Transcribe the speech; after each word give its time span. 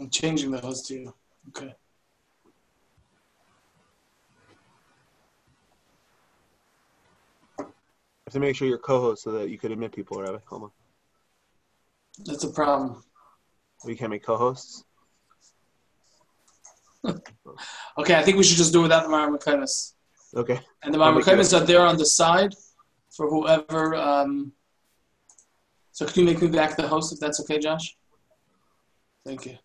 I'm 0.00 0.10
changing 0.10 0.50
the 0.50 0.60
host 0.60 0.86
to 0.86 0.94
you. 0.94 1.14
Okay. 1.48 1.74
have 8.26 8.32
to 8.32 8.40
make 8.40 8.56
sure 8.56 8.66
you're 8.66 8.78
co-host 8.78 9.22
so 9.22 9.30
that 9.32 9.50
you 9.50 9.58
could 9.58 9.70
admit 9.70 9.92
people, 9.92 10.20
Rabbi. 10.20 10.38
Hold 10.46 10.64
on. 10.64 10.70
That's 12.24 12.44
a 12.44 12.48
problem. 12.48 13.02
We 13.84 13.94
can't 13.94 14.10
make 14.10 14.24
co-hosts. 14.24 14.84
Okay, 17.96 18.16
I 18.16 18.22
think 18.22 18.36
we 18.38 18.42
should 18.42 18.56
just 18.56 18.72
do 18.72 18.82
without 18.82 19.04
the 19.04 19.08
Maramakimis. 19.08 19.92
Okay. 20.34 20.58
And 20.82 20.92
the 20.92 20.98
make 20.98 21.52
are 21.52 21.60
there 21.60 21.82
on 21.82 21.96
the 21.96 22.06
side 22.06 22.52
for 23.14 23.28
whoever. 23.28 23.94
Um, 23.94 24.52
so 25.92 26.04
can 26.06 26.20
you 26.20 26.24
make 26.24 26.42
me 26.42 26.48
back 26.48 26.76
the 26.76 26.88
host 26.88 27.12
if 27.12 27.20
that's 27.20 27.38
okay, 27.42 27.60
Josh? 27.60 27.96
Thank 29.24 29.46
you. 29.46 29.58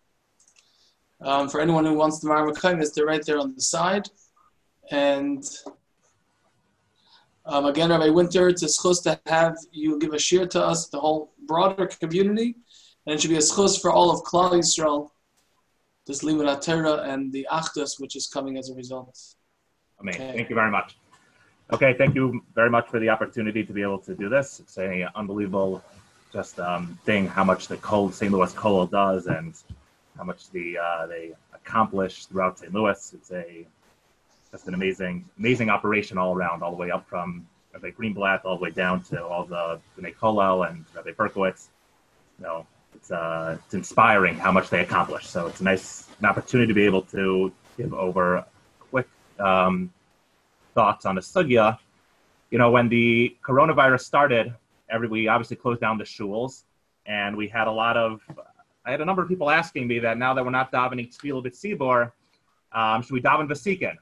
Um, 1.22 1.48
for 1.48 1.60
anyone 1.60 1.84
who 1.84 1.94
wants 1.94 2.18
the 2.18 2.28
Maramakimis, 2.28 2.94
they're 2.94 3.06
right 3.06 3.24
there 3.24 3.38
on 3.38 3.54
the 3.54 3.60
side. 3.60 4.08
And 4.90 5.44
um, 7.44 7.66
again, 7.66 7.90
Rabbi 7.90 8.08
Winter, 8.08 8.48
it's 8.48 8.62
a 8.62 8.66
schus 8.66 9.02
to 9.04 9.20
have 9.26 9.56
you 9.70 9.98
give 9.98 10.14
a 10.14 10.18
share 10.18 10.46
to 10.46 10.64
us, 10.64 10.88
the 10.88 11.00
whole 11.00 11.32
broader 11.46 11.86
community, 11.86 12.56
and 13.06 13.14
it 13.14 13.20
should 13.20 13.30
be 13.30 13.36
a 13.36 13.40
schus 13.40 13.80
for 13.80 13.90
all 13.90 14.10
of 14.10 14.22
Klal 14.22 14.52
Yisrael, 14.52 15.10
this 16.06 16.22
Limud 16.22 16.64
Torah 16.64 17.02
and 17.02 17.32
the 17.32 17.46
Achdus, 17.52 18.00
which 18.00 18.16
is 18.16 18.26
coming 18.26 18.56
as 18.56 18.70
a 18.70 18.74
result. 18.74 19.18
Amazing. 20.00 20.22
Okay. 20.22 20.36
Thank 20.36 20.48
you 20.48 20.54
very 20.54 20.70
much. 20.70 20.96
Okay, 21.72 21.94
thank 21.96 22.14
you 22.16 22.42
very 22.54 22.70
much 22.70 22.88
for 22.88 22.98
the 22.98 23.08
opportunity 23.08 23.64
to 23.64 23.72
be 23.72 23.82
able 23.82 23.98
to 24.00 24.14
do 24.14 24.28
this. 24.28 24.58
It's 24.58 24.76
an 24.76 25.06
unbelievable 25.14 25.84
just 26.32 26.58
um, 26.58 26.98
thing 27.04 27.26
how 27.26 27.44
much 27.44 27.68
the 27.68 27.76
Col- 27.76 28.10
St. 28.10 28.32
Louis 28.32 28.52
Cole 28.54 28.86
does 28.86 29.26
and 29.26 29.54
how 30.20 30.26
much 30.26 30.50
the 30.50 30.76
uh, 30.76 31.06
they 31.06 31.32
accomplish 31.54 32.26
throughout 32.26 32.58
St. 32.58 32.72
Louis. 32.74 33.14
It's 33.14 33.32
a 33.32 33.66
just 34.52 34.68
an 34.68 34.74
amazing 34.74 35.24
amazing 35.38 35.70
operation 35.70 36.18
all 36.18 36.34
around, 36.36 36.62
all 36.62 36.70
the 36.70 36.76
way 36.76 36.90
up 36.90 37.08
from 37.08 37.46
Rabbi 37.72 37.90
Greenblatt 37.90 38.44
all 38.44 38.56
the 38.58 38.62
way 38.62 38.70
down 38.70 39.02
to 39.04 39.24
all 39.24 39.44
the 39.44 39.80
Bnei 39.96 40.14
Kollel 40.14 40.68
and 40.68 40.84
Rabbi 40.94 41.12
Berkowitz. 41.12 41.68
You 42.38 42.44
know, 42.44 42.66
it's 42.94 43.10
uh, 43.10 43.56
it's 43.64 43.72
inspiring 43.72 44.36
how 44.36 44.52
much 44.52 44.68
they 44.68 44.80
accomplish. 44.80 45.26
So 45.26 45.46
it's 45.46 45.60
a 45.60 45.64
nice 45.64 46.06
an 46.18 46.26
opportunity 46.26 46.68
to 46.68 46.74
be 46.74 46.84
able 46.84 47.02
to 47.02 47.50
give 47.78 47.94
over 47.94 48.44
quick 48.90 49.08
um, 49.38 49.90
thoughts 50.74 51.06
on 51.06 51.14
the 51.14 51.22
sugya. 51.22 51.78
You 52.50 52.58
know, 52.58 52.70
when 52.70 52.90
the 52.90 53.34
coronavirus 53.42 54.00
started, 54.00 54.54
every 54.90 55.08
we 55.08 55.28
obviously 55.28 55.56
closed 55.56 55.80
down 55.80 55.96
the 55.96 56.04
shuls, 56.04 56.64
and 57.06 57.34
we 57.36 57.48
had 57.48 57.68
a 57.68 57.72
lot 57.72 57.96
of. 57.96 58.20
I 58.90 58.94
had 58.94 59.02
a 59.02 59.04
number 59.04 59.22
of 59.22 59.28
people 59.28 59.50
asking 59.50 59.86
me 59.86 60.00
that 60.00 60.18
now 60.18 60.34
that 60.34 60.44
we're 60.44 60.50
not 60.50 60.72
davening 60.72 61.16
Tefillah 61.16 61.46
B'Tzibor, 61.46 62.10
um, 62.72 63.02
should 63.02 63.12
we 63.12 63.22
daven 63.22 63.48
Vasikin? 63.48 63.94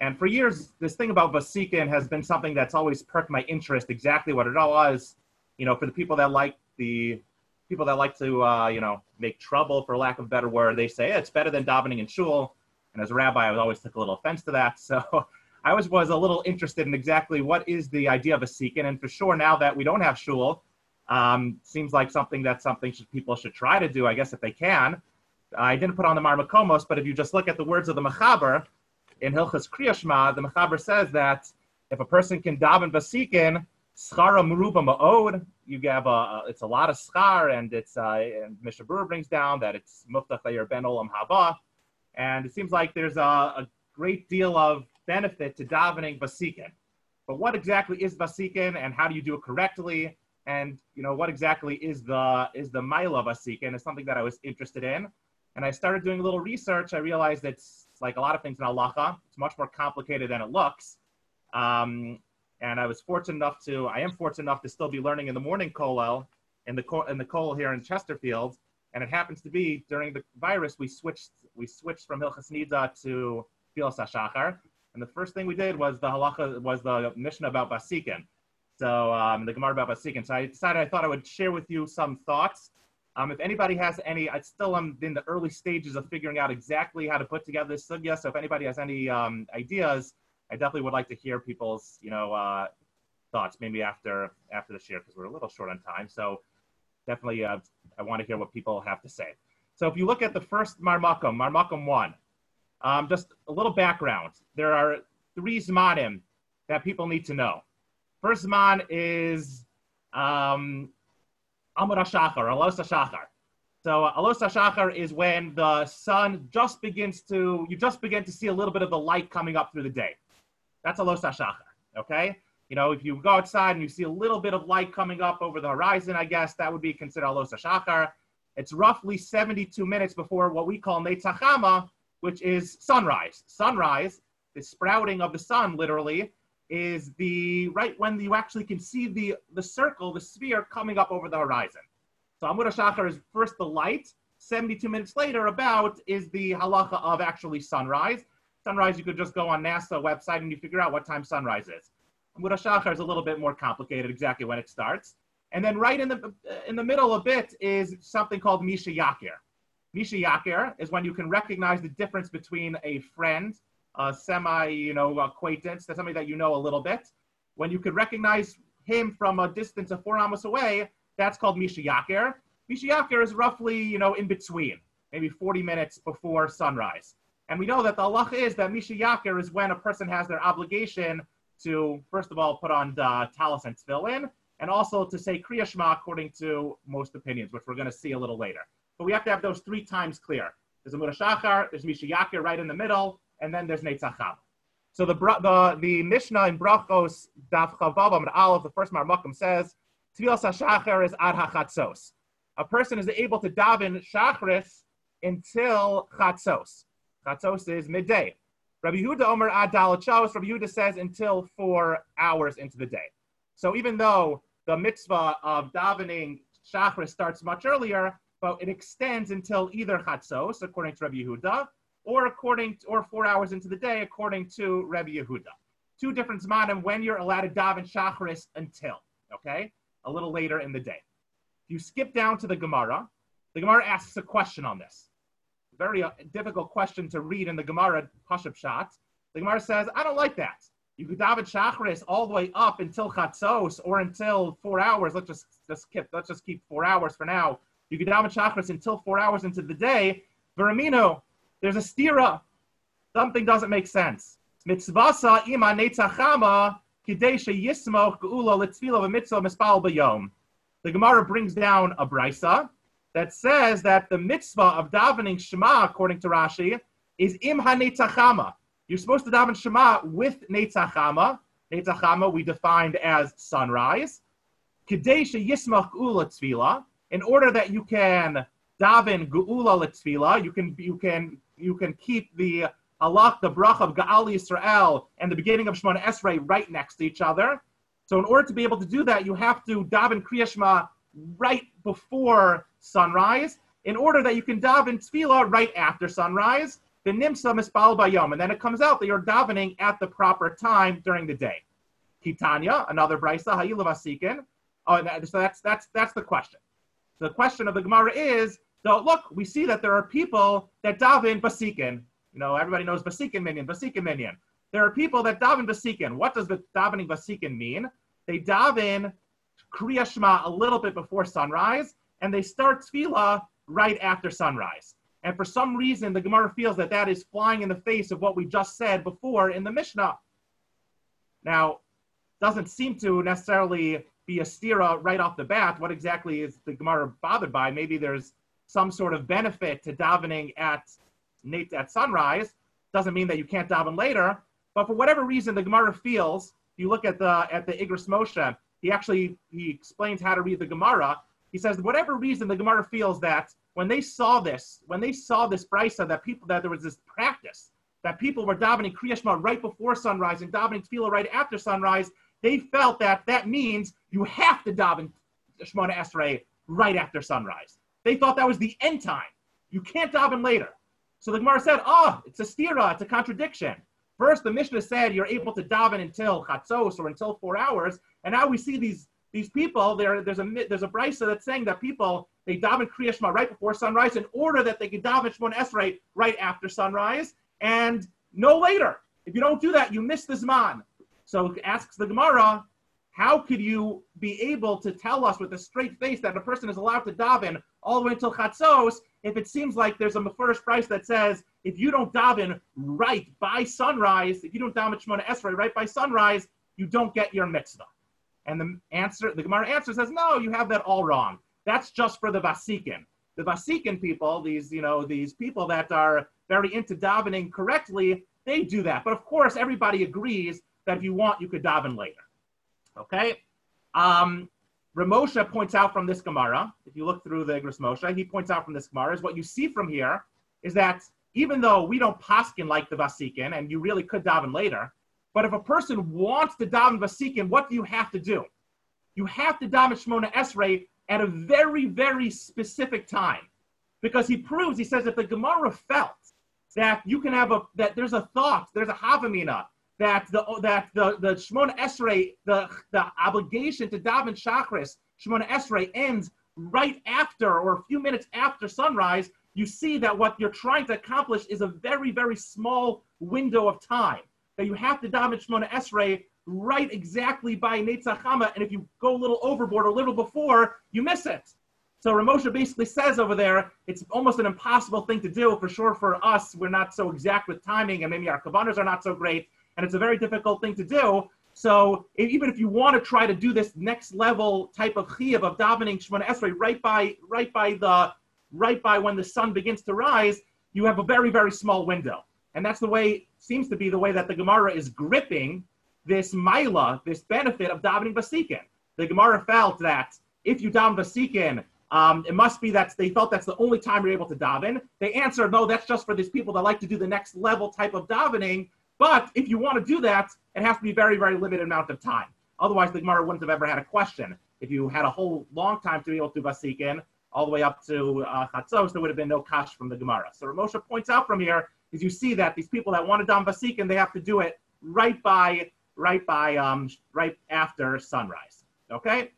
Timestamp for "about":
1.10-1.32, 77.48-77.68, 79.72-79.88, 145.46-145.98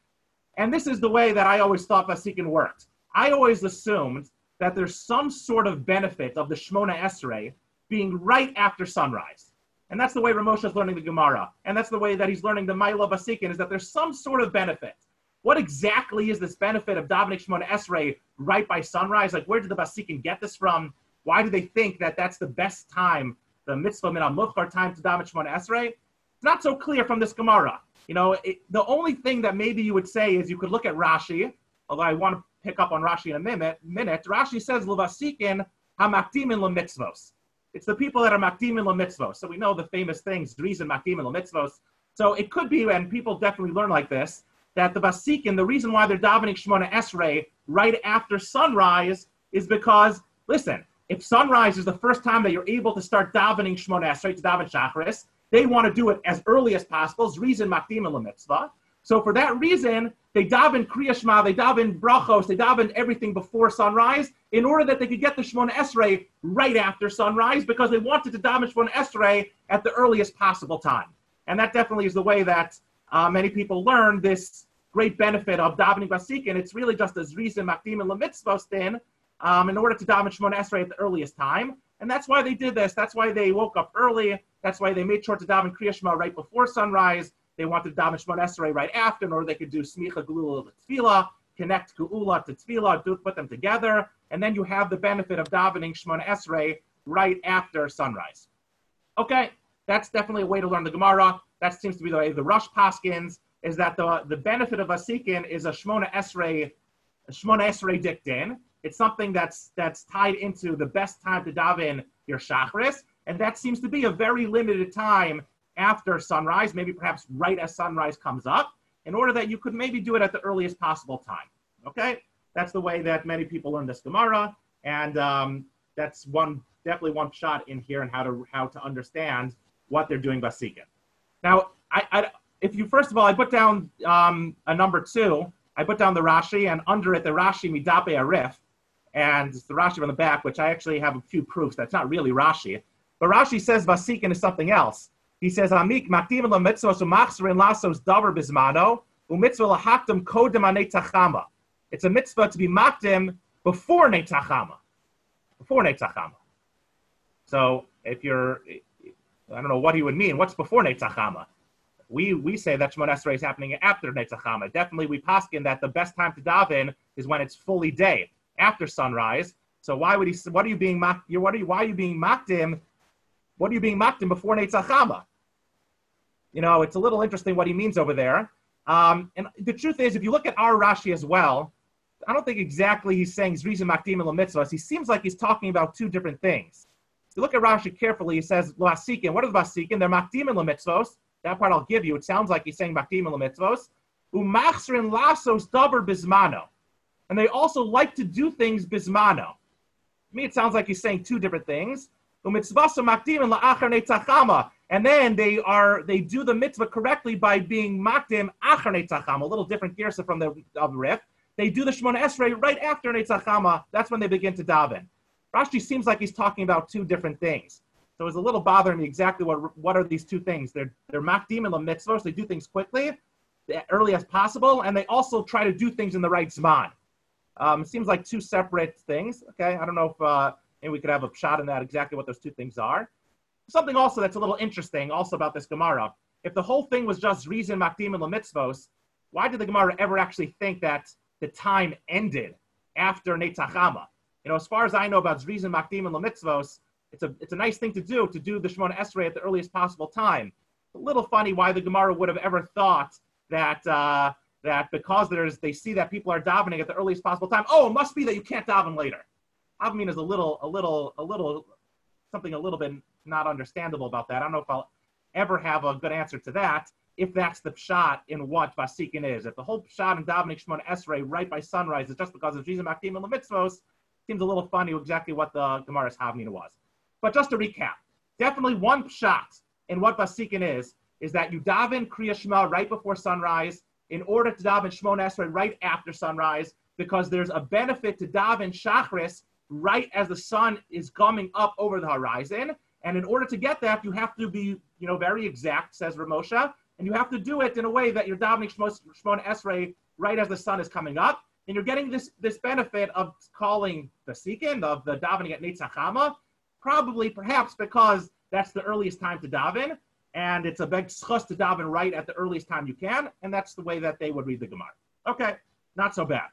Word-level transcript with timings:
And 0.57 0.73
this 0.73 0.87
is 0.87 1.01
the 1.01 1.09
way 1.09 1.33
that 1.33 1.47
I 1.47 1.61
always 1.61 1.87
thought 1.87 2.09
Vasikin 2.09 2.47
worked. 2.47 2.87
I 3.15 3.31
always 3.31 3.65
assumed 3.65 4.31
that 4.59 4.75
there's 4.75 4.97
some 4.97 5.31
sort 5.31 5.67
of 5.67 5.87
benefit 5.87 6.37
of 6.37 6.49
the 6.49 6.55
Shmona 6.55 6.99
Esrei 6.99 7.55
being 7.89 8.19
right 8.19 8.53
after 8.57 8.85
sunrise. 8.85 9.50
And 9.91 9.99
that's 9.99 10.15
the 10.15 10.21
way 10.21 10.33
Ramosha 10.33 10.67
is 10.67 10.75
learning 10.75 10.95
the 10.95 11.01
Gemara. 11.01 11.53
And 11.65 11.77
that's 11.77 11.91
the 11.91 11.99
way 11.99 12.15
that 12.15 12.29
he's 12.29 12.45
learning 12.45 12.67
the 12.67 12.75
Maila 12.75 13.11
Basikin 13.11 13.51
is 13.51 13.59
that 13.59 13.69
there's 13.69 13.91
some 13.91 14.13
sort 14.13 14.41
of 14.41 14.53
benefit. 14.53 14.95
What 15.43 15.59
exactly 15.59 16.31
is 16.31 16.39
this 16.39 16.55
benefit 16.55 16.97
of 16.97 17.09
davening 17.09 17.45
Shmona 17.45 17.67
Esrei 17.67 18.17
right 18.39 18.69
by 18.69 18.81
sunrise? 18.81 19.33
Like, 19.33 19.47
where 19.47 19.59
did 19.61 19.71
the 19.71 19.77
Basikin 19.77 20.23
get 20.23 20.41
this 20.41 20.55
from? 20.55 20.95
Why 21.25 21.43
do 21.43 21.51
they 21.51 21.63
think 21.63 21.99
that 21.99 22.17
that's 22.17 22.39
the 22.39 22.47
best 22.47 22.89
time, 22.89 23.37
the 23.67 23.77
mitzvah 23.77 24.13
min 24.13 24.23
al 24.23 24.35
time 24.35 24.95
to 24.95 25.03
daven 25.03 25.29
Shmona 25.29 25.55
Esrei? 25.55 25.89
It's 25.89 26.45
not 26.45 26.63
so 26.63 26.75
clear 26.77 27.05
from 27.05 27.19
this 27.19 27.33
Gemara. 27.33 27.81
You 28.07 28.15
know, 28.15 28.33
it, 28.45 28.59
the 28.71 28.85
only 28.87 29.15
thing 29.15 29.43
that 29.43 29.57
maybe 29.57 29.83
you 29.83 29.95
would 29.95 30.09
say 30.09 30.37
is 30.37 30.49
you 30.49 30.59
could 30.59 30.71
look 30.71 30.87
at 30.87 30.95
Rashi, 30.95 31.53
although 31.89 32.03
I 32.03 32.13
want 32.13 32.37
to 32.37 32.45
pick 32.63 32.79
up 32.79 32.93
on 32.93 33.03
Rashi 33.03 33.27
in 33.27 33.37
a 33.37 33.41
minute. 33.41 33.79
minute 33.83 34.25
Rashi 34.27 34.63
says, 34.63 34.85
Levasikin 34.85 35.65
hamakdimin 36.01 36.59
lemitzvos. 36.59 37.33
It's 37.73 37.87
the 37.87 37.95
people 37.95 38.23
that 38.23 38.33
are 38.33 38.39
makdimin 38.39 38.85
lemitzvos. 38.85 39.37
So 39.37 39.47
we 39.49 39.57
know 39.57 39.75
the 39.75 39.85
famous 39.85 40.21
things, 40.21 40.55
zerizin 40.55 40.89
makdimin 40.89 41.25
lemitzvos. 41.25 41.81
So 42.15 42.35
it 42.35 42.51
could 42.51 42.69
be, 42.69 42.89
and 42.89 43.11
people 43.11 43.39
definitely 43.39 43.73
learn 43.73 43.91
like 43.91 44.09
this, 44.09 44.45
that 44.75 44.95
the 44.95 45.01
Vasikin, 45.01 45.57
the 45.57 45.65
zerizin 45.65 45.93
why 45.93 46.07
they're 46.07 46.19
davening 46.19 46.57
Shemona 46.57 46.91
Esrei 46.91 47.47
right 47.67 48.01
after 48.05 48.39
sunrise 48.39 49.29
is 49.53 49.67
because, 49.67 50.21
listen, 50.49 50.85
if 51.09 51.23
sunrise 51.25 51.79
is 51.79 51.85
the 51.85 51.99
first 51.99 52.23
time 52.23 52.43
that 52.43 52.53
you're 52.53 52.69
able 52.69 52.95
to 52.95 53.03
start 53.03 53.33
davening 53.33 53.75
Shemona 53.75 54.11
Esrei 54.11 54.35
to 54.35 54.43
daven 54.43 54.71
Shachris, 54.71 55.27
they 55.51 55.67
want 55.67 55.87
to 55.87 55.93
do 55.93 56.11
it 56.11 56.21
as 56.25 56.43
early 56.47 56.75
as 56.75 56.85
possible. 56.85 57.27
It's 57.27 57.39
reason 57.39 57.69
makdim 57.69 58.23
mitzvah. 58.23 58.71
So 59.03 59.23
for 59.23 59.33
that 59.33 59.55
zerizin, 59.55 60.13
they 60.33 60.45
daven 60.45 60.87
Kriya 60.87 61.15
Shema, 61.19 61.43
they 61.43 61.55
daven 61.55 61.99
brachos, 61.99 62.47
they 62.47 62.57
daven 62.57 62.93
everything 62.93 63.35
before 63.35 63.71
sunrise 63.71 64.31
in 64.53 64.65
order 64.65 64.85
that 64.85 64.99
they 64.99 65.07
could 65.07 65.21
get 65.21 65.35
the 65.37 65.43
Shemona 65.43 65.71
Esrei 65.71 66.27
right 66.43 66.77
after 66.77 67.11
sunrise 67.11 67.65
because 67.65 67.91
they 67.91 67.99
wanted 67.99 68.33
to 68.33 68.39
daven 68.39 68.73
Shemona 68.73 68.91
Esrei 68.91 69.51
at 69.69 69.83
the 69.83 69.91
earliest 69.93 70.37
possible 70.37 70.79
time. 70.79 71.09
And 71.47 71.59
that 71.59 71.73
definitely 71.73 72.07
is 72.07 72.15
the 72.15 72.23
way 72.23 72.43
that 72.45 72.79
uh, 73.11 73.29
many 73.29 73.51
people 73.51 73.85
learn 73.85 74.21
this 74.21 74.67
great 74.93 75.19
benefit 75.19 75.59
of 75.59 75.77
davening 75.77 76.09
Vasikin. 76.09 76.55
It's 76.57 76.75
really 76.75 76.95
just 76.95 77.17
as 77.17 77.35
reason 77.35 77.67
makdim 77.67 78.01
and 78.01 78.11
lemitzvah 78.11 78.69
then 78.71 79.01
um, 79.41 79.69
in 79.69 79.77
order 79.77 79.97
to 79.97 80.05
daven 80.05 80.29
Shemona 80.29 80.57
Esrei 80.57 80.83
at 80.83 80.89
the 80.89 80.97
earliest 80.97 81.37
time. 81.37 81.77
And 82.01 82.11
that's 82.11 82.29
why 82.29 82.43
they 82.43 82.55
did 82.55 82.75
this. 82.75 82.93
That's 82.95 83.15
why 83.15 83.33
they 83.33 83.53
woke 83.53 83.77
up 83.77 83.93
early. 83.95 84.43
That's 84.63 84.81
why 84.81 84.93
they 84.93 85.05
made 85.05 85.25
sure 85.25 85.37
to 85.37 85.45
daven 85.45 85.73
Kriya 85.73 85.95
Shema 85.95 86.13
right 86.13 86.35
before 86.35 86.67
sunrise. 86.67 87.33
They 87.61 87.67
wanted 87.67 87.95
to 87.95 88.01
daven 88.01 88.15
Shemon 88.15 88.39
Esrei 88.39 88.75
right 88.75 88.91
after, 88.95 89.31
order 89.31 89.45
they 89.45 89.55
could 89.55 89.69
do 89.71 89.83
Smicha 89.83 90.25
Gelula 90.25 90.71
Tefillah, 90.81 91.29
connect 91.59 91.95
Geula 91.95 92.43
to 92.47 92.55
Tefillah, 92.55 93.05
do, 93.05 93.17
put 93.17 93.37
them 93.37 93.49
together, 93.49 94.09
and 94.31 94.43
then 94.43 94.55
you 94.55 94.63
have 94.63 94.89
the 94.89 94.97
benefit 94.97 95.39
of 95.39 95.47
davening 95.51 95.93
Shemon 95.95 96.25
Esrei 96.25 96.79
right 97.05 97.39
after 97.45 97.87
sunrise. 97.91 98.49
Okay, 99.19 99.51
that's 99.87 100.09
definitely 100.09 100.45
a 100.45 100.47
way 100.47 100.63
to 100.63 100.67
learn 100.67 100.85
the 100.85 100.91
Gemara. 100.91 101.39
That 101.61 101.79
seems 101.79 101.99
to 101.99 102.03
be 102.03 102.11
the 102.11 102.17
way 102.17 102.33
the 102.33 102.43
Rosh 102.43 102.67
Paskins 102.75 103.41
is 103.63 103.77
that 103.77 103.95
the, 103.99 104.23
the 104.27 104.39
benefit 104.39 104.81
of 104.81 104.89
Asikin 104.89 105.47
is 105.47 105.67
a 105.67 105.71
Shmona 105.71 106.11
Esrei, 106.13 106.73
a 107.29 107.31
Shmona 107.31 107.69
Esrei 107.69 108.03
diktin. 108.03 108.57
It's 108.85 108.97
something 108.97 109.35
that's 109.35 109.73
that's 109.77 110.05
tied 110.05 110.37
into 110.37 110.77
the 110.77 110.87
best 110.87 111.21
time 111.21 111.45
to 111.45 111.53
daven 111.53 112.05
your 112.27 112.39
Shachris, 112.39 113.03
and 113.27 113.39
that 113.39 113.59
seems 113.59 113.81
to 113.81 113.89
be 113.91 114.05
a 114.05 114.11
very 114.11 114.47
limited 114.47 114.95
time 114.95 115.43
after 115.81 116.19
sunrise, 116.21 116.75
maybe 116.75 116.93
perhaps 116.93 117.27
right 117.37 117.59
as 117.59 117.75
sunrise 117.75 118.17
comes 118.17 118.47
up, 118.47 118.75
in 119.07 119.15
order 119.15 119.33
that 119.33 119.49
you 119.49 119.59
could 119.59 119.75
maybe 119.75 119.99
do 119.99 120.15
it 120.15 120.23
at 120.23 120.31
the 120.31 120.41
earliest 120.41 120.79
possible 120.79 121.19
time. 121.19 121.49
Okay, 121.87 122.23
that's 122.55 122.73
the 122.73 122.81
way 122.81 123.01
that 123.03 123.25
many 123.25 123.45
people 123.45 123.73
learn 123.73 123.87
this 123.87 124.01
Gemara, 124.01 124.55
and 124.85 125.17
um, 125.19 125.65
that's 125.97 126.27
one 126.27 126.61
definitely 126.85 127.13
one 127.13 127.31
shot 127.31 127.67
in 127.69 127.79
here 127.81 128.03
and 128.03 128.11
how 128.11 128.23
to 128.23 128.47
how 128.53 128.67
to 128.67 128.85
understand 128.85 129.57
what 129.89 130.09
they're 130.09 130.19
doing 130.19 130.41
Basikin. 130.41 130.89
Now, 131.43 131.71
I, 131.91 132.03
I, 132.13 132.31
if 132.61 132.77
you 132.77 132.87
first 132.87 133.11
of 133.11 133.17
all, 133.17 133.27
I 133.27 133.33
put 133.33 133.51
down 133.51 133.91
um, 134.05 134.55
a 134.67 134.75
number 134.75 135.01
two. 135.01 135.51
I 135.77 135.85
put 135.85 135.97
down 135.97 136.13
the 136.13 136.21
Rashi, 136.21 136.71
and 136.71 136.83
under 136.87 137.15
it 137.15 137.25
the 137.25 137.31
Rashi 137.31 137.71
Midape 137.71 138.13
Arif, 138.23 138.55
and 139.15 139.55
the 139.55 139.75
Rashi 139.75 140.03
on 140.03 140.09
the 140.09 140.15
back, 140.15 140.45
which 140.45 140.59
I 140.59 140.71
actually 140.71 140.99
have 141.01 141.17
a 141.17 141.23
few 141.23 141.43
proofs 141.43 141.75
that's 141.75 141.95
not 141.95 142.09
really 142.11 142.33
Rashi. 142.33 142.83
But 143.19 143.31
Rashi 143.31 143.59
says 143.59 143.87
Vasikin 143.87 144.31
is 144.31 144.39
something 144.39 144.71
else. 144.71 145.11
He 145.41 145.49
says, 145.49 145.71
Amik 145.71 146.09
la 146.11 146.59
mitzvah 146.59 146.95
umachzerin 146.95 147.57
lasos 147.57 148.01
davar 148.03 148.35
bismano 148.35 149.03
umitzvah 149.31 149.79
lahakdim 149.79 150.23
kodem 150.23 150.65
anetachama. 150.65 151.47
It's 151.91 152.05
a 152.05 152.11
mitzvah 152.11 152.49
to 152.49 152.59
be 152.59 152.69
makdim 152.69 153.37
before 153.65 154.11
netachama. 154.11 154.77
Before 155.59 155.83
netachama. 155.83 156.35
So 157.47 157.87
if 158.05 158.23
you're, 158.23 158.61
I 159.51 159.57
don't 159.57 159.69
know 159.69 159.79
what 159.79 159.95
he 159.95 160.03
would 160.03 160.17
mean. 160.17 160.37
What's 160.37 160.55
before 160.55 160.85
netachama? 160.85 161.47
We 162.11 162.35
we 162.35 162.57
say 162.57 162.77
that 162.77 162.95
Shemon 162.95 163.09
Esrei 163.09 163.35
is 163.37 163.41
happening 163.41 163.75
after 163.75 164.13
netachama. 164.13 164.73
Definitely, 164.73 165.07
we 165.07 165.21
paskin 165.21 165.65
that 165.65 165.81
the 165.81 165.89
best 165.89 166.17
time 166.17 166.33
to 166.35 166.41
daven 166.41 166.93
is 167.17 167.27
when 167.27 167.41
it's 167.41 167.55
fully 167.55 167.91
day 167.91 168.31
after 168.59 168.87
sunrise. 168.87 169.55
So 169.81 169.97
why 169.97 170.17
would 170.17 170.29
he? 170.29 170.35
What 170.51 170.67
are 170.67 170.69
you 170.69 170.77
being 170.77 170.99
mocked? 170.99 171.31
What 171.31 171.55
are 171.55 171.59
you? 171.59 171.67
Why 171.67 171.79
are 171.79 171.85
you 171.85 171.95
being 171.95 172.19
mocked 172.19 172.51
him 172.51 172.81
what 173.61 173.71
are 173.71 173.75
you 173.75 173.81
being 173.81 173.99
mocked 173.99 174.23
in 174.23 174.29
before 174.29 174.57
Netzachama? 174.57 175.25
You 176.53 176.63
know, 176.63 176.83
it's 176.83 176.97
a 176.97 176.99
little 176.99 177.23
interesting 177.23 177.57
what 177.57 177.67
he 177.67 177.73
means 177.73 177.97
over 177.99 178.13
there. 178.15 178.51
Um, 178.87 179.31
and 179.37 179.47
the 179.59 179.73
truth 179.73 180.01
is, 180.01 180.17
if 180.17 180.23
you 180.23 180.31
look 180.31 180.47
at 180.47 180.59
our 180.59 180.75
Rashi 180.75 181.13
as 181.13 181.25
well, 181.25 181.73
I 182.27 182.33
don't 182.33 182.45
think 182.45 182.59
exactly 182.59 183.17
he's 183.17 183.35
saying 183.35 183.53
he's 183.53 183.63
zerizin 183.63 183.89
makdim 183.91 184.21
and 184.27 184.39
mitzvahs. 184.39 184.71
He 184.71 184.79
seems 184.79 185.09
like 185.09 185.23
he's 185.23 185.37
talking 185.37 185.71
about 185.71 185.95
two 185.95 186.09
different 186.09 186.41
things. 186.41 186.87
If 187.31 187.37
you 187.37 187.43
look 187.43 187.55
at 187.55 187.63
Rashi 187.63 187.97
carefully, 187.99 188.35
he 188.35 188.43
says 188.43 188.73
lasikin. 188.75 189.33
What 189.33 189.45
are 189.45 189.53
the 189.53 189.59
lasikin? 189.59 189.99
They're 189.99 190.09
makdim 190.09 190.49
and 190.49 190.69
mitzvos. 190.69 191.17
That 191.45 191.59
part 191.59 191.73
I'll 191.73 191.87
give 191.89 192.05
you. 192.05 192.17
It 192.17 192.25
sounds 192.25 192.51
like 192.51 192.65
he's 192.65 192.77
saying 192.77 192.95
makdim 192.95 193.27
and 193.27 193.37
mitzvos. 193.41 193.89
Umachsrin 194.35 195.11
lasos 195.11 195.71
daber 195.71 196.05
bismano. 196.05 196.65
And 197.31 197.39
they 197.39 197.49
also 197.49 197.83
like 197.83 198.15
to 198.17 198.25
do 198.25 198.51
things 198.51 198.85
bismano. 198.85 199.55
To 200.31 200.37
me, 200.37 200.45
it 200.45 200.53
sounds 200.53 200.75
like 200.75 200.89
he's 200.89 201.01
saying 201.01 201.23
two 201.23 201.39
different 201.39 201.67
things. 201.67 202.11
And 202.45 202.55
then 205.07 205.37
they 205.37 205.59
are 205.61 206.03
they 206.03 206.21
do 206.21 206.43
the 206.43 206.55
mitzvah 206.55 206.87
correctly 206.87 207.37
by 207.37 207.61
being 207.61 208.03
makdim 208.03 208.51
achar 208.65 208.93
netzachama, 208.93 209.43
a 209.43 209.47
little 209.47 209.65
different 209.65 209.97
girsa 209.97 210.27
from 210.27 210.39
the 210.39 210.53
of 210.77 210.95
Rif. 210.95 211.21
They 211.57 211.71
do 211.71 211.85
the 211.85 211.91
Shemona 211.91 212.21
Esrei 212.21 212.61
right 212.61 212.79
after 212.79 213.13
netzachama. 213.13 213.85
That's 213.93 214.11
when 214.11 214.19
they 214.19 214.27
begin 214.27 214.55
to 214.55 214.65
daven. 214.65 215.07
Rashi 215.55 215.81
seems 215.81 216.07
like 216.07 216.19
he's 216.19 216.33
talking 216.33 216.65
about 216.65 216.89
two 216.89 217.05
different 217.05 217.39
things. 217.39 217.83
So 218.19 218.27
it's 218.27 218.37
a 218.37 218.41
little 218.41 218.61
bothering 218.61 218.99
me 218.99 219.05
exactly 219.05 219.47
what 219.47 219.77
what 219.79 219.97
are 219.97 220.05
these 220.05 220.25
two 220.25 220.41
things. 220.41 220.73
They're 220.73 220.93
they're 221.09 221.23
makdim 221.23 221.65
and 221.65 221.73
the 221.73 221.79
mitzvahs. 221.79 222.23
They 222.23 222.33
do 222.33 222.45
things 222.45 222.67
quickly, 222.67 223.17
early 223.91 224.15
as 224.15 224.25
possible, 224.25 224.83
and 224.83 224.97
they 224.97 225.07
also 225.07 225.43
try 225.45 225.65
to 225.65 225.73
do 225.73 225.91
things 225.91 226.15
in 226.17 226.23
the 226.23 226.29
right 226.29 226.49
zman. 226.49 226.91
Um, 227.59 227.85
seems 227.85 228.09
like 228.09 228.25
two 228.25 228.41
separate 228.41 228.99
things. 229.07 229.45
Okay, 229.51 229.77
I 229.77 229.87
don't 229.87 229.95
know 229.95 230.15
if. 230.17 230.21
Uh, 230.21 230.53
and 230.83 230.91
we 230.91 230.99
could 230.99 231.11
have 231.11 231.25
a 231.25 231.31
shot 231.35 231.61
in 231.61 231.67
that 231.67 231.83
exactly 231.83 232.17
what 232.17 232.27
those 232.27 232.39
two 232.39 232.51
things 232.51 232.79
are. 232.79 233.11
Something 233.71 233.95
also 233.95 234.21
that's 234.21 234.37
a 234.37 234.41
little 234.41 234.57
interesting 234.59 235.11
also 235.13 235.37
about 235.37 235.55
this 235.55 235.67
Gemara. 235.67 236.13
If 236.43 236.55
the 236.55 236.63
whole 236.63 236.85
thing 236.85 237.07
was 237.07 237.19
just 237.21 237.47
zerizin 237.47 237.79
makdim 237.79 238.15
and 238.15 238.23
lamitzvos, 238.23 238.89
why 239.31 239.47
did 239.47 239.61
the 239.61 239.67
Gemara 239.67 239.95
ever 239.99 240.19
actually 240.19 240.57
think 240.59 240.81
that 240.81 241.07
the 241.41 241.47
time 241.49 241.95
ended 242.09 242.55
after 242.97 243.37
Netzachama? 243.37 244.07
You 244.45 244.49
know, 244.49 244.57
as 244.57 244.67
far 244.67 244.85
as 244.85 244.95
I 244.95 245.07
know 245.07 245.19
about 245.19 245.41
zerizin 245.41 245.73
makdim 245.73 246.07
and 246.07 246.15
lamitzvos, 246.17 246.81
it's 247.13 247.23
a 247.23 247.33
it's 247.41 247.53
a 247.53 247.57
nice 247.57 247.79
thing 247.79 247.93
to 247.93 248.01
do 248.01 248.27
to 248.29 248.39
do 248.41 248.59
the 248.59 248.69
Shemona 248.69 248.97
Esrei 248.97 249.27
at 249.27 249.35
the 249.35 249.41
earliest 249.41 249.73
possible 249.73 250.09
time. 250.09 250.47
It's 250.47 250.97
a 250.97 250.99
little 250.99 251.23
funny 251.23 251.53
why 251.53 251.71
the 251.71 251.81
Gemara 251.81 252.13
would 252.13 252.29
have 252.29 252.39
ever 252.39 252.63
thought 252.75 253.13
that 253.51 253.87
uh, 253.87 254.33
that 254.65 254.91
because 254.91 255.29
there's 255.29 255.59
they 255.59 255.73
see 255.73 255.93
that 255.95 256.11
people 256.11 256.33
are 256.33 256.41
davening 256.41 256.81
at 256.81 256.89
the 256.89 256.95
earliest 256.95 257.23
possible 257.23 257.49
time. 257.49 257.65
Oh, 257.69 257.87
it 257.87 257.93
must 257.93 258.17
be 258.17 258.25
that 258.25 258.35
you 258.35 258.43
can't 258.43 258.67
daven 258.67 258.97
later. 258.97 259.25
Avmin 259.81 260.11
is 260.11 260.17
a 260.17 260.23
little, 260.23 260.59
a 260.61 260.69
little, 260.69 261.15
a 261.17 261.25
little, 261.25 261.67
something 262.31 262.53
a 262.53 262.59
little 262.59 262.79
bit 262.79 262.93
not 263.31 263.47
understandable 263.47 264.07
about 264.07 264.29
that. 264.29 264.37
I 264.37 264.41
don't 264.41 264.53
know 264.53 264.59
if 264.59 264.69
I'll 264.69 264.91
ever 265.35 265.57
have 265.57 265.85
a 265.85 265.95
good 265.95 266.13
answer 266.13 266.39
to 266.39 266.53
that. 266.53 266.91
if 267.21 267.35
that's 267.35 267.61
the 267.61 267.73
shot 267.77 268.23
in 268.29 268.49
what 268.49 268.75
Vasikin 268.77 269.25
is. 269.25 269.45
If 269.45 269.55
the 269.55 269.63
whole 269.63 269.85
shot 269.87 270.17
in 270.17 270.25
Davening 270.25 270.63
Shemon 270.63 270.83
Esrei 270.87 271.23
right 271.23 271.51
by 271.51 271.61
sunrise 271.61 272.09
is 272.09 272.17
just 272.17 272.33
because 272.33 272.57
of 272.57 272.65
Jesus 272.65 272.83
Makim 272.83 273.15
and 273.15 273.25
Lemitzvos, 273.25 273.75
seems 274.27 274.41
a 274.41 274.45
little 274.45 274.67
funny 274.69 274.93
exactly 274.95 275.35
what 275.35 275.53
the 275.53 275.83
Gemara's 275.85 276.17
Havmina 276.17 276.49
was. 276.49 276.71
But 277.21 277.35
just 277.35 277.51
to 277.51 277.59
recap, 277.59 277.97
definitely 278.39 278.75
one 278.75 279.07
shot 279.07 279.55
in 279.91 280.01
what 280.01 280.17
Vasikin 280.17 280.79
is, 280.79 280.95
is 281.21 281.31
that 281.33 281.53
you 281.53 281.61
daven 281.61 282.09
Kriya 282.09 282.35
Shema 282.35 282.65
right 282.65 282.89
before 282.89 283.15
sunrise 283.15 283.83
in 284.09 284.23
order 284.23 284.51
to 284.51 284.63
daven 284.63 284.87
Shemon 284.87 285.19
Esrei 285.19 285.49
right 285.51 285.77
after 285.83 286.15
sunrise, 286.15 286.73
because 286.97 287.29
there's 287.29 287.51
a 287.51 287.61
benefit 287.61 288.19
to 288.21 288.27
daven 288.27 288.73
Shachris 288.73 289.43
right 289.69 290.09
as 290.15 290.29
the 290.29 290.37
sun 290.37 290.79
is 290.91 291.11
coming 291.11 291.51
up 291.55 291.75
over 291.77 292.01
the 292.01 292.09
horizon. 292.09 292.73
And 293.03 293.17
in 293.17 293.25
order 293.25 293.47
to 293.47 293.57
get 293.57 293.81
that, 293.81 294.05
you 294.05 294.13
have 294.13 294.37
to 294.37 294.49
be, 294.49 294.77
you 294.99 295.07
know, 295.07 295.17
very 295.17 295.47
exact, 295.47 295.95
says 295.95 296.17
Ramosha, 296.17 296.73
and 296.99 297.07
you 297.07 297.13
have 297.15 297.31
to 297.31 297.39
do 297.39 297.63
it 297.63 297.77
in 297.79 297.85
a 297.85 297.91
way 297.91 298.11
that 298.11 298.29
you're 298.29 298.37
davening 298.37 298.71
Shemon 298.73 299.45
Esrei 299.45 299.95
right 300.19 300.39
as 300.39 300.49
the 300.49 300.57
sun 300.57 300.81
is 300.81 300.89
coming 300.89 301.17
up. 301.17 301.43
And 301.67 301.75
you're 301.75 301.85
getting 301.85 302.11
this, 302.11 302.31
this 302.41 302.59
benefit 302.59 303.11
of 303.15 303.35
calling 303.57 304.11
the 304.27 304.33
Sikin, 304.33 304.83
of 304.83 305.05
the 305.05 305.17
davening 305.17 305.53
at 305.53 305.63
Netzachama, 305.63 306.35
probably 306.81 307.31
perhaps 307.31 307.75
because 307.75 308.31
that's 308.51 308.73
the 308.73 308.83
earliest 308.83 309.21
time 309.21 309.41
to 309.41 309.49
daven, 309.49 309.97
and 310.35 310.67
it's 310.67 310.81
a 310.81 310.87
big 310.87 311.07
schus 311.07 311.47
to 311.47 311.55
daven 311.55 311.91
right 311.91 312.13
at 312.15 312.27
the 312.27 312.33
earliest 312.35 312.69
time 312.69 312.87
you 312.87 312.95
can, 312.95 313.31
and 313.43 313.53
that's 313.53 313.75
the 313.75 313.83
way 313.83 313.99
that 313.99 314.19
they 314.19 314.31
would 314.31 314.47
read 314.47 314.61
the 314.61 314.67
Gemara. 314.67 314.91
Okay, 315.29 315.57
not 315.97 316.15
so 316.15 316.25
bad. 316.25 316.49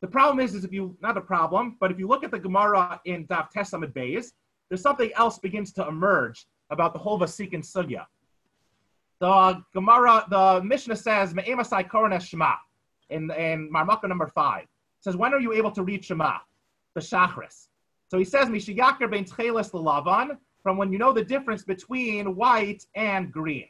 The 0.00 0.06
problem 0.06 0.40
is, 0.40 0.54
is 0.54 0.64
if 0.64 0.72
you 0.72 0.96
not 1.00 1.16
a 1.16 1.20
problem, 1.20 1.76
but 1.80 1.90
if 1.90 1.98
you 1.98 2.06
look 2.06 2.24
at 2.24 2.30
the 2.30 2.38
Gemara 2.38 3.00
in 3.04 3.26
Dav 3.26 3.50
Tes 3.50 3.70
Amud 3.70 3.92
Beis, 3.92 4.32
there's 4.68 4.82
something 4.82 5.10
else 5.16 5.38
begins 5.38 5.72
to 5.72 5.86
emerge 5.86 6.46
about 6.70 6.92
the 6.92 6.98
whole 6.98 7.18
Vasikin 7.18 7.64
Sugya. 7.64 8.06
The 9.20 9.62
Gemara, 9.72 10.26
the 10.28 10.62
Mishnah 10.62 10.96
says, 10.96 11.34
Me'emasai 11.34 11.88
Korones 11.88 12.28
Shema 12.28 12.54
in, 13.10 13.30
in 13.30 13.70
Marmaka 13.72 14.08
number 14.08 14.26
five. 14.26 14.64
It 14.64 14.68
says, 15.00 15.16
when 15.16 15.32
are 15.32 15.40
you 15.40 15.52
able 15.52 15.70
to 15.70 15.82
read 15.82 16.04
Shema? 16.04 16.38
The 16.94 17.00
Shachris. 17.00 17.68
So 18.08 18.18
he 18.18 18.24
says, 18.24 18.48
Mishiyakir 18.48 19.10
ben 19.10 19.24
Tcheles 19.24 19.70
Lavan, 19.72 20.36
from 20.62 20.76
when 20.76 20.92
you 20.92 20.98
know 20.98 21.12
the 21.12 21.24
difference 21.24 21.64
between 21.64 22.34
white 22.36 22.84
and 22.94 23.32
green. 23.32 23.68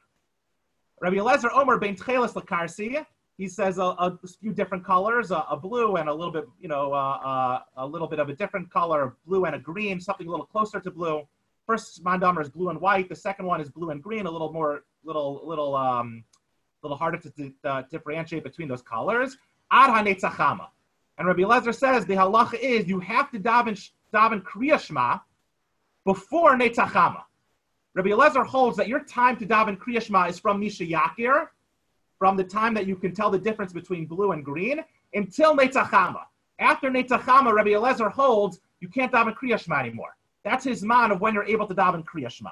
Rabbi 1.01 1.17
Eliezer 1.17 1.51
Omer 1.53 1.79
ben 1.79 1.95
Tcheles 1.95 2.33
Lakarsi, 2.33 3.05
he 3.37 3.49
says 3.49 3.79
a, 3.79 3.83
a, 3.83 4.19
few 4.41 4.53
different 4.53 4.85
colors, 4.85 5.31
a, 5.31 5.45
a, 5.51 5.57
blue 5.57 5.97
and 5.97 6.09
a 6.09 6.15
little 6.15 6.33
bit, 6.33 6.47
you 6.59 6.69
know, 6.69 6.93
uh, 6.93 6.97
uh, 6.97 7.61
a 7.77 7.87
little 7.87 8.09
bit 8.09 8.19
of 8.19 8.29
a 8.29 8.35
different 8.35 8.71
color, 8.71 9.17
blue 9.27 9.45
and 9.45 9.55
a 9.55 9.59
green, 9.59 10.01
something 10.01 10.27
a 10.27 10.31
little 10.31 10.47
closer 10.47 10.81
to 10.81 10.91
blue. 10.91 11.23
First 11.67 12.03
mandamer 12.03 12.41
is 12.41 12.49
blue 12.49 12.71
and 12.71 12.81
white. 12.81 13.09
The 13.09 13.17
second 13.17 13.45
one 13.45 13.61
is 13.61 13.69
blue 13.69 13.91
and 13.91 14.03
green, 14.03 14.27
a 14.27 14.31
little 14.31 14.53
more, 14.53 14.85
little, 15.05 15.43
little, 15.45 15.75
um, 15.77 16.25
little 16.83 16.97
harder 16.97 17.19
to 17.19 17.53
uh, 17.65 17.83
differentiate 17.91 18.43
between 18.43 18.69
those 18.69 18.83
colors. 18.83 19.37
Ad 19.71 19.91
hanetzachama. 19.91 20.69
And 21.19 21.27
Rabbi 21.27 21.43
Lezer 21.43 21.75
says 21.75 22.07
the 22.07 22.15
halacha 22.15 22.59
is 22.59 22.87
you 22.87 23.01
have 23.01 23.31
to 23.33 23.41
daven 23.41 23.91
daven 24.15 24.43
kriya 24.43 24.79
shema 24.79 25.19
before 26.05 26.57
netzachama. 26.57 27.23
Rabbi 27.95 28.11
Lezer 28.11 28.47
holds 28.47 28.77
that 28.77 28.89
your 28.89 29.01
time 29.01 29.37
to 29.39 29.47
daven 29.47 29.77
kriya 29.77 30.01
shema 30.01 30.27
is 30.27 30.39
from 30.39 30.61
misha 30.61 30.85
yakir, 30.85 31.49
from 32.19 32.37
the 32.37 32.45
time 32.45 32.75
that 32.75 32.87
you 32.87 32.97
can 32.97 33.15
tell 33.15 33.31
the 33.31 33.39
difference 33.39 33.73
between 33.73 34.07
blue 34.07 34.33
and 34.33 34.45
green, 34.45 34.85
until 35.15 35.57
netzachama. 35.57 36.23
After 36.59 36.91
netzachama, 36.91 37.53
Rabbi 37.53 37.71
Lezer 37.71 38.11
holds 38.11 38.61
you 38.81 38.89
can't 38.89 39.13
daven 39.13 39.35
kriya 39.35 39.59
shema 39.59 39.81
anymore. 39.81 40.17
That's 40.47 40.65
his 40.65 40.85
man 40.85 41.11
of 41.11 41.21
when 41.21 41.35
you're 41.35 41.43
able 41.43 41.67
to 41.67 41.75
daven 41.75 42.05
Kriya 42.05 42.31
Shema. 42.31 42.51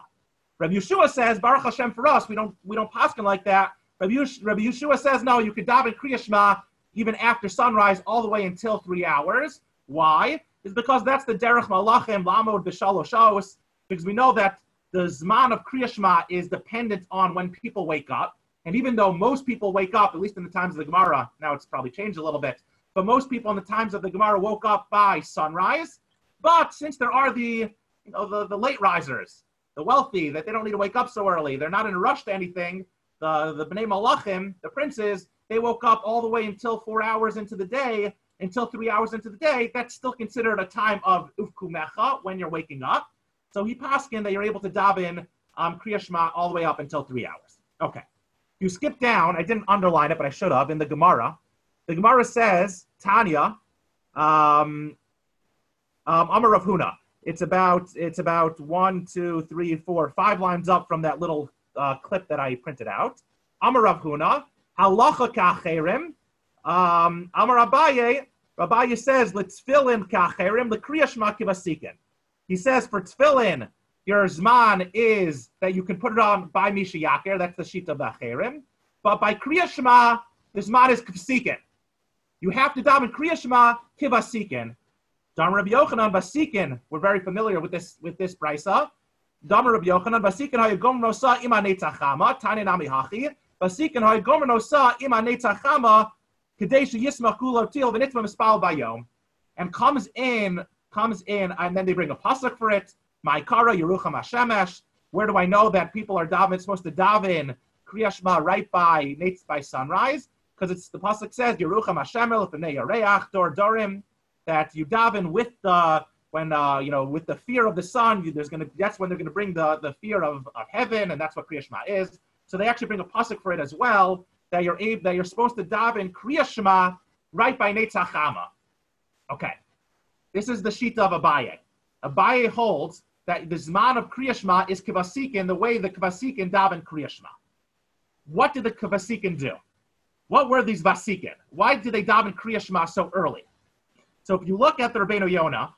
Rabbi 0.58 0.74
Yeshua 0.74 1.08
says, 1.08 1.38
Baruch 1.38 1.62
Hashem 1.62 1.92
for 1.92 2.08
us, 2.08 2.28
we 2.28 2.34
don't 2.34 2.52
we 2.64 2.74
don't 2.74 2.90
paskin 2.90 3.22
like 3.22 3.44
that. 3.44 3.70
Rabbi, 4.00 4.14
Yeshua 4.14 4.98
says, 4.98 5.22
no, 5.22 5.38
you 5.38 5.52
could 5.52 5.64
daven 5.64 5.94
Kriya 5.94 6.18
Shema 6.18 6.56
even 6.94 7.14
after 7.14 7.48
sunrise 7.48 8.02
all 8.04 8.20
the 8.20 8.28
way 8.28 8.46
until 8.46 8.78
three 8.78 9.04
hours. 9.04 9.60
Why? 9.86 10.40
Is 10.64 10.74
because 10.74 11.04
that's 11.04 11.24
the 11.24 11.36
derech 11.36 11.66
malachim 11.66 12.24
lamod 12.24 12.64
b'shalosh 12.64 13.56
because 13.88 14.04
we 14.04 14.12
know 14.12 14.32
that 14.32 14.58
the 14.90 15.04
zman 15.04 15.52
of 15.52 15.60
Kriya 15.64 15.88
Shema 15.88 16.22
is 16.28 16.48
dependent 16.48 17.06
on 17.12 17.32
when 17.32 17.48
people 17.48 17.86
wake 17.86 18.10
up. 18.10 18.36
And 18.64 18.74
even 18.74 18.96
though 18.96 19.12
most 19.12 19.44
people 19.44 19.72
wake 19.72 19.94
up, 19.94 20.14
at 20.14 20.20
least 20.20 20.36
in 20.36 20.44
the 20.44 20.50
times 20.50 20.74
of 20.74 20.78
the 20.78 20.84
Gemara, 20.84 21.30
now 21.40 21.52
it's 21.52 21.66
probably 21.66 21.90
changed 21.90 22.18
a 22.18 22.22
little 22.22 22.40
bit, 22.40 22.62
but 22.94 23.04
most 23.04 23.28
people 23.28 23.50
in 23.50 23.56
the 23.56 23.62
times 23.62 23.92
of 23.94 24.02
the 24.02 24.10
Gemara 24.10 24.38
woke 24.38 24.64
up 24.64 24.88
by 24.90 25.20
sunrise. 25.20 26.00
But 26.40 26.72
since 26.72 26.96
there 26.96 27.12
are 27.12 27.32
the 27.32 27.70
you 28.04 28.12
know, 28.12 28.26
the, 28.26 28.46
the 28.46 28.56
late 28.56 28.80
risers, 28.80 29.44
the 29.76 29.82
wealthy, 29.82 30.30
that 30.30 30.46
they 30.46 30.52
don't 30.52 30.64
need 30.64 30.72
to 30.72 30.78
wake 30.78 30.96
up 30.96 31.08
so 31.10 31.28
early. 31.28 31.56
They're 31.56 31.70
not 31.70 31.86
in 31.86 31.94
a 31.94 31.98
rush 31.98 32.24
to 32.24 32.34
anything. 32.34 32.84
The, 33.20 33.54
the 33.54 33.66
Bnei 33.66 33.86
Malachim, 33.86 34.54
the 34.62 34.68
princes, 34.68 35.28
they 35.48 35.58
woke 35.58 35.84
up 35.84 36.02
all 36.04 36.22
the 36.22 36.28
way 36.28 36.46
until 36.46 36.78
four 36.80 37.02
hours 37.02 37.36
into 37.36 37.56
the 37.56 37.64
day, 37.64 38.14
until 38.40 38.66
three 38.66 38.90
hours 38.90 39.14
into 39.14 39.30
the 39.30 39.36
day. 39.36 39.70
That's 39.74 39.94
still 39.94 40.12
considered 40.12 40.60
a 40.60 40.64
time 40.64 41.00
of 41.04 41.30
ufkumecha, 41.38 42.20
when 42.22 42.38
you're 42.38 42.48
waking 42.48 42.82
up. 42.82 43.08
So 43.52 43.64
he 43.64 43.74
paskin 43.74 44.22
that 44.24 44.32
you're 44.32 44.42
able 44.42 44.60
to 44.60 44.70
daven 44.70 45.26
um, 45.56 45.78
Kriya 45.78 46.00
Shema 46.00 46.30
all 46.34 46.48
the 46.48 46.54
way 46.54 46.64
up 46.64 46.80
until 46.80 47.04
three 47.04 47.26
hours. 47.26 47.58
Okay. 47.80 48.02
You 48.64 48.70
skip 48.70 48.98
down, 48.98 49.36
I 49.36 49.42
didn't 49.42 49.66
underline 49.68 50.10
it, 50.10 50.16
but 50.16 50.26
I 50.26 50.30
should 50.30 50.50
have, 50.50 50.70
in 50.70 50.78
the 50.78 50.86
Gemara. 50.86 51.36
The 51.86 51.94
Gemara 51.96 52.24
says, 52.24 52.86
Tanya, 52.98 53.58
um, 54.16 54.96
um, 56.06 56.28
Amar 56.30 56.52
Rav 56.52 56.64
Huna. 56.64 56.94
It's 57.24 57.42
about 57.42 57.90
it's 57.94 58.20
about 58.20 58.58
one, 58.58 59.04
two, 59.04 59.42
three, 59.50 59.76
four, 59.76 60.14
five 60.16 60.40
lines 60.40 60.70
up 60.70 60.88
from 60.88 61.02
that 61.02 61.20
little 61.20 61.50
uh, 61.76 61.96
clip 61.96 62.26
that 62.28 62.40
I 62.40 62.54
printed 62.54 62.88
out. 62.88 63.20
Amar 63.60 63.82
Rav 63.82 64.00
Huna, 64.00 64.44
halacha 64.78 65.34
kacherim. 65.34 66.14
Um, 66.64 67.30
Amar 67.34 67.66
Abaye, 67.66 68.24
Abaye 68.58 68.96
says, 68.96 69.34
let's 69.34 69.60
fill 69.60 69.90
in 69.90 70.04
kacherim, 70.04 70.70
the 70.70 70.78
kriyashma 70.78 71.38
kivasikin. 71.38 71.96
He 72.48 72.56
says 72.56 72.86
for 72.86 73.02
tefillin, 73.02 73.68
your 74.06 74.24
zman 74.24 74.90
is 74.92 75.50
that 75.60 75.74
you 75.74 75.82
can 75.82 75.96
put 75.96 76.12
it 76.12 76.18
on 76.18 76.48
by 76.48 76.70
Misha 76.70 76.98
Yakir, 76.98 77.38
that's 77.38 77.56
the 77.56 77.64
sheet 77.64 77.88
of 77.88 77.98
the. 77.98 78.62
But 79.02 79.20
by 79.20 79.34
Kriya 79.34 79.68
Shema, 79.68 80.18
the 80.54 80.60
zman 80.60 80.90
is 80.90 81.00
kivasikin. 81.00 81.56
You 82.40 82.50
have 82.50 82.74
to 82.74 82.82
daven 82.82 83.10
Kriya 83.10 83.40
Shema 83.40 83.74
kivasikin. 84.00 84.76
Dam 85.36 85.52
Rabbi 85.52 85.70
Yochanan 85.70 86.12
Basikin, 86.12 86.78
we're 86.90 87.00
very 87.00 87.18
familiar 87.18 87.58
with 87.58 87.72
this 87.72 87.96
with 88.00 88.16
this 88.18 88.36
brisa. 88.36 88.88
Dam 89.44 89.66
Rabbi 89.66 89.86
Yochanan 89.86 90.22
Basikin 90.22 90.60
hayagom 90.60 91.00
nosa 91.00 91.42
ima 91.42 91.56
netzachama 91.56 92.38
tani 92.38 92.62
nami 92.62 92.86
hachi. 92.86 93.34
Basikin 93.60 94.02
hayagom 94.02 94.44
nosa 94.44 94.94
ima 95.00 95.16
netzachama 95.16 96.08
kadesh 96.56 96.92
yismach 96.92 97.36
kulo 97.38 97.70
til 97.72 97.90
v'nitva 97.90 98.22
mispal 98.22 98.62
bayom. 98.62 99.06
And 99.56 99.72
comes 99.72 100.08
in, 100.14 100.64
comes 100.92 101.22
in, 101.22 101.52
and 101.58 101.76
then 101.76 101.84
they 101.84 101.94
bring 101.94 102.10
a 102.10 102.16
pasuk 102.16 102.56
for 102.56 102.70
it. 102.70 102.94
Ma'ikara 103.24 103.78
Yerucham 103.78 104.14
Hashemesh. 104.14 104.82
Where 105.10 105.26
do 105.26 105.36
I 105.36 105.46
know 105.46 105.70
that 105.70 105.92
people 105.92 106.16
are 106.16 106.26
daven, 106.26 106.60
supposed 106.60 106.84
to 106.84 106.90
daven 106.90 107.56
Kriyashma 107.86 108.42
right 108.42 108.70
by 108.70 109.16
by 109.46 109.60
sunrise? 109.60 110.28
Because 110.54 110.70
it's 110.70 110.88
the 110.88 110.98
pasuk 110.98 111.32
says 111.32 111.56
Yerucham 111.56 111.96
Hashemel 111.96 112.50
yareach 112.52 113.30
dor 113.32 113.54
dorim 113.54 114.02
that 114.46 114.74
you 114.74 114.86
daven 114.86 115.30
with 115.30 115.50
the 115.62 116.04
when 116.32 116.52
uh, 116.52 116.80
you 116.80 116.90
know 116.90 117.04
with 117.04 117.26
the 117.26 117.36
fear 117.36 117.66
of 117.66 117.76
the 117.76 117.82
sun. 117.82 118.32
There's 118.34 118.48
gonna 118.48 118.66
that's 118.78 118.98
when 118.98 119.08
they're 119.08 119.18
gonna 119.18 119.30
bring 119.30 119.54
the 119.54 119.78
the 119.80 119.92
fear 119.94 120.22
of, 120.22 120.48
of 120.54 120.66
heaven, 120.68 121.12
and 121.12 121.20
that's 121.20 121.36
what 121.36 121.48
Kriyashma 121.48 121.86
is. 121.86 122.18
So 122.46 122.56
they 122.56 122.66
actually 122.66 122.88
bring 122.88 123.00
a 123.00 123.04
pasuk 123.04 123.40
for 123.40 123.52
it 123.52 123.60
as 123.60 123.74
well 123.74 124.26
that 124.50 124.64
you're 124.64 124.80
able, 124.80 125.02
that 125.04 125.14
you're 125.14 125.24
supposed 125.24 125.56
to 125.56 125.64
daven 125.64 126.12
Kriya 126.12 126.44
Shema 126.44 126.92
right 127.32 127.58
by 127.58 127.72
Netzachama. 127.72 128.46
Okay, 129.30 129.54
this 130.32 130.48
is 130.48 130.62
the 130.62 130.70
sheet 130.70 130.98
of 130.98 131.12
Abaye. 131.12 131.58
Abaye 132.04 132.48
holds 132.48 133.02
that 133.26 133.48
the 133.48 133.56
zman 133.56 133.96
of 133.96 134.10
Kriya 134.10 134.34
Shema 134.34 134.66
is 134.68 134.80
kavasikin 134.80 135.46
the 135.46 135.54
way 135.54 135.78
the 135.78 135.90
kavasikin 135.90 136.50
daven 136.50 136.82
Kriya 136.82 137.08
Shema. 137.08 137.28
What 138.26 138.54
did 138.54 138.64
the 138.64 138.70
kavasikin 138.70 139.38
do? 139.38 139.52
What 140.28 140.48
were 140.48 140.62
these 140.62 140.82
vasikin? 140.82 141.34
Why 141.50 141.76
did 141.76 141.92
they 141.92 142.02
daven 142.02 142.34
Kriya 142.34 142.60
Shema 142.60 142.84
so 142.84 143.10
early? 143.12 143.44
So 144.22 144.34
if 144.34 144.46
you 144.46 144.56
look 144.56 144.80
at 144.80 144.92
the 144.92 145.00
Rabbeinu 145.00 145.30
Yonah, 145.30 145.74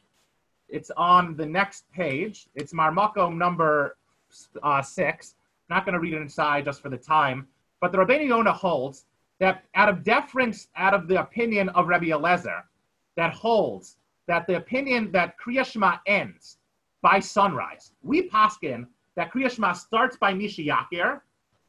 it's 0.68 0.90
on 0.96 1.36
the 1.36 1.46
next 1.46 1.90
page. 1.92 2.48
It's 2.54 2.72
Marmakom 2.72 3.36
number 3.36 3.96
uh, 4.62 4.82
six. 4.82 5.34
Not 5.68 5.84
going 5.84 5.94
to 5.94 6.00
read 6.00 6.14
it 6.14 6.22
inside 6.22 6.64
just 6.64 6.80
for 6.80 6.88
the 6.88 6.96
time. 6.96 7.48
But 7.80 7.92
the 7.92 7.98
Rabbeinu 7.98 8.28
Yonah 8.28 8.52
holds 8.52 9.04
that 9.38 9.64
out 9.74 9.88
of 9.88 10.02
deference, 10.02 10.68
out 10.76 10.94
of 10.94 11.08
the 11.08 11.20
opinion 11.20 11.68
of 11.70 11.88
Rabbi 11.88 12.06
Eliezer, 12.06 12.64
that 13.16 13.34
holds 13.34 13.96
that 14.26 14.46
the 14.46 14.56
opinion 14.56 15.12
that 15.12 15.34
Kriya 15.38 15.64
Shema 15.64 15.98
ends 16.06 16.58
by 17.06 17.20
sunrise. 17.20 17.92
We 18.02 18.28
paskin 18.28 18.84
that 19.14 19.32
Kriya 19.32 19.48
Shema 19.48 19.74
starts 19.74 20.16
by 20.16 20.34
Misha 20.34 20.62
Yakir 20.62 21.20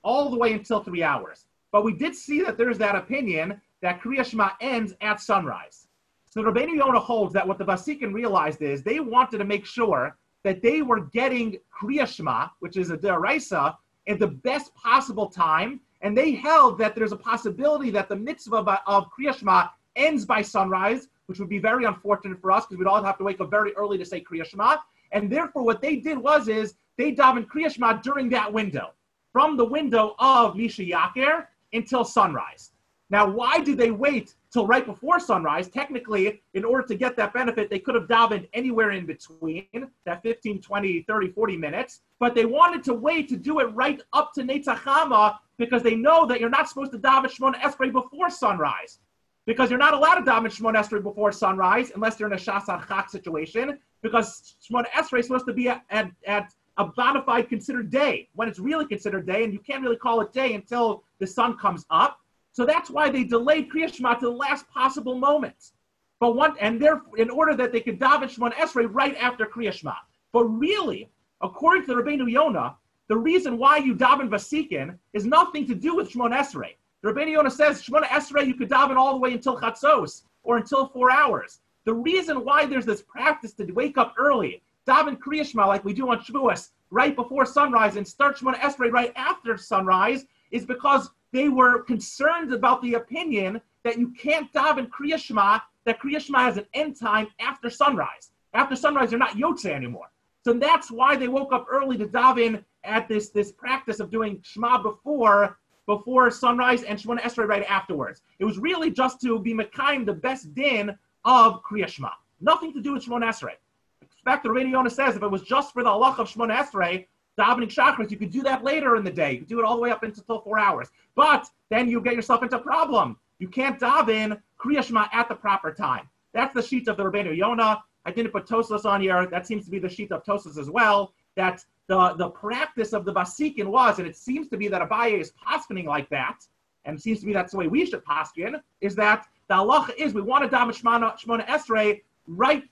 all 0.04 0.32
the 0.32 0.36
way 0.36 0.54
until 0.54 0.80
three 0.80 1.04
hours. 1.04 1.45
But 1.71 1.84
we 1.84 1.93
did 1.93 2.15
see 2.15 2.41
that 2.41 2.58
there's 2.58 2.80
that 2.80 2.95
opinion 2.95 3.62
that 3.84 4.02
Kriya 4.02 4.26
Shema 4.26 4.50
ends 4.62 4.95
at 5.00 5.21
sunrise. 5.21 5.89
So 6.32 6.41
Rabbeinu 6.41 6.76
Yonah 6.76 7.00
holds 7.00 7.34
that 7.36 7.47
what 7.47 7.60
the 7.60 7.65
Vasikin 7.65 8.13
realized 8.13 8.63
is 8.63 8.82
they 8.82 9.00
wanted 9.00 9.38
to 9.38 9.45
make 9.45 9.63
sure 9.63 10.17
that 10.41 10.63
they 10.63 10.82
were 10.82 11.02
getting 11.02 11.58
Kriya 11.71 12.08
Shema, 12.08 12.47
which 12.62 12.76
is 12.76 12.89
a 12.89 12.97
deraisa, 12.97 13.78
at 14.08 14.17
the 14.17 14.28
best 14.50 14.73
possible 14.73 15.28
time 15.30 15.82
and 16.02 16.17
they 16.17 16.32
held 16.32 16.80
that 16.80 16.95
there's 16.95 17.12
a 17.12 17.17
possibility 17.32 17.91
that 17.91 18.10
the 18.10 18.15
mitzvah 18.15 18.82
of 18.88 19.06
Kriya 19.12 19.38
Shema 19.38 19.67
ends 19.95 20.26
by 20.26 20.41
sunrise, 20.41 21.10
which 21.28 21.38
would 21.38 21.50
be 21.50 21.60
very 21.60 21.86
unfortunate 21.86 22.41
for 22.41 22.52
us 22.52 22.65
because 22.65 22.80
we'd 22.80 22.88
all 22.88 23.04
have 23.04 23.19
to 23.19 23.23
wake 23.23 23.39
up 23.39 23.52
very 23.52 23.73
early 23.76 24.00
to 24.00 24.06
say 24.06 24.19
Kriya 24.19 24.43
Shema. 24.43 24.78
And 25.12 25.32
therefore, 25.32 25.63
what 25.63 25.82
they 25.82 25.98
did 25.98 26.17
was 26.17 26.48
is 26.48 26.76
they 26.98 27.13
davened 27.13 27.48
Kriya 27.48 27.72
Shema 27.72 27.93
during 27.93 28.30
that 28.30 28.52
window, 28.52 28.93
from 29.32 29.58
the 29.58 29.65
window 29.65 30.15
of 30.20 30.56
Misha 30.56 30.84
Yakir 30.84 31.46
until 31.74 32.04
sunrise. 32.04 32.72
Now, 33.10 33.30
why 33.30 33.62
did 33.62 33.78
they 33.78 33.91
wait 33.91 34.36
till 34.52 34.67
right 34.67 34.86
before 34.86 35.20
sunrise? 35.20 35.70
Technically, 35.70 36.41
in 36.54 36.65
order 36.65 36.86
to 36.88 36.96
get 36.96 37.15
that 37.15 37.34
benefit, 37.34 37.70
they 37.70 37.80
could 37.80 37.96
have 37.96 38.08
davened 38.08 38.50
anywhere 38.54 38.91
in 38.91 39.06
between 39.06 39.65
that 40.06 40.22
15, 40.24 40.62
20, 40.62 41.04
30, 41.04 41.32
40 41.32 41.58
minutes, 41.58 42.02
but 42.20 42.36
they 42.36 42.46
wanted 42.46 42.84
to 42.84 42.93
wait 42.93 43.30
to 43.30 43.38
do 43.38 43.60
it 43.60 43.65
right 43.74 44.02
up 44.12 44.34
to 44.34 44.41
Netzachama 44.41 45.38
because 45.58 45.84
they 45.84 45.96
know 45.96 46.26
that 46.26 46.41
you're 46.41 46.50
not 46.50 46.67
supposed 46.67 46.91
to 46.91 47.00
daven 47.00 47.26
Shemona 47.26 47.56
Esrei 47.62 47.91
before 47.93 48.30
sunrise. 48.30 49.00
Because 49.47 49.69
you're 49.71 49.79
not 49.79 49.93
allowed 49.95 50.15
to 50.15 50.21
daven 50.29 50.47
Shemona 50.47 50.83
Esrei 50.83 51.01
before 51.01 51.31
sunrise 51.31 51.91
unless 51.95 52.19
you're 52.19 52.27
in 52.27 52.33
a 52.33 52.41
Shasar 52.41 52.86
Chak 52.88 53.10
situation, 53.10 53.79
because 54.03 54.55
Shemona 54.62 54.88
Esrei 54.89 55.19
is 55.21 55.27
supposed 55.27 55.47
to 55.47 55.53
be 55.53 55.69
at, 55.69 55.83
at, 55.89 56.12
at 56.27 56.53
a 56.77 56.86
bona 56.86 57.23
fide 57.23 57.47
considered 57.47 57.89
day, 57.89 58.27
when 58.36 58.49
it's 58.49 58.60
really 58.60 58.86
considered 58.86 59.25
day, 59.25 59.45
and 59.45 59.53
you 59.53 59.60
can't 59.60 59.81
really 59.81 59.95
call 59.95 60.19
it 60.19 60.33
day 60.33 60.53
until 60.53 61.03
the 61.19 61.25
sun 61.25 61.57
comes 61.57 61.86
up. 61.89 62.19
So 62.51 62.65
that's 62.65 62.89
why 62.89 63.10
they 63.10 63.23
delayed 63.23 63.71
Kriya 63.71 63.91
Shema 63.91 64.15
to 64.15 64.25
the 64.25 64.31
last 64.31 64.67
possible 64.67 65.15
moment. 65.15 65.71
But 66.19 66.36
one, 66.36 66.55
and 66.60 66.81
therefore, 66.81 67.17
in 67.17 67.29
order 67.29 67.55
that 67.55 67.71
they 67.71 67.79
could 67.79 67.99
daven 67.99 68.23
Shemon 68.23 68.53
Esrei 68.53 68.88
right 68.91 69.15
after 69.15 69.45
Kriya 69.45 69.71
Shema. 69.71 69.93
But 70.33 70.43
really, 70.45 71.10
according 71.41 71.86
to 71.86 71.95
the 71.95 72.01
Rabbeinu 72.01 72.29
Yonah, 72.29 72.75
the 73.07 73.17
reason 73.17 73.57
why 73.57 73.77
you 73.77 73.95
daven 73.95 74.27
Vasikin 74.27 74.97
is 75.13 75.25
nothing 75.25 75.65
to 75.67 75.75
do 75.75 75.95
with 75.95 76.12
Shemon 76.12 76.36
Esrei. 76.36 76.75
The 77.03 77.13
Rabbeinu 77.13 77.33
Yonah 77.33 77.51
says 77.51 77.83
Shemon 77.83 78.03
Esrei 78.05 78.47
you 78.47 78.55
could 78.55 78.69
daven 78.69 78.97
all 78.97 79.13
the 79.13 79.19
way 79.19 79.31
until 79.33 79.60
Chatzos 79.60 80.23
or 80.43 80.57
until 80.57 80.88
four 80.88 81.12
hours. 81.12 81.60
The 81.86 81.93
reason 81.93 82.43
why 82.43 82.65
there's 82.65 82.88
this 82.88 83.03
practice 83.03 83.53
to 83.53 83.71
wake 83.71 83.99
up 83.99 84.15
early, 84.17 84.63
daven 84.88 85.17
Kriya 85.17 85.45
Shema 85.45 85.67
like 85.67 85.86
we 85.86 85.93
do 85.93 86.10
on 86.10 86.19
Shavuos, 86.19 86.69
right 86.89 87.15
before 87.15 87.45
sunrise, 87.45 87.97
and 87.97 88.07
start 88.07 88.38
Shemon 88.38 88.55
Esrei 88.55 88.91
right 88.91 89.13
after 89.15 89.57
sunrise, 89.57 90.25
is 90.49 90.65
because 90.65 91.12
they 91.31 91.49
were 91.49 91.83
concerned 91.83 92.51
about 92.51 92.81
the 92.81 92.95
opinion 92.95 93.62
that 93.83 93.99
you 93.99 94.10
can't 94.10 94.51
daven 94.51 94.89
Kriya 94.89 95.19
Shema, 95.19 95.60
that 95.86 96.01
Kriya 96.01 96.19
Shema 96.19 96.39
has 96.39 96.57
an 96.57 96.65
end 96.73 96.99
time 96.99 97.27
after 97.39 97.69
sunrise. 97.69 98.31
After 98.53 98.75
sunrise, 98.75 99.12
you're 99.12 99.19
not 99.19 99.38
Yotze 99.38 99.69
anymore. 99.69 100.10
So 100.43 100.53
that's 100.53 100.89
why 100.89 101.15
they 101.15 101.27
woke 101.27 101.53
up 101.53 101.67
early 101.69 101.97
to 101.99 102.07
daven 102.07 102.63
at 102.83 103.07
this, 103.07 103.29
this 103.29 103.51
practice 103.51 103.99
of 103.99 104.10
doing 104.10 104.39
Shema 104.41 104.81
before 104.81 105.60
before 105.88 106.30
sunrise 106.30 106.84
and 106.84 107.00
Shemona 107.00 107.21
Esrei 107.21 107.47
right 107.47 107.63
afterwards. 107.63 108.21
It 108.38 108.45
was 108.45 108.60
really 108.60 108.91
just 108.91 109.19
to 109.21 109.39
be 109.39 109.54
Mekayim, 109.54 110.06
the 110.06 110.13
best 110.13 110.54
din 110.54 110.95
of 111.26 111.63
Kriya 111.63 111.88
Shema. 111.88 112.12
Nothing 112.39 112.71
to 112.73 112.82
do 112.82 112.93
with 112.93 113.04
Shemona 113.04 113.30
Esrei. 113.30 113.56
In 114.02 114.08
fact, 114.23 114.43
the 114.43 114.54
Yonah 114.54 114.89
says 114.89 115.15
if 115.15 115.23
it 115.23 115.32
was 115.32 115.41
just 115.41 115.73
for 115.73 115.84
the 115.84 115.89
Allah 115.89 116.15
of 116.19 116.30
Shemona 116.30 116.58
Esrei, 116.58 117.06
davening 117.39 117.73
chakras, 117.73 118.12
you 118.12 118.17
could 118.17 118.32
do 118.32 118.43
that 118.43 118.63
later 118.63 118.95
in 118.97 119.04
the 119.04 119.12
day. 119.12 119.32
You 119.32 119.39
could 119.39 119.47
do 119.47 119.60
it 119.60 119.65
all 119.65 119.76
the 119.76 119.82
way 119.82 119.91
up 119.91 120.04
until 120.04 120.41
four 120.41 120.60
hours. 120.60 120.89
But 121.15 121.47
then 121.69 121.89
you 121.89 122.02
get 122.02 122.15
yourself 122.15 122.43
into 122.43 122.58
a 122.58 122.62
problem. 122.62 123.17
You 123.39 123.47
can't 123.47 123.80
daven 123.80 124.39
Kriya 124.60 124.84
Shema 124.84 125.08
at 125.13 125.30
the 125.30 125.36
proper 125.36 125.71
time. 125.71 126.10
That's 126.34 126.54
the 126.54 126.62
sheet 126.62 126.88
of 126.88 126.97
the 126.97 127.04
Rabbeinu 127.04 127.36
Yonah. 127.36 127.82
I 128.06 128.12
didn't 128.12 128.32
put 128.32 128.45
Tosfos 128.45 128.86
on 128.86 129.02
here. 129.02 129.28
That 129.28 129.47
seems 129.47 129.65
to 129.65 129.71
be 129.71 129.80
the 129.80 129.89
sheet 129.89 130.12
of 130.12 130.23
Tosfos 130.23 130.58
as 130.58 130.69
well. 130.69 131.13
That 131.38 131.63
the, 131.88 132.15
the 132.17 132.30
practice 132.30 132.91
of 132.91 133.06
the 133.06 133.13
Vasikin 133.13 133.67
was, 133.67 134.00
and 134.00 134.08
it 134.08 134.17
seems 134.17 134.50
to 134.50 134.58
be 134.58 134.67
that 134.67 134.82
Abaye 134.82 135.21
is 135.21 135.32
poskening 135.47 135.86
like 135.86 136.10
that, 136.10 136.39
and 136.84 136.97
it 136.97 137.02
seems 137.02 137.21
to 137.21 137.26
be 137.26 137.32
that's 137.32 137.52
the 137.52 137.58
way 137.58 137.67
we 137.67 137.86
should 137.86 138.04
poskin, 138.04 138.62
is 138.82 138.95
that 138.95 139.26
the 139.47 139.56
halacha 139.56 139.95
is 139.97 140.13
we 140.13 140.21
want 140.21 140.43
to 140.43 140.54
daven 140.54 140.76
Shemona, 140.78 141.17
Shemona 141.17 141.45
Esrei 141.47 142.02
right 142.28 142.63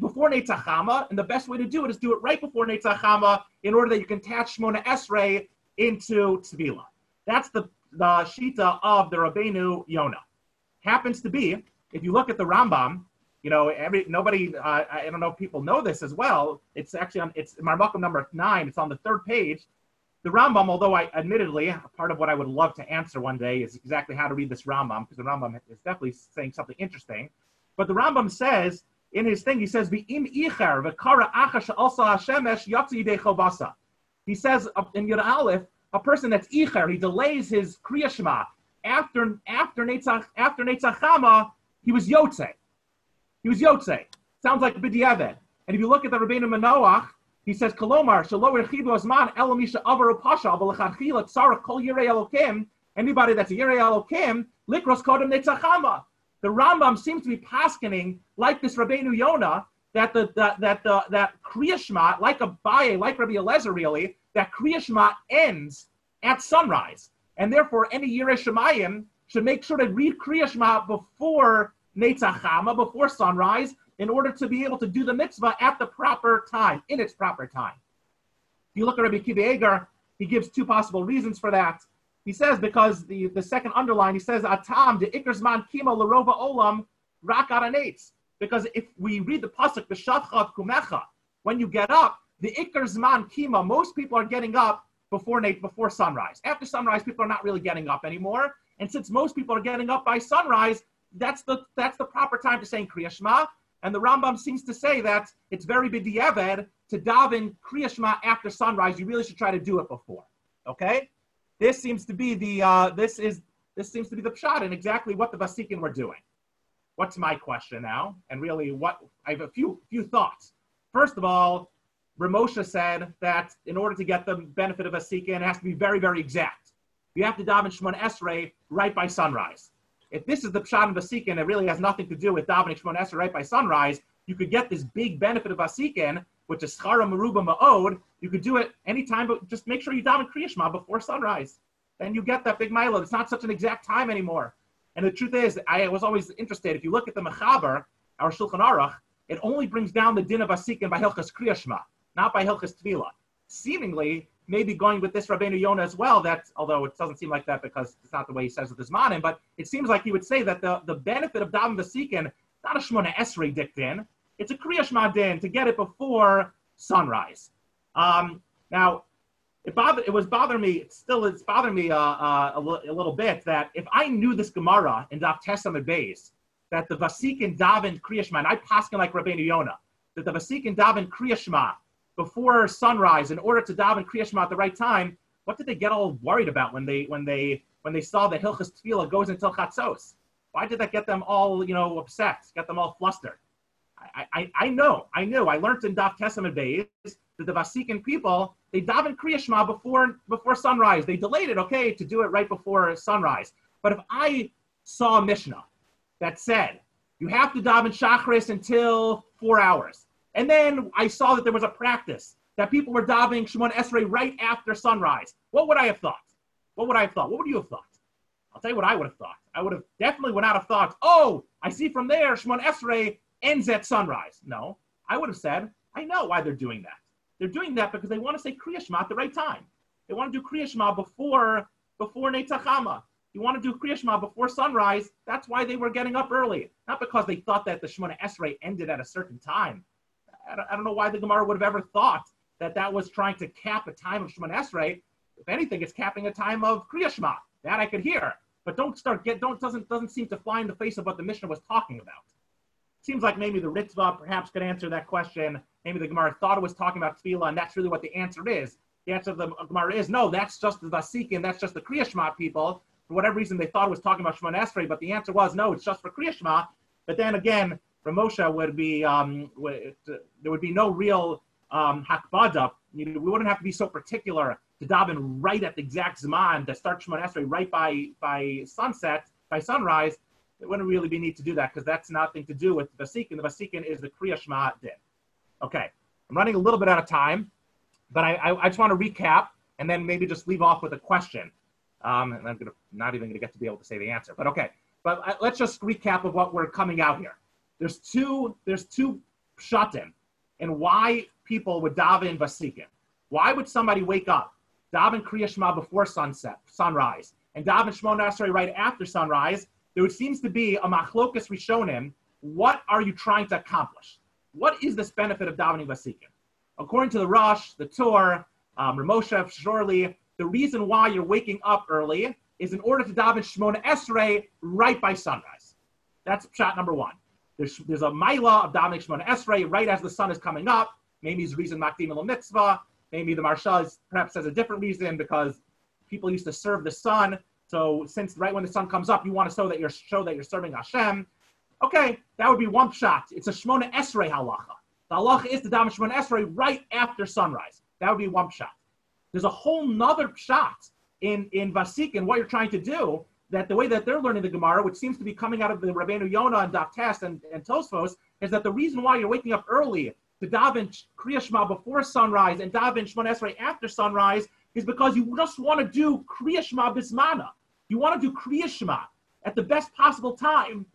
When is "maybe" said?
154.46-154.74, 253.36-253.60, 255.84-255.98, 290.06-290.26, 331.22-331.44, 333.12-333.34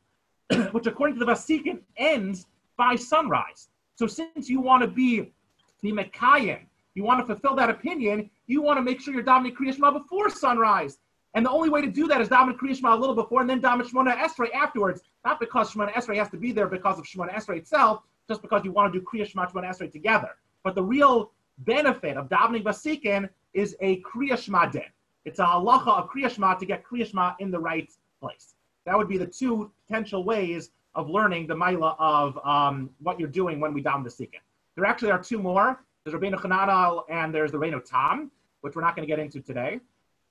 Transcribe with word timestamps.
which 0.72 0.88
according 0.88 1.18
to 1.18 1.26
the 1.26 1.32
Vasikin 1.32 1.80
ends 1.98 2.48
by 2.78 2.96
sunrise. 2.96 3.70
So 3.96 4.08
since 4.08 4.50
you 4.50 4.62
want 4.62 4.82
to 4.82 4.88
be 4.88 5.32
the 5.82 5.92
Mekayim, 5.92 6.62
you 6.96 7.04
want 7.04 7.20
to 7.20 7.26
fulfill 7.26 7.56
that 7.56 7.70
opinion, 7.70 8.30
you 8.48 8.62
want 8.62 8.78
to 8.78 8.82
make 8.82 9.00
sure 9.00 9.14
you're 9.14 9.24
davening 9.24 9.54
Kriya 9.56 9.74
Shema 9.76 9.92
before 9.92 10.30
sunrise. 10.30 10.98
And 11.36 11.46
the 11.46 11.50
only 11.50 11.70
way 11.70 11.82
to 11.82 11.92
do 11.92 12.08
that 12.08 12.22
is 12.22 12.30
daven 12.30 12.58
Kriya 12.58 12.76
Shema 12.76 12.96
a 12.96 12.98
little 12.98 13.16
before 13.16 13.42
and 13.42 13.50
then 13.50 13.62
daven 13.62 13.82
Shemona 13.82 14.18
Esrei 14.18 14.52
afterwards. 14.54 15.02
Not 15.26 15.40
because 15.40 15.72
Shemona 15.72 15.92
Esrei 15.94 16.18
has 16.18 16.30
to 16.30 16.38
be 16.38 16.52
there 16.52 16.68
because 16.68 16.98
of 16.98 17.06
Shemona 17.06 17.34
Esrei 17.34 17.58
itself, 17.58 18.02
just 18.28 18.42
because 18.42 18.66
you 18.66 18.72
want 18.72 18.92
to 18.92 19.00
do 19.00 19.06
Kriya 19.06 19.28
Shema 19.28 19.46
Shemona 19.46 19.70
Esrei 19.70 19.92
together. 19.92 20.38
But 20.64 20.76
the 20.76 20.84
real 20.84 21.32
benefit 21.60 22.18
of 22.18 22.30
davening 22.30 22.64
Vasikin 22.64 23.30
is 23.54 23.76
a 23.82 24.02
Kriya 24.02 24.38
Shema 24.38 24.66
din. 24.68 24.84
It's 25.26 25.40
a 25.40 25.46
halacha 25.46 25.88
of 25.88 26.10
Kriya 26.10 26.30
Shema 26.30 26.56
to 26.56 26.66
get 26.66 26.84
Kriya 26.84 27.06
Shema 27.06 27.34
in 27.40 27.52
the 27.52 27.60
right 27.60 27.92
place. 28.20 28.56
That 28.86 28.98
would 28.98 29.08
be 29.08 29.18
the 29.18 29.28
two 29.28 29.72
potential 29.86 30.24
ways 30.24 30.72
of 30.96 31.10
learning 31.10 31.48
the 31.48 31.56
Maila 31.56 31.96
of 32.00 32.40
um, 32.44 32.90
what 33.02 33.20
you're 33.20 33.30
doing 33.30 33.60
when 33.60 33.74
we 33.74 33.84
daven 33.84 34.04
the 34.04 34.10
Sikhin. 34.10 34.42
There 34.76 34.86
actually 34.86 35.12
are 35.12 35.22
two 35.22 35.38
more. 35.38 35.84
There's 36.04 36.16
Rabbeinu 36.20 36.42
Chananel 36.42 37.04
and 37.10 37.34
there's 37.34 37.52
the 37.52 37.58
Rabbeinu 37.58 37.84
Tam, 37.86 38.32
which 38.62 38.76
we're 38.76 38.82
not 38.82 38.96
going 38.96 39.08
to 39.08 39.12
get 39.12 39.20
into 39.20 39.42
today. 39.42 39.80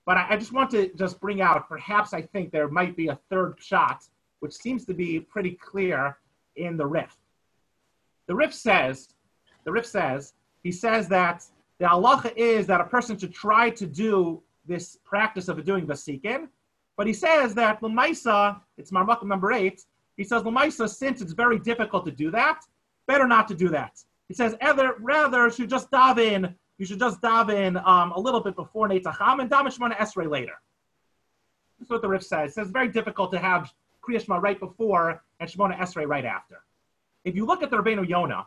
But 0.09 0.17
I, 0.17 0.27
I, 0.31 0.37
just 0.39 0.55
want 0.55 0.71
to 0.71 0.89
just 0.95 1.21
bring 1.21 1.43
out, 1.43 1.69
perhaps 1.69 2.15
I 2.15 2.23
think 2.23 2.51
there 2.51 2.67
might 2.69 2.97
be 2.97 3.09
a 3.09 3.19
third 3.29 3.57
shot, 3.61 4.05
which 4.41 4.55
seems 4.55 4.87
to 4.87 4.95
be 4.95 5.21
pretty 5.21 5.51
clear 5.51 6.17
in 6.57 6.79
the 6.79 6.87
Rif. 6.87 7.15
The 8.27 8.35
Rif 8.35 8.55
says, 8.55 9.11
the 9.65 9.71
Rif 9.71 9.85
says, 9.85 10.33
he 10.63 10.73
says 10.73 11.09
that 11.09 11.45
the 11.79 11.85
halacha 11.85 12.33
is 12.37 12.67
that 12.69 12.81
a 12.81 12.85
person 12.85 13.19
should 13.19 13.35
try 13.35 13.69
to 13.69 13.85
do 13.85 14.43
this 14.67 14.97
practice 15.05 15.47
of 15.47 15.63
doing 15.67 15.87
vasikin, 15.87 16.49
but 16.97 17.07
he 17.07 17.13
says 17.13 17.55
that 17.57 17.83
lemaisa, 17.83 18.59
it's 18.79 18.91
marmuk 18.91 19.23
number 19.25 19.53
eight. 19.53 19.85
He 20.17 20.25
says 20.25 20.43
lemaisa, 20.43 20.89
since 20.89 21.21
it's 21.21 21.33
very 21.35 21.59
difficult 21.59 22.07
to 22.07 22.13
do 22.13 22.31
that, 22.31 22.65
better 23.07 23.27
not 23.27 23.47
to 23.49 23.55
do 23.55 23.69
that. 23.69 24.03
He 24.27 24.33
says 24.33 24.57
either 24.63 24.95
rather 25.01 25.51
should 25.51 25.69
just 25.69 25.91
dive 25.91 26.19
in. 26.19 26.55
You 26.79 26.87
should 26.87 26.99
just 26.99 27.21
dive 27.21 27.51
in 27.51 27.77
um, 27.77 28.13
a 28.13 28.21
little 28.21 28.41
bit 28.41 28.57
before 28.57 28.89
Netzacham 28.89 29.41
and 29.41 29.51
daven 29.51 29.67
Shemona 29.67 29.97
Esrei 29.97 30.31
later. 30.31 30.55
That's 31.79 31.91
what 31.91 32.03
the 32.03 32.09
Rif 32.09 32.23
says. 32.23 32.51
It 32.51 32.55
says 32.55 32.67
it's 32.67 32.73
very 32.73 32.89
difficult 32.89 33.33
to 33.33 33.39
have 33.39 33.73
Kriya 34.03 34.27
right 34.41 34.59
before 34.59 35.23
and 35.41 35.51
Shemona 35.51 35.79
Esrei 35.79 36.07
right 36.07 36.25
after. 36.25 36.63
If 37.25 37.35
you 37.35 37.45
look 37.45 37.63
at 37.63 37.71
the 37.71 37.77
Rabbeinu 37.77 38.09
Yonah, 38.09 38.47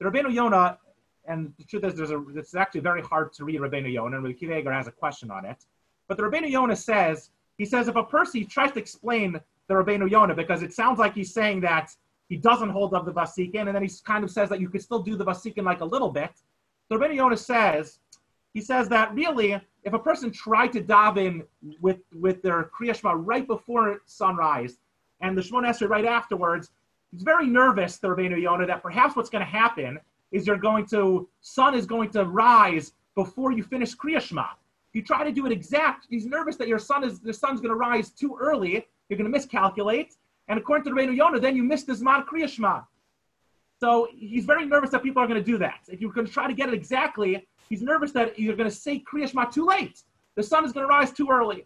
the 0.00 0.04
Rabbeinu 0.04 0.32
Yonah 0.32 0.78
and 1.26 1.52
the 1.58 1.64
truth 1.64 1.84
is, 1.84 1.94
there's 1.94 2.10
a, 2.10 2.24
it's 2.34 2.54
actually 2.54 2.80
very 2.80 3.02
hard 3.02 3.32
to 3.34 3.44
read 3.44 3.60
Rabbeinu 3.60 3.92
Yonah, 3.92 4.16
and 4.16 4.24
Rabbi 4.24 4.36
Kiva 4.38 4.72
has 4.72 4.88
a 4.88 4.92
question 4.92 5.30
on 5.30 5.44
it. 5.44 5.64
But 6.08 6.16
the 6.16 6.22
Rabbeinu 6.24 6.50
Yonah 6.50 6.76
says, 6.76 7.30
he 7.58 7.64
says, 7.64 7.86
if 7.86 7.96
a 7.96 8.02
person 8.02 8.46
tries 8.46 8.72
to 8.72 8.78
explain 8.78 9.38
the 9.68 9.74
Rabbeinu 9.74 10.10
Yonah, 10.10 10.34
because 10.34 10.62
it 10.62 10.72
sounds 10.72 10.98
like 10.98 11.14
he's 11.14 11.32
saying 11.32 11.60
that 11.60 11.94
he 12.28 12.36
doesn't 12.36 12.70
hold 12.70 12.94
up 12.94 13.04
the 13.04 13.12
Vasikin, 13.12 13.66
and 13.66 13.74
then 13.74 13.82
he 13.82 13.90
kind 14.04 14.24
of 14.24 14.30
says 14.30 14.48
that 14.48 14.60
you 14.60 14.68
could 14.68 14.82
still 14.82 15.00
do 15.00 15.16
the 15.16 15.24
Vasikin 15.24 15.64
like 15.64 15.80
a 15.80 15.84
little 15.84 16.10
bit. 16.10 16.30
The 16.88 16.96
Rabbeinu 16.96 17.16
Yonah 17.16 17.36
says 17.36 17.98
he 18.54 18.60
says 18.60 18.88
that 18.88 19.14
really, 19.14 19.60
if 19.84 19.92
a 19.92 19.98
person 19.98 20.30
tried 20.30 20.72
to 20.72 20.82
daven 20.82 21.46
with 21.80 21.98
with 22.18 22.42
their 22.42 22.70
Kriya 22.76 22.94
Shema 22.98 23.12
right 23.12 23.46
before 23.46 24.00
sunrise 24.06 24.78
and 25.20 25.36
the 25.36 25.42
Shemona 25.42 25.68
Esrei 25.68 25.88
right 25.88 26.04
afterwards, 26.04 26.70
he's 27.12 27.22
very 27.22 27.46
nervous, 27.46 27.98
the 27.98 28.08
Rabbeinu 28.08 28.40
Yonah, 28.40 28.66
that 28.66 28.82
perhaps 28.82 29.16
what's 29.16 29.30
going 29.30 29.44
to 29.44 29.50
happen 29.50 29.98
is 30.32 30.46
you're 30.46 30.56
going 30.56 30.86
to 30.86 31.28
sun 31.40 31.74
is 31.74 31.86
going 31.86 32.10
to 32.10 32.24
rise 32.24 32.92
before 33.14 33.52
you 33.52 33.62
finish 33.62 33.94
Kriya 33.94 34.20
Shema. 34.20 34.46
If 34.88 34.94
you 34.94 35.02
try 35.02 35.24
to 35.24 35.32
do 35.32 35.44
it 35.44 35.52
exact, 35.52 36.06
he's 36.08 36.24
nervous 36.24 36.56
that 36.56 36.68
your 36.68 36.78
sun 36.78 37.04
is 37.04 37.20
the 37.20 37.32
sun's 37.32 37.60
going 37.60 37.70
to 37.70 37.76
rise 37.76 38.10
too 38.10 38.36
early. 38.40 38.86
You're 39.08 39.18
going 39.18 39.30
to 39.30 39.36
miscalculate, 39.38 40.16
and 40.48 40.58
according 40.58 40.84
to 40.84 40.90
Rabbeinu 40.90 41.14
Yonah, 41.14 41.40
then 41.40 41.54
you 41.54 41.62
miss 41.62 41.84
the 41.84 41.92
Zman 41.92 42.24
Kriya 42.24 42.48
Shema. 42.48 42.80
So 43.80 44.08
he's 44.16 44.44
very 44.44 44.66
nervous 44.66 44.90
that 44.90 45.02
people 45.02 45.22
are 45.22 45.26
going 45.26 45.42
to 45.42 45.50
do 45.50 45.58
that. 45.58 45.80
If 45.88 46.00
you're 46.00 46.12
going 46.12 46.26
to 46.26 46.32
try 46.32 46.46
to 46.46 46.54
get 46.54 46.68
it 46.68 46.74
exactly, 46.74 47.46
he's 47.68 47.82
nervous 47.82 48.12
that 48.12 48.38
you're 48.38 48.56
going 48.56 48.68
to 48.68 48.74
say 48.74 49.02
Kriya 49.10 49.30
Shema 49.30 49.44
too 49.46 49.66
late. 49.66 50.02
The 50.34 50.42
sun 50.42 50.64
is 50.64 50.72
going 50.72 50.84
to 50.84 50.88
rise 50.88 51.12
too 51.12 51.28
early. 51.30 51.64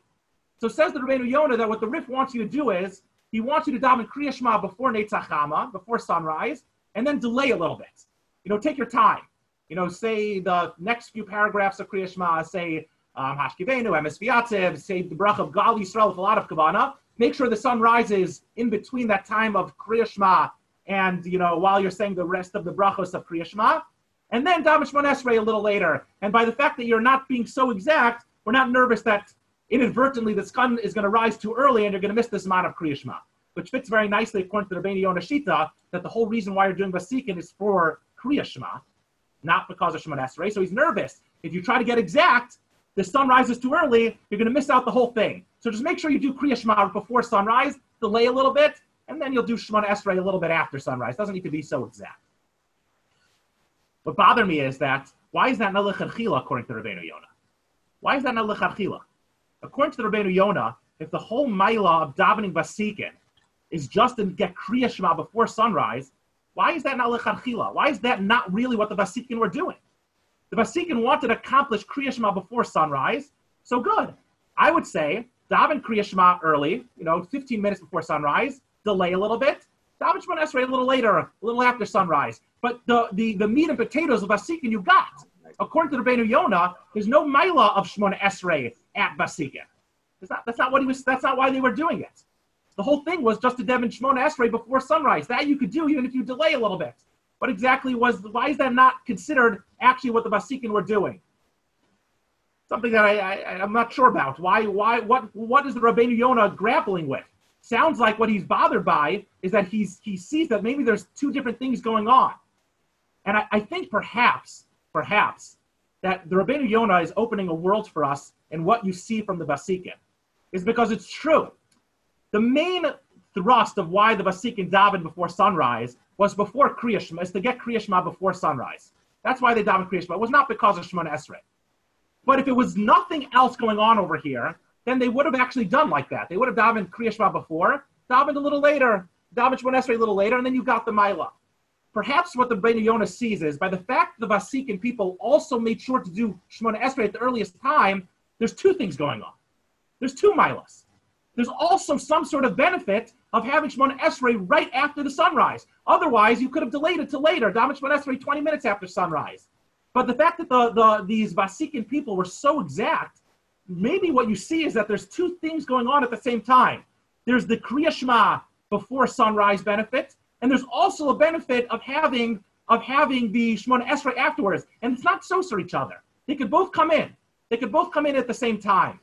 So 0.61 0.69
says 0.69 0.93
the 0.93 1.01
Rabbeinu 1.01 1.29
Yonah 1.29 1.57
that 1.57 1.69
what 1.69 1.81
the 1.81 1.89
Rif 1.89 2.09
wants 2.09 2.35
you 2.35 2.43
to 2.43 2.49
do 2.49 2.71
is 2.71 3.03
he 3.33 3.41
wants 3.41 3.67
you 3.67 3.79
to 3.79 3.85
daven 3.85 4.07
Kriya 4.07 4.33
Shema 4.33 4.59
before 4.59 4.93
Netzachama, 4.93 5.73
before 5.73 5.99
sunrise, 5.99 6.65
and 6.95 7.07
then 7.07 7.19
delay 7.19 7.51
a 7.51 7.57
little 7.57 7.77
bit. 7.77 8.07
You 8.45 8.51
know, 8.51 8.59
take 8.59 8.77
your 8.77 8.87
time. 8.87 9.23
You 9.69 9.77
know, 9.77 9.89
say 9.89 10.39
the 10.39 10.75
next 10.79 11.11
few 11.11 11.25
paragraphs 11.25 11.81
of 11.81 11.89
Kriya 11.89 12.13
Shema, 12.13 12.43
say 12.43 12.87
um, 13.17 13.39
Hashkivenu, 13.39 13.87
Emes 13.87 14.79
say 14.79 15.03
the 15.03 15.15
brach 15.15 15.39
of 15.39 15.53
Gal 15.53 15.79
Yisrael 15.79 16.09
with 16.09 16.19
a 16.19 16.21
lot 16.21 16.37
of 16.37 16.47
Kavana. 16.47 16.95
Make 17.19 17.35
sure 17.35 17.49
the 17.49 17.57
sun 17.57 17.81
rises 17.81 18.43
in 18.57 18.69
between 18.69 19.07
that 19.09 19.25
time 19.25 19.57
of 19.57 19.77
Kriya 19.79 20.07
Shema 20.07 20.49
and, 20.87 21.25
you 21.25 21.39
know, 21.39 21.57
while 21.57 21.81
you're 21.81 21.91
saying 21.91 22.15
the 22.15 22.25
rest 22.25 22.55
of 22.55 22.65
the 22.65 22.73
brachos 22.73 23.15
of 23.15 23.27
Kriya 23.27 23.47
Shema. 23.47 23.81
And 24.31 24.47
then 24.47 24.65
Daven 24.65 24.91
Shmon 24.91 25.05
Esrei 25.05 25.39
a 25.39 25.43
little 25.43 25.63
later. 25.63 26.07
And 26.23 26.33
by 26.33 26.45
the 26.45 26.53
fact 26.53 26.77
that 26.79 26.87
you're 26.87 27.01
not 27.01 27.29
being 27.29 27.47
so 27.47 27.71
exact, 27.71 28.25
we're 28.45 28.53
not 28.53 28.71
nervous 28.71 29.03
that 29.03 29.33
inadvertently 29.71 30.35
the 30.35 30.45
sun 30.45 30.79
is 30.79 30.95
going 30.95 31.05
to 31.05 31.11
rise 31.11 31.37
too 31.37 31.55
early 31.55 31.85
and 31.85 31.93
you're 31.93 32.01
going 32.01 32.11
to 32.11 32.15
miss 32.15 32.29
this 32.29 32.47
amount 32.47 32.67
of 32.67 32.75
Kriya 32.75 32.97
Shema, 32.97 33.19
which 33.55 33.71
fits 33.71 33.89
very 33.89 34.09
nicely 34.09 34.43
according 34.43 34.69
to 34.71 34.75
the 34.75 34.81
Rabbeinu 34.81 35.03
Yonashita 35.03 35.71
that 35.93 36.03
the 36.03 36.09
whole 36.09 36.27
reason 36.27 36.55
why 36.55 36.67
you're 36.67 36.77
doing 36.77 36.93
Vasikin 36.93 37.39
is 37.39 37.53
for 37.59 38.01
Kriya 38.23 38.45
Shema, 38.45 38.79
not 39.43 39.69
because 39.69 39.95
of 39.95 40.03
Shemon 40.03 40.19
Esrei. 40.19 40.53
So 40.53 40.61
he's 40.61 40.73
nervous. 40.73 41.21
If 41.43 41.53
you 41.53 41.63
try 41.63 41.79
to 41.79 41.85
get 41.85 41.99
exact, 41.99 42.59
the 42.95 43.05
sun 43.05 43.29
rises 43.29 43.59
too 43.59 43.75
early, 43.75 44.19
you're 44.31 44.39
going 44.39 44.47
to 44.47 44.53
miss 44.53 44.71
out 44.71 44.85
the 44.85 44.91
whole 44.91 45.13
thing. 45.13 45.45
So 45.61 45.71
just 45.71 45.83
make 45.83 45.99
sure 45.99 46.11
you 46.11 46.19
do 46.19 46.35
Kriya 46.35 46.57
Shema 46.57 46.89
before 46.89 47.23
sunrise, 47.23 47.79
delay 48.01 48.27
a 48.27 48.33
little 48.33 48.53
bit, 48.53 48.81
and 49.13 49.21
then 49.21 49.33
you'll 49.33 49.43
do 49.43 49.57
Shemon 49.57 49.87
Esrei 49.87 50.19
a 50.19 50.23
little 50.23 50.41
bit 50.41 50.51
after 50.51 50.79
sunrise. 50.79 51.17
Doesn't 51.17 51.35
need 51.35 51.45
to 51.45 51.51
be 51.51 51.63
so 51.63 51.85
exact. 51.85 52.21
What 54.05 54.17
bothered 54.17 54.49
me 54.49 54.61
is 54.61 54.79
that 54.79 55.11
why 55.31 55.49
is 55.49 55.59
that 55.59 55.73
not 55.73 55.85
lechatchila 55.85 56.39
according 56.41 56.67
to 56.67 56.73
Rabbeinu 56.73 57.05
Yonah? 57.05 57.27
Why 58.01 58.17
is 58.17 58.23
that 58.25 58.35
not 58.35 58.49
lechatchila? 58.49 59.01
According 59.63 59.93
to 59.93 59.97
the 59.99 60.09
Rabbeinu 60.09 60.35
Yonah, 60.35 60.77
if 60.99 61.11
the 61.11 61.19
whole 61.19 61.47
maila 61.47 62.03
of 62.03 62.17
davening 62.17 62.53
vasikin 62.53 63.11
is 63.71 63.87
just 63.87 64.17
to 64.17 64.25
get 64.25 64.55
kriya 64.55 64.93
shema 64.93 65.15
before 65.15 65.47
sunrise, 65.47 66.13
why 66.55 66.73
is 66.73 66.83
that 66.83 66.97
not 66.97 67.09
lechatchila? 67.09 67.75
Why 67.75 67.89
is 67.89 68.01
that 68.01 68.23
not 68.23 68.53
really 68.53 68.77
what 68.77 68.89
the 68.89 68.97
vasikin 68.97 69.39
were 69.39 69.49
doing? 69.49 69.77
The 70.51 70.57
vasikin 70.57 71.03
wanted 71.03 71.29
to 71.29 71.35
accomplish 71.35 71.85
kriya 71.85 72.13
shema 72.13 72.33
before 72.33 72.65
sunrise, 72.65 73.33
so 73.63 73.81
good. 73.81 74.15
I 74.57 74.71
would 74.71 74.87
say 74.87 75.29
daven 75.51 75.81
kriya 75.81 76.05
shema 76.05 76.39
early, 76.43 76.85
you 76.97 77.05
know, 77.05 77.23
15 77.23 77.61
minutes 77.61 77.81
before 77.81 78.03
sunrise, 78.03 78.61
delay 78.85 79.13
a 79.13 79.19
little 79.19 79.39
bit. 79.39 79.67
Daven 80.01 80.23
Shemon 80.23 80.41
Esrei 80.43 80.67
a 80.67 80.71
little 80.71 80.87
later, 80.87 81.19
a 81.19 81.31
little 81.41 81.63
after 81.63 81.87
sunrise. 81.87 82.41
But 82.61 82.81
the, 82.87 83.09
the, 83.13 83.35
the 83.35 83.49
meat 83.49 83.69
and 83.69 83.79
potatoes 83.79 84.23
of 84.23 84.31
Vasikin 84.31 84.71
you 84.71 84.83
got. 84.83 85.27
According 85.61 85.91
to 85.91 86.03
the 86.03 86.03
Rabbeinu 86.03 86.29
Yonah, 86.29 86.75
there's 86.95 87.07
no 87.07 87.27
Mila 87.27 87.69
of 87.77 87.87
Shemon 87.87 88.19
Esrei 88.19 88.73
at 88.97 89.17
Vasikin. 89.19 89.63
That's 90.21 90.31
not, 90.31 90.43
that's 90.47 90.59
not 90.59 90.73
what 90.73 90.83
he 90.83 90.87
was. 90.87 91.05
That's 91.05 91.23
not 91.23 91.37
why 91.37 91.51
they 91.51 91.61
were 91.61 91.73
doing 91.73 92.01
it. 92.01 92.23
The 92.77 92.83
whole 92.83 93.05
thing 93.05 93.23
was 93.23 93.39
just 93.39 93.59
to 93.59 93.65
Devin 93.65 93.91
Shmona 93.91 94.27
Esrei 94.27 94.51
before 94.51 94.81
sunrise. 94.81 95.27
That 95.27 95.47
you 95.47 95.57
could 95.57 95.71
do 95.71 95.89
even 95.89 96.07
if 96.07 96.15
you 96.15 96.23
delay 96.23 96.55
a 96.55 96.59
little 96.59 96.79
bit. 96.79 96.95
What 97.39 97.51
exactly 97.51 97.95
was? 97.95 98.21
Why 98.21 98.49
is 98.49 98.57
that 98.59 98.73
not 98.73 99.05
considered 99.05 99.65
actually 99.81 100.11
what 100.11 100.25
the 100.25 100.31
Vasikin 100.31 100.71
were 100.71 100.83
doing? 100.83 101.21
Something 102.69 102.93
that 102.93 103.05
I, 103.05 103.19
I 103.19 103.63
am 103.63 103.73
not 103.73 103.93
sure 103.93 104.07
about. 104.07 104.39
Why? 104.41 104.67
Why? 104.67 105.01
What? 105.01 105.35
What 105.35 105.67
is 105.67 105.75
the 105.75 105.81
Rabbeinu 105.81 106.17
Yonah 106.17 106.51
grappling 106.57 107.09
with? 107.09 107.25
Sounds 107.63 108.01
like 108.01 108.19
what 108.19 108.29
he's 108.29 108.43
bothered 108.43 108.85
by 108.85 109.25
is 109.41 109.53
that 109.53 109.69
he's 109.69 110.01
he 110.03 110.17
sees 110.17 110.49
that 110.49 110.65
maybe 110.65 110.83
there's 110.83 111.07
two 111.15 111.33
different 111.33 111.59
things 111.61 111.81
going 111.81 112.09
on. 112.09 112.35
And 113.25 113.37
I, 113.37 113.47
I 113.53 113.61
think 113.61 113.89
perhaps, 113.89 114.65
perhaps, 114.93 115.59
that 116.03 116.29
the 116.29 116.35
Rabbeinu 116.35 116.69
Yonah 116.69 117.01
is 117.01 117.13
opening 117.17 117.49
a 117.49 117.55
world 117.55 117.89
for 117.89 118.05
us 118.05 118.33
in 118.51 118.65
what 118.65 118.85
you 118.85 118.93
see 118.93 119.23
from 119.23 119.39
the 119.39 119.47
Vasikin. 119.47 119.95
Is 120.51 120.65
because 120.65 120.91
it's 120.91 121.09
true. 121.09 121.53
The 122.33 122.41
main 122.41 122.85
thrust 123.33 123.79
of 123.79 123.91
why 123.91 124.17
the 124.17 124.25
Vasikin 124.25 124.69
davened 124.69 125.05
before 125.05 125.29
sunrise 125.29 125.97
was 126.19 126.35
before 126.35 126.75
Kriyashma, 126.75 127.23
is 127.23 127.31
to 127.31 127.41
get 127.41 127.59
Kriyashma 127.59 128.03
before 128.03 128.35
sunrise. 128.35 128.91
That's 129.23 129.41
why 129.41 129.55
they 129.55 129.63
davened 129.63 129.89
Kriyashma. 129.89 130.15
It 130.17 130.21
was 130.21 130.31
not 130.31 130.49
because 130.49 130.79
of 130.79 130.85
Shemona 130.85 131.13
Esrei. 131.13 131.37
But 132.25 132.41
if 132.41 132.49
it 132.49 132.53
was 132.53 132.77
nothing 132.77 133.29
else 133.33 133.57
going 133.57 133.79
on 133.79 133.99
over 133.99 134.17
here, 134.17 134.59
then 134.85 134.99
they 134.99 135.09
would 135.09 135.27
have 135.27 135.35
actually 135.35 135.65
done 135.65 135.91
like 135.91 136.09
that. 136.11 136.29
They 136.29 136.37
would 136.37 136.49
have 136.49 136.57
davened 136.57 136.91
Kriya 136.91 137.13
Shema 137.13 137.31
before, 137.31 137.85
davened 138.11 138.37
a 138.37 138.41
little 138.41 138.61
later, 138.61 139.09
davened 139.35 139.61
Shemon 139.61 139.75
Esrei 139.75 139.97
a 139.97 139.99
little 139.99 140.15
later, 140.15 140.37
and 140.37 140.45
then 140.45 140.55
you 140.55 140.63
got 140.63 140.85
the 140.85 140.93
Maila. 140.93 141.31
Perhaps 141.93 142.37
what 142.37 142.49
the 142.49 142.57
Rabbeinu 142.57 142.83
Yonah 142.83 143.07
sees 143.07 143.43
is 143.43 143.59
by 143.59 143.69
the 143.69 143.77
fact 143.79 144.19
that 144.19 144.29
the 144.29 144.35
Vasikin 144.35 144.81
people 144.81 145.17
also 145.21 145.59
made 145.59 145.81
sure 145.81 146.01
to 146.01 146.11
do 146.11 146.39
Shemon 146.51 146.81
Esrei 146.81 147.05
at 147.05 147.13
the 147.13 147.19
earliest 147.19 147.61
time, 147.61 148.09
there's 148.39 148.55
two 148.55 148.75
things 148.75 148.97
going 148.97 149.23
on. 149.23 149.33
There's 150.01 150.15
two 150.15 150.33
Milas. 150.33 150.85
There's 151.35 151.49
also 151.49 151.97
some 151.97 152.25
sort 152.25 152.45
of 152.45 152.57
benefit 152.57 153.13
of 153.33 153.45
having 153.45 153.71
Shemon 153.71 153.99
Esrei 154.01 154.37
right 154.47 154.71
after 154.75 155.03
the 155.03 155.11
sunrise. 155.11 155.67
Otherwise, 155.87 156.43
you 156.43 156.49
could 156.49 156.63
have 156.63 156.73
delayed 156.73 157.01
it 157.01 157.09
to 157.11 157.19
later, 157.19 157.51
davened 157.51 157.79
Shemon 157.79 157.97
Esrei 157.97 158.21
20 158.21 158.41
minutes 158.41 158.65
after 158.65 158.87
sunrise. 158.87 159.49
But 159.95 160.07
the 160.07 160.15
fact 160.15 160.39
that 160.39 160.49
the, 160.49 160.73
the, 160.73 161.05
these 161.07 161.35
Vasikin 161.35 161.87
people 161.87 162.17
were 162.17 162.25
so 162.25 162.61
exact 162.61 163.21
maybe 163.69 164.11
what 164.11 164.29
you 164.29 164.37
see 164.37 164.65
is 164.65 164.75
that 164.75 164.89
there's 164.89 165.07
two 165.07 165.37
things 165.41 165.65
going 165.65 165.87
on 165.87 166.03
at 166.05 166.11
the 166.11 166.17
same 166.17 166.41
time. 166.41 166.85
There's 167.27 167.47
the 167.47 167.57
Kriya 167.57 167.91
Shema 167.91 168.41
before 168.71 169.07
sunrise 169.07 169.63
benefit, 169.63 170.17
and 170.41 170.51
there's 170.51 170.65
also 170.73 171.11
a 171.11 171.15
benefit 171.15 171.67
of 171.71 171.81
having 171.83 172.43
of 172.69 172.83
having 172.83 173.33
the 173.33 173.55
Shemona 173.57 173.87
Esrei 173.87 174.17
afterwards. 174.17 174.67
And 174.81 174.95
it's 174.95 175.05
not 175.05 175.25
so 175.25 175.43
for 175.43 175.61
each 175.61 175.75
other. 175.75 176.03
They 176.27 176.35
could 176.35 176.51
both 176.51 176.73
come 176.73 176.91
in. 176.91 177.15
They 177.51 177.57
could 177.57 177.73
both 177.73 177.93
come 177.93 178.07
in 178.07 178.17
at 178.17 178.27
the 178.27 178.35
same 178.35 178.59
time. 178.59 178.99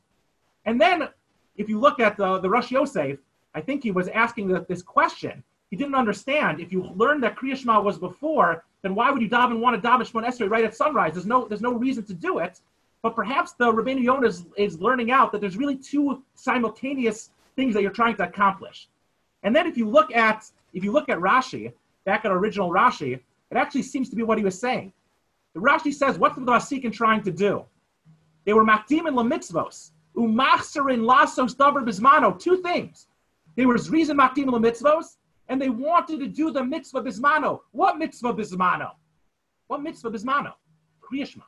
And 0.66 0.80
then, 0.80 1.08
if 1.56 1.70
you 1.70 1.80
look 1.80 2.00
at 2.00 2.18
the, 2.18 2.40
the 2.40 2.50
Rosh 2.50 2.72
Yosef, 2.72 3.20
I 3.54 3.62
think 3.62 3.84
he 3.84 3.92
was 3.92 4.08
asking 4.08 4.48
the, 4.48 4.66
this 4.68 4.82
question. 4.82 5.44
He 5.70 5.78
didn't 5.78 5.96
understand. 5.96 6.60
If 6.60 6.72
you 6.72 6.84
learned 6.96 7.22
that 7.24 7.36
Kriya 7.36 7.58
Shema 7.58 7.80
was 7.82 8.00
before, 8.00 8.64
then 8.82 8.96
why 8.96 9.12
would 9.12 9.22
you 9.22 9.30
daven 9.30 9.60
want 9.60 9.82
to 9.82 9.88
daven 9.88 10.10
Shemon 10.10 10.26
Esrei 10.26 10.50
right 10.50 10.64
at 10.64 10.76
sunrise? 10.76 11.14
There's 11.14 11.26
no, 11.26 11.48
there's 11.48 11.62
no 11.62 11.74
reason 11.74 12.04
to 12.06 12.14
do 12.14 12.40
it. 12.40 12.60
But 13.02 13.16
perhaps 13.16 13.54
the 13.54 13.72
Rabbeinu 13.72 14.04
Yonah 14.04 14.28
is, 14.28 14.46
is 14.58 14.80
learning 14.80 15.12
out 15.12 15.32
that 15.32 15.42
there's 15.42 15.58
really 15.58 15.78
two 15.78 16.22
simultaneous 16.36 17.32
things 17.56 17.74
that 17.74 17.82
you're 17.82 17.92
trying 17.92 18.16
to 18.18 18.24
accomplish. 18.24 18.90
And 19.44 19.56
then 19.56 19.68
if 19.68 19.78
you 19.78 19.88
look 19.88 20.14
at 20.14 20.50
if 20.74 20.84
you 20.84 20.92
look 20.92 21.10
at 21.10 21.18
Rashi, 21.18 21.74
back 22.06 22.26
at 22.26 22.32
original 22.32 22.70
Rashi, 22.70 23.14
it 23.14 23.58
actually 23.58 23.82
seems 23.84 24.10
to 24.10 24.16
be 24.16 24.24
what 24.24 24.38
he 24.38 24.44
was 24.44 24.60
saying. 24.60 24.94
The 25.54 25.60
Rashi 25.60 25.94
says, 25.94 26.20
what's 26.20 26.36
the 26.36 26.42
Vasikin 26.42 26.94
trying 26.94 27.24
to 27.24 27.32
do? 27.32 27.66
They 28.46 28.54
were 28.54 28.64
makdim 28.64 29.08
and 29.08 29.18
lamitzvos, 29.18 29.92
umachserin 30.16 31.02
lasos 31.02 31.56
davar 31.56 31.84
bismano, 31.84 32.40
two 32.40 32.58
things. 32.58 33.08
They 33.56 33.66
were 33.66 33.78
reason 33.90 34.18
makdim 34.18 34.44
and 34.44 34.52
lamitzvos, 34.52 35.18
and 35.48 35.60
they 35.60 35.70
wanted 35.70 36.20
to 36.20 36.28
do 36.28 36.52
the 36.52 36.64
mitzvah 36.64 37.02
bismano. 37.02 37.62
What 37.72 37.98
mitzvah 37.98 38.34
bismano? 38.34 38.92
What 39.68 39.82
mitzvah 39.82 40.12
bismano? 40.12 40.54
Kriyashma. 41.02 41.44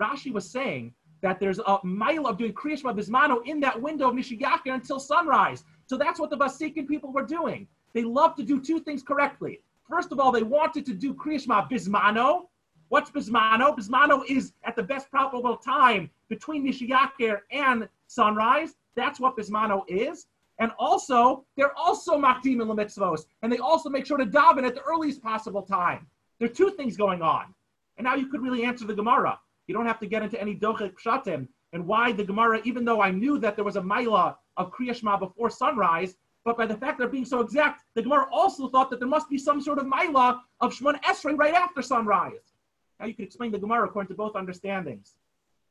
Rashi 0.00 0.32
was 0.32 0.48
saying 0.48 0.94
that 1.22 1.40
there's 1.40 1.58
a 1.58 1.78
mile 1.82 2.26
of 2.26 2.38
doing 2.38 2.52
Kriyashma 2.52 2.96
Bismano 2.96 3.44
in 3.44 3.60
that 3.60 3.80
window 3.80 4.08
of 4.08 4.14
Misha 4.14 4.36
Yakir 4.36 4.74
until 4.74 5.00
sunrise. 5.00 5.64
So 5.86 5.96
that's 5.96 6.20
what 6.20 6.30
the 6.30 6.36
Vasikin 6.36 6.86
people 6.86 7.12
were 7.12 7.24
doing. 7.24 7.66
They 7.92 8.02
love 8.02 8.36
to 8.36 8.44
do 8.44 8.60
two 8.60 8.80
things 8.80 9.02
correctly. 9.02 9.60
First 9.88 10.12
of 10.12 10.20
all, 10.20 10.30
they 10.30 10.42
wanted 10.42 10.86
to 10.86 10.94
do 10.94 11.14
Kriyashma 11.14 11.68
Bismano. 11.70 12.46
What's 12.88 13.10
Bismano? 13.10 13.76
Bismano 13.76 14.22
is 14.28 14.52
at 14.64 14.76
the 14.76 14.82
best 14.82 15.10
probable 15.10 15.56
time 15.56 16.10
between 16.28 16.62
Misha 16.62 16.86
Yakir 16.86 17.40
and 17.50 17.88
sunrise. 18.06 18.74
That's 18.94 19.18
what 19.18 19.36
Bismano 19.36 19.82
is. 19.88 20.26
And 20.60 20.72
also, 20.78 21.44
they're 21.56 21.76
also 21.76 22.18
Makdim 22.18 22.60
and 22.60 22.70
Lemitzvos. 22.70 23.26
And 23.42 23.52
they 23.52 23.58
also 23.58 23.88
make 23.88 24.06
sure 24.06 24.18
to 24.18 24.26
daven 24.26 24.66
at 24.66 24.74
the 24.74 24.82
earliest 24.82 25.22
possible 25.22 25.62
time. 25.62 26.06
There 26.38 26.48
are 26.48 26.52
two 26.52 26.70
things 26.70 26.96
going 26.96 27.22
on. 27.22 27.54
And 27.96 28.04
now 28.04 28.14
you 28.14 28.28
could 28.28 28.42
really 28.42 28.64
answer 28.64 28.86
the 28.86 28.94
Gemara. 28.94 29.38
You 29.68 29.74
don't 29.74 29.86
have 29.86 30.00
to 30.00 30.06
get 30.06 30.22
into 30.22 30.40
any 30.40 30.56
dochek 30.56 30.94
pshatim 30.94 31.46
and 31.72 31.86
why 31.86 32.10
the 32.10 32.24
Gemara, 32.24 32.60
even 32.64 32.84
though 32.84 33.02
I 33.02 33.10
knew 33.10 33.38
that 33.38 33.54
there 33.54 33.64
was 33.64 33.76
a 33.76 33.82
maila 33.82 34.34
of 34.56 34.72
Kriyashma 34.72 35.20
before 35.20 35.50
sunrise, 35.50 36.16
but 36.44 36.56
by 36.56 36.64
the 36.64 36.76
fact 36.76 36.98
they're 36.98 37.08
being 37.08 37.26
so 37.26 37.40
exact, 37.40 37.84
the 37.94 38.02
Gemara 38.02 38.26
also 38.32 38.68
thought 38.68 38.88
that 38.90 38.98
there 38.98 39.08
must 39.08 39.28
be 39.28 39.36
some 39.36 39.60
sort 39.60 39.78
of 39.78 39.84
maila 39.84 40.40
of 40.60 40.72
Shemon 40.72 41.00
Esrei 41.02 41.36
right 41.36 41.54
after 41.54 41.82
sunrise. 41.82 42.54
Now 42.98 43.06
you 43.06 43.14
can 43.14 43.26
explain 43.26 43.52
the 43.52 43.58
Gemara 43.58 43.86
according 43.86 44.08
to 44.08 44.14
both 44.14 44.34
understandings. 44.34 45.14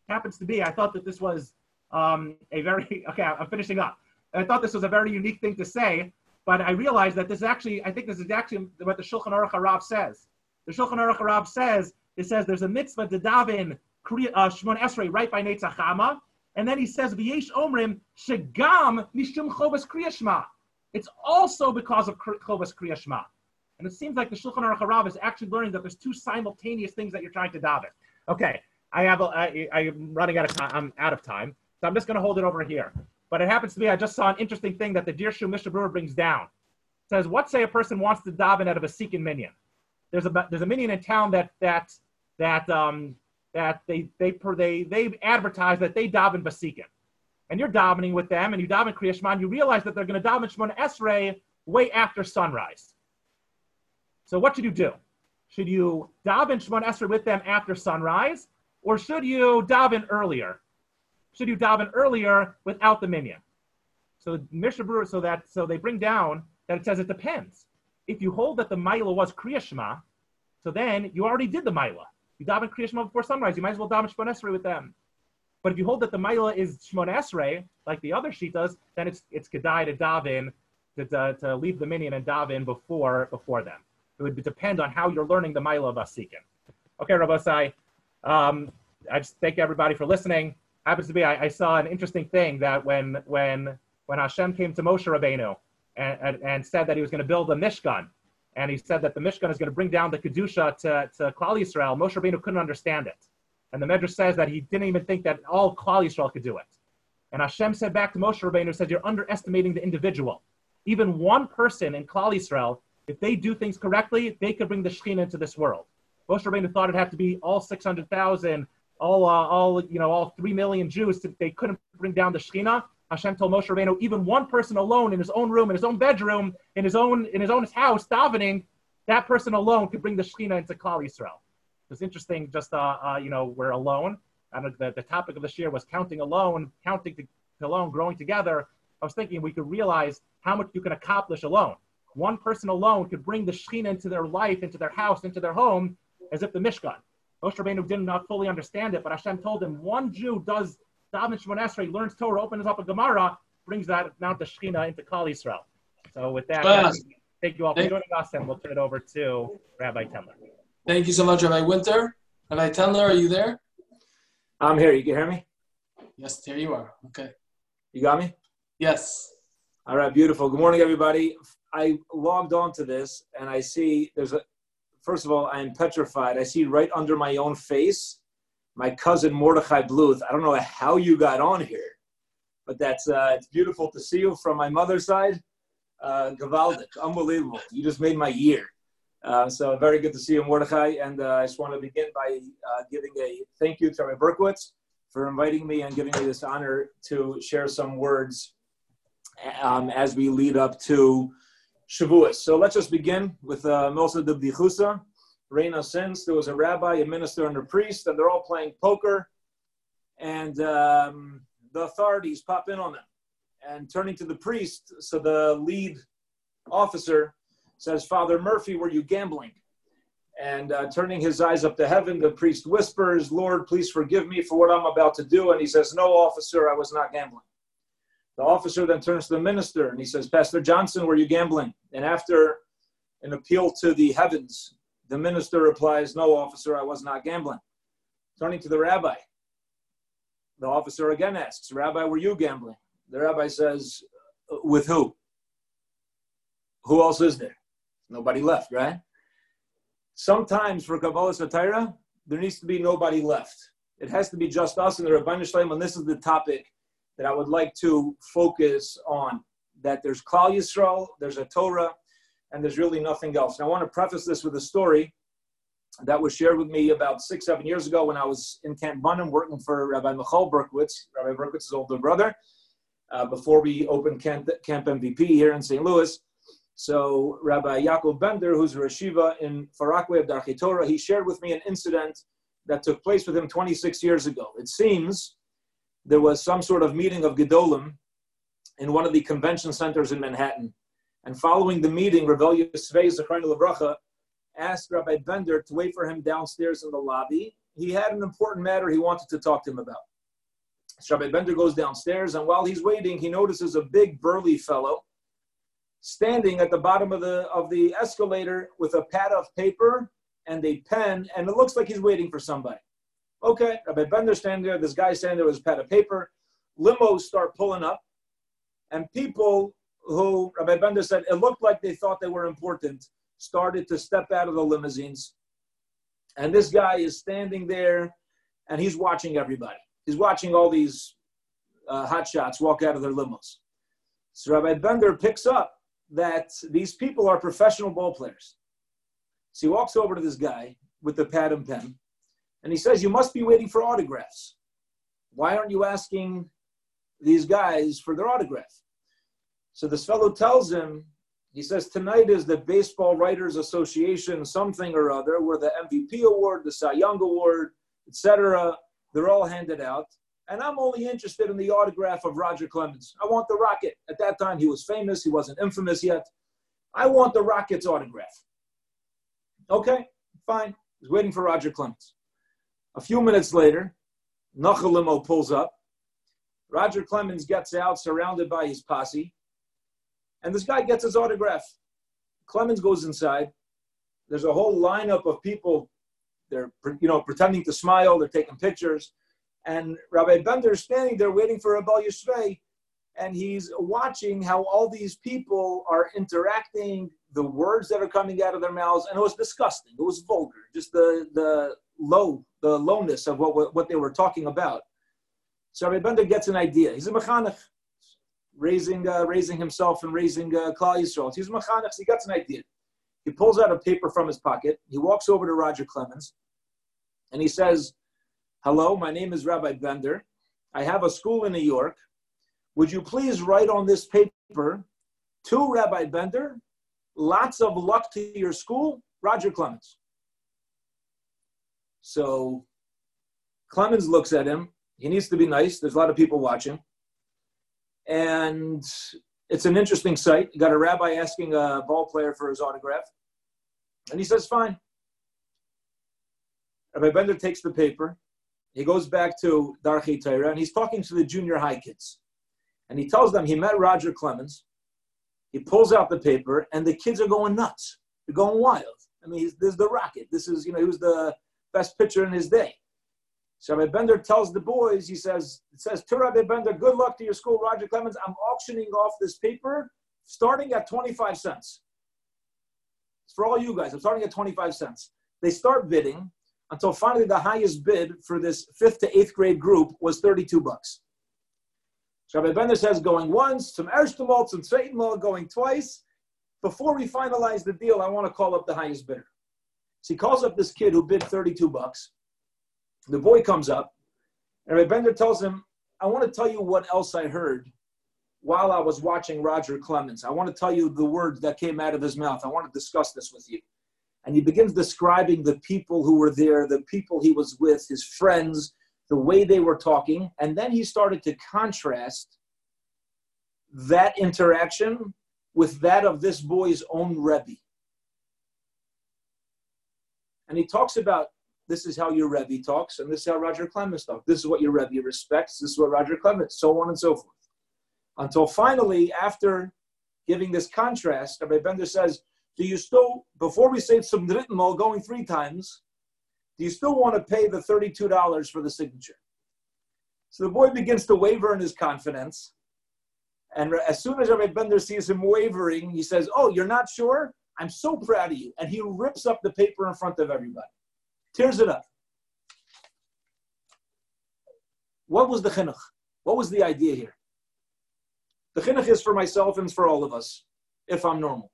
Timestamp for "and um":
210.20-211.42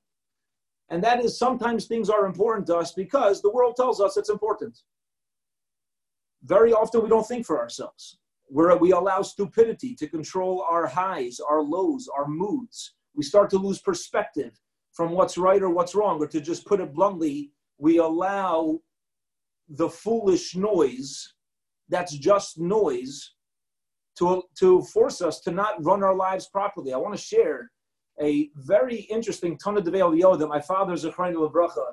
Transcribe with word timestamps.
And 0.90 1.04
that 1.04 1.24
is 1.24 1.38
sometimes 1.38 1.86
things 1.86 2.10
are 2.10 2.26
important 2.26 2.68
to 2.68 2.78
us 2.78 2.94
because 2.94 3.42
the 3.42 3.52
world 3.52 3.76
tells 3.76 4.00
us 4.00 4.16
it's 4.16 4.30
important. 4.30 4.80
Very 6.44 6.72
often 6.72 7.04
we 7.04 7.10
don't 7.10 7.28
think 7.28 7.46
for 7.46 7.60
ourselves. 7.60 8.20
Where 8.48 8.76
we 8.78 8.92
allow 8.92 9.22
stupidity 9.22 9.96
to 9.96 10.08
control 10.08 10.66
our 10.70 10.88
highs, 10.88 11.40
our 11.40 11.62
lows, 11.62 12.08
our 12.16 12.28
moods. 12.28 12.94
We 13.16 13.24
start 13.24 13.50
to 13.52 13.58
lose 13.58 13.80
perspective 13.80 14.60
from 14.92 15.12
what's 15.12 15.38
right 15.38 15.62
or 15.62 15.70
what's 15.70 15.96
wrong, 15.96 16.20
or 16.22 16.28
to 16.28 16.40
just 16.40 16.66
put 16.66 16.80
it 16.80 16.94
bluntly, 16.94 17.52
we 17.80 17.98
allow 17.98 18.80
the 19.74 19.89
foolish 19.89 20.55
noise 20.55 21.34
that's 21.89 22.15
just 22.15 22.59
noise 22.59 23.34
to, 24.17 24.43
to 24.59 24.82
force 24.84 25.21
us 25.21 25.39
to 25.41 25.51
not 25.51 25.84
run 25.84 26.03
our 26.03 26.15
lives 26.15 26.47
properly. 26.47 26.93
I 26.93 26.97
want 26.97 27.15
to 27.15 27.21
share 27.21 27.71
a 28.21 28.49
very 28.55 28.97
interesting 28.97 29.53
of 29.53 29.84
Devel 29.84 30.17
Yo 30.17 30.36
that 30.36 30.47
my 30.47 30.61
father, 30.61 30.93
Zechron 30.93 31.34
Bracha, 31.51 31.86